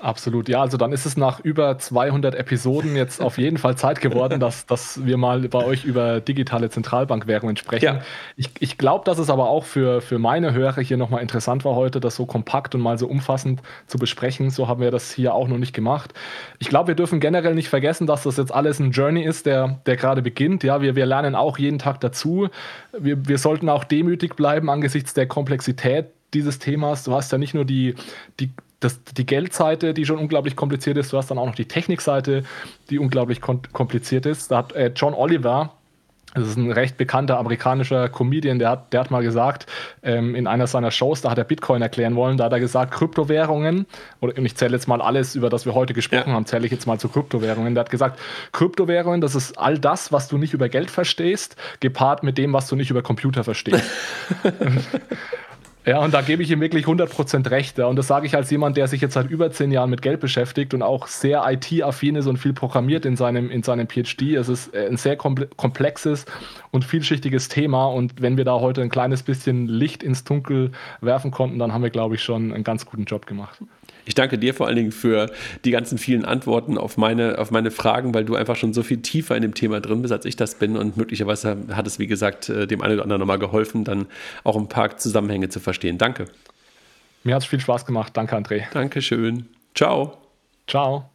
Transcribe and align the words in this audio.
Absolut, 0.00 0.48
ja, 0.48 0.60
also 0.60 0.76
dann 0.76 0.92
ist 0.92 1.06
es 1.06 1.16
nach 1.16 1.40
über 1.40 1.76
200 1.76 2.36
Episoden 2.36 2.94
jetzt 2.94 3.20
auf 3.20 3.36
jeden 3.36 3.58
Fall 3.58 3.76
Zeit 3.76 4.00
geworden, 4.00 4.38
dass, 4.40 4.64
dass 4.64 5.04
wir 5.04 5.16
mal 5.16 5.40
bei 5.48 5.64
euch 5.64 5.84
über 5.84 6.20
digitale 6.20 6.70
Zentralbankwährungen 6.70 7.56
sprechen. 7.56 7.84
Ja. 7.84 8.00
Ich, 8.36 8.50
ich 8.60 8.78
glaube, 8.78 9.04
dass 9.04 9.18
es 9.18 9.28
aber 9.28 9.48
auch 9.48 9.64
für, 9.64 10.00
für 10.00 10.20
meine 10.20 10.52
Hörer 10.52 10.82
hier 10.82 10.96
nochmal 10.96 11.20
interessant 11.20 11.64
war 11.64 11.74
heute, 11.74 11.98
das 11.98 12.14
so 12.14 12.26
kompakt 12.26 12.76
und 12.76 12.80
mal 12.80 12.96
so 12.96 13.08
umfassend 13.08 13.60
zu 13.88 13.98
besprechen. 13.98 14.50
So 14.50 14.68
haben 14.68 14.80
wir 14.80 14.92
das 14.92 15.10
hier 15.10 15.34
auch 15.34 15.48
noch 15.48 15.58
nicht 15.58 15.74
gemacht. 15.74 16.14
Ich 16.60 16.68
glaube, 16.68 16.88
wir 16.88 16.94
dürfen 16.94 17.18
generell 17.18 17.56
nicht 17.56 17.68
vergessen, 17.68 18.06
dass 18.06 18.22
das 18.22 18.36
jetzt 18.36 18.54
alles 18.54 18.78
ein 18.78 18.92
Journey 18.92 19.24
ist, 19.24 19.46
der, 19.46 19.80
der 19.86 19.96
gerade 19.96 20.22
beginnt. 20.22 20.62
Ja, 20.62 20.80
wir, 20.80 20.94
wir 20.94 21.06
lernen 21.06 21.34
auch 21.34 21.58
jeden 21.58 21.80
Tag 21.80 22.00
dazu. 22.00 22.48
Wir, 22.96 23.26
wir 23.26 23.38
sollten 23.38 23.68
auch 23.68 23.82
demütig 23.82 24.36
bleiben 24.36 24.70
angesichts 24.70 25.12
der 25.12 25.26
Komplexität 25.26 26.06
dieses 26.34 26.58
Themas. 26.60 27.04
Du 27.04 27.12
hast 27.14 27.32
ja 27.32 27.38
nicht 27.38 27.54
nur 27.54 27.64
die, 27.64 27.94
die 28.38 28.50
das, 28.80 29.02
die 29.04 29.26
Geldseite, 29.26 29.94
die 29.94 30.06
schon 30.06 30.18
unglaublich 30.18 30.56
kompliziert 30.56 30.96
ist. 30.96 31.12
Du 31.12 31.16
hast 31.16 31.30
dann 31.30 31.38
auch 31.38 31.46
noch 31.46 31.54
die 31.54 31.66
Technikseite, 31.66 32.44
die 32.90 32.98
unglaublich 32.98 33.40
kompliziert 33.40 34.26
ist. 34.26 34.50
Da 34.50 34.58
hat 34.58 34.72
äh, 34.72 34.92
John 34.94 35.14
Oliver, 35.14 35.72
das 36.34 36.48
ist 36.48 36.56
ein 36.56 36.70
recht 36.70 36.96
bekannter 36.96 37.38
amerikanischer 37.38 38.08
Comedian, 38.08 38.58
der 38.58 38.70
hat, 38.70 38.92
der 38.92 39.00
hat 39.00 39.10
mal 39.10 39.22
gesagt, 39.22 39.66
ähm, 40.02 40.34
in 40.34 40.46
einer 40.46 40.66
seiner 40.66 40.90
Shows, 40.90 41.22
da 41.22 41.30
hat 41.30 41.38
er 41.38 41.44
Bitcoin 41.44 41.80
erklären 41.80 42.16
wollen, 42.16 42.36
da 42.36 42.44
hat 42.44 42.52
er 42.52 42.60
gesagt, 42.60 42.92
Kryptowährungen, 42.92 43.86
oder 44.20 44.36
und 44.36 44.44
ich 44.44 44.54
zähle 44.54 44.74
jetzt 44.74 44.86
mal 44.86 45.00
alles, 45.00 45.34
über 45.34 45.48
das 45.48 45.64
wir 45.64 45.74
heute 45.74 45.94
gesprochen 45.94 46.28
ja. 46.28 46.34
haben, 46.34 46.46
zähle 46.46 46.66
ich 46.66 46.72
jetzt 46.72 46.86
mal 46.86 47.00
zu 47.00 47.08
Kryptowährungen. 47.08 47.74
Der 47.74 47.84
hat 47.84 47.90
gesagt, 47.90 48.20
Kryptowährungen, 48.52 49.20
das 49.20 49.34
ist 49.34 49.58
all 49.58 49.78
das, 49.78 50.12
was 50.12 50.28
du 50.28 50.38
nicht 50.38 50.52
über 50.52 50.68
Geld 50.68 50.90
verstehst, 50.90 51.56
gepaart 51.80 52.22
mit 52.22 52.36
dem, 52.36 52.52
was 52.52 52.68
du 52.68 52.76
nicht 52.76 52.90
über 52.90 53.02
Computer 53.02 53.42
verstehst. 53.42 53.84
Ja, 55.86 56.00
und 56.00 56.12
da 56.12 56.20
gebe 56.20 56.42
ich 56.42 56.50
ihm 56.50 56.60
wirklich 56.60 56.84
100% 56.84 57.50
recht. 57.50 57.78
Ja. 57.78 57.86
Und 57.86 57.96
das 57.96 58.06
sage 58.06 58.26
ich 58.26 58.34
als 58.34 58.50
jemand, 58.50 58.76
der 58.76 58.88
sich 58.88 59.00
jetzt 59.00 59.14
seit 59.14 59.30
über 59.30 59.50
zehn 59.50 59.70
Jahren 59.70 59.88
mit 59.88 60.02
Geld 60.02 60.20
beschäftigt 60.20 60.74
und 60.74 60.82
auch 60.82 61.06
sehr 61.06 61.44
IT-affin 61.48 62.16
ist 62.16 62.26
und 62.26 62.36
viel 62.36 62.52
programmiert 62.52 63.06
in 63.06 63.16
seinem, 63.16 63.50
in 63.50 63.62
seinem 63.62 63.88
PhD. 63.88 64.34
Es 64.34 64.48
ist 64.48 64.74
äh, 64.74 64.86
ein 64.86 64.96
sehr 64.96 65.16
komplexes 65.16 66.26
und 66.70 66.84
vielschichtiges 66.84 67.48
Thema. 67.48 67.86
Und 67.86 68.20
wenn 68.20 68.36
wir 68.36 68.44
da 68.44 68.60
heute 68.60 68.82
ein 68.82 68.90
kleines 68.90 69.22
bisschen 69.22 69.66
Licht 69.66 70.02
ins 70.02 70.24
Dunkel 70.24 70.72
werfen 71.00 71.30
konnten, 71.30 71.58
dann 71.58 71.72
haben 71.72 71.82
wir, 71.82 71.90
glaube 71.90 72.16
ich, 72.16 72.22
schon 72.22 72.52
einen 72.52 72.64
ganz 72.64 72.84
guten 72.84 73.04
Job 73.04 73.26
gemacht. 73.26 73.58
Ich 74.08 74.14
danke 74.14 74.38
dir 74.38 74.54
vor 74.54 74.66
allen 74.66 74.76
Dingen 74.76 74.90
für 74.90 75.30
die 75.66 75.70
ganzen 75.70 75.98
vielen 75.98 76.24
Antworten 76.24 76.78
auf 76.78 76.96
meine, 76.96 77.38
auf 77.38 77.50
meine 77.50 77.70
Fragen, 77.70 78.14
weil 78.14 78.24
du 78.24 78.36
einfach 78.36 78.56
schon 78.56 78.72
so 78.72 78.82
viel 78.82 79.02
tiefer 79.02 79.36
in 79.36 79.42
dem 79.42 79.54
Thema 79.54 79.80
drin 79.80 80.00
bist, 80.00 80.12
als 80.12 80.24
ich 80.24 80.34
das 80.34 80.54
bin. 80.54 80.78
Und 80.78 80.96
möglicherweise 80.96 81.58
hat 81.72 81.86
es, 81.86 81.98
wie 81.98 82.06
gesagt, 82.06 82.48
äh, 82.48 82.66
dem 82.66 82.80
einen 82.80 82.94
oder 82.94 83.02
anderen 83.02 83.20
nochmal 83.20 83.38
geholfen, 83.38 83.84
dann 83.84 84.06
auch 84.44 84.56
ein 84.56 84.68
paar 84.68 84.96
Zusammenhänge 84.96 85.50
zu 85.50 85.60
verstehen. 85.60 85.98
Danke. 85.98 86.24
Mir 87.22 87.34
hat 87.34 87.42
es 87.42 87.48
viel 87.48 87.60
Spaß 87.60 87.84
gemacht. 87.84 88.16
Danke, 88.16 88.34
André. 88.34 88.64
Dankeschön. 88.72 89.46
Ciao. 89.74 90.16
Ciao. 90.66 91.10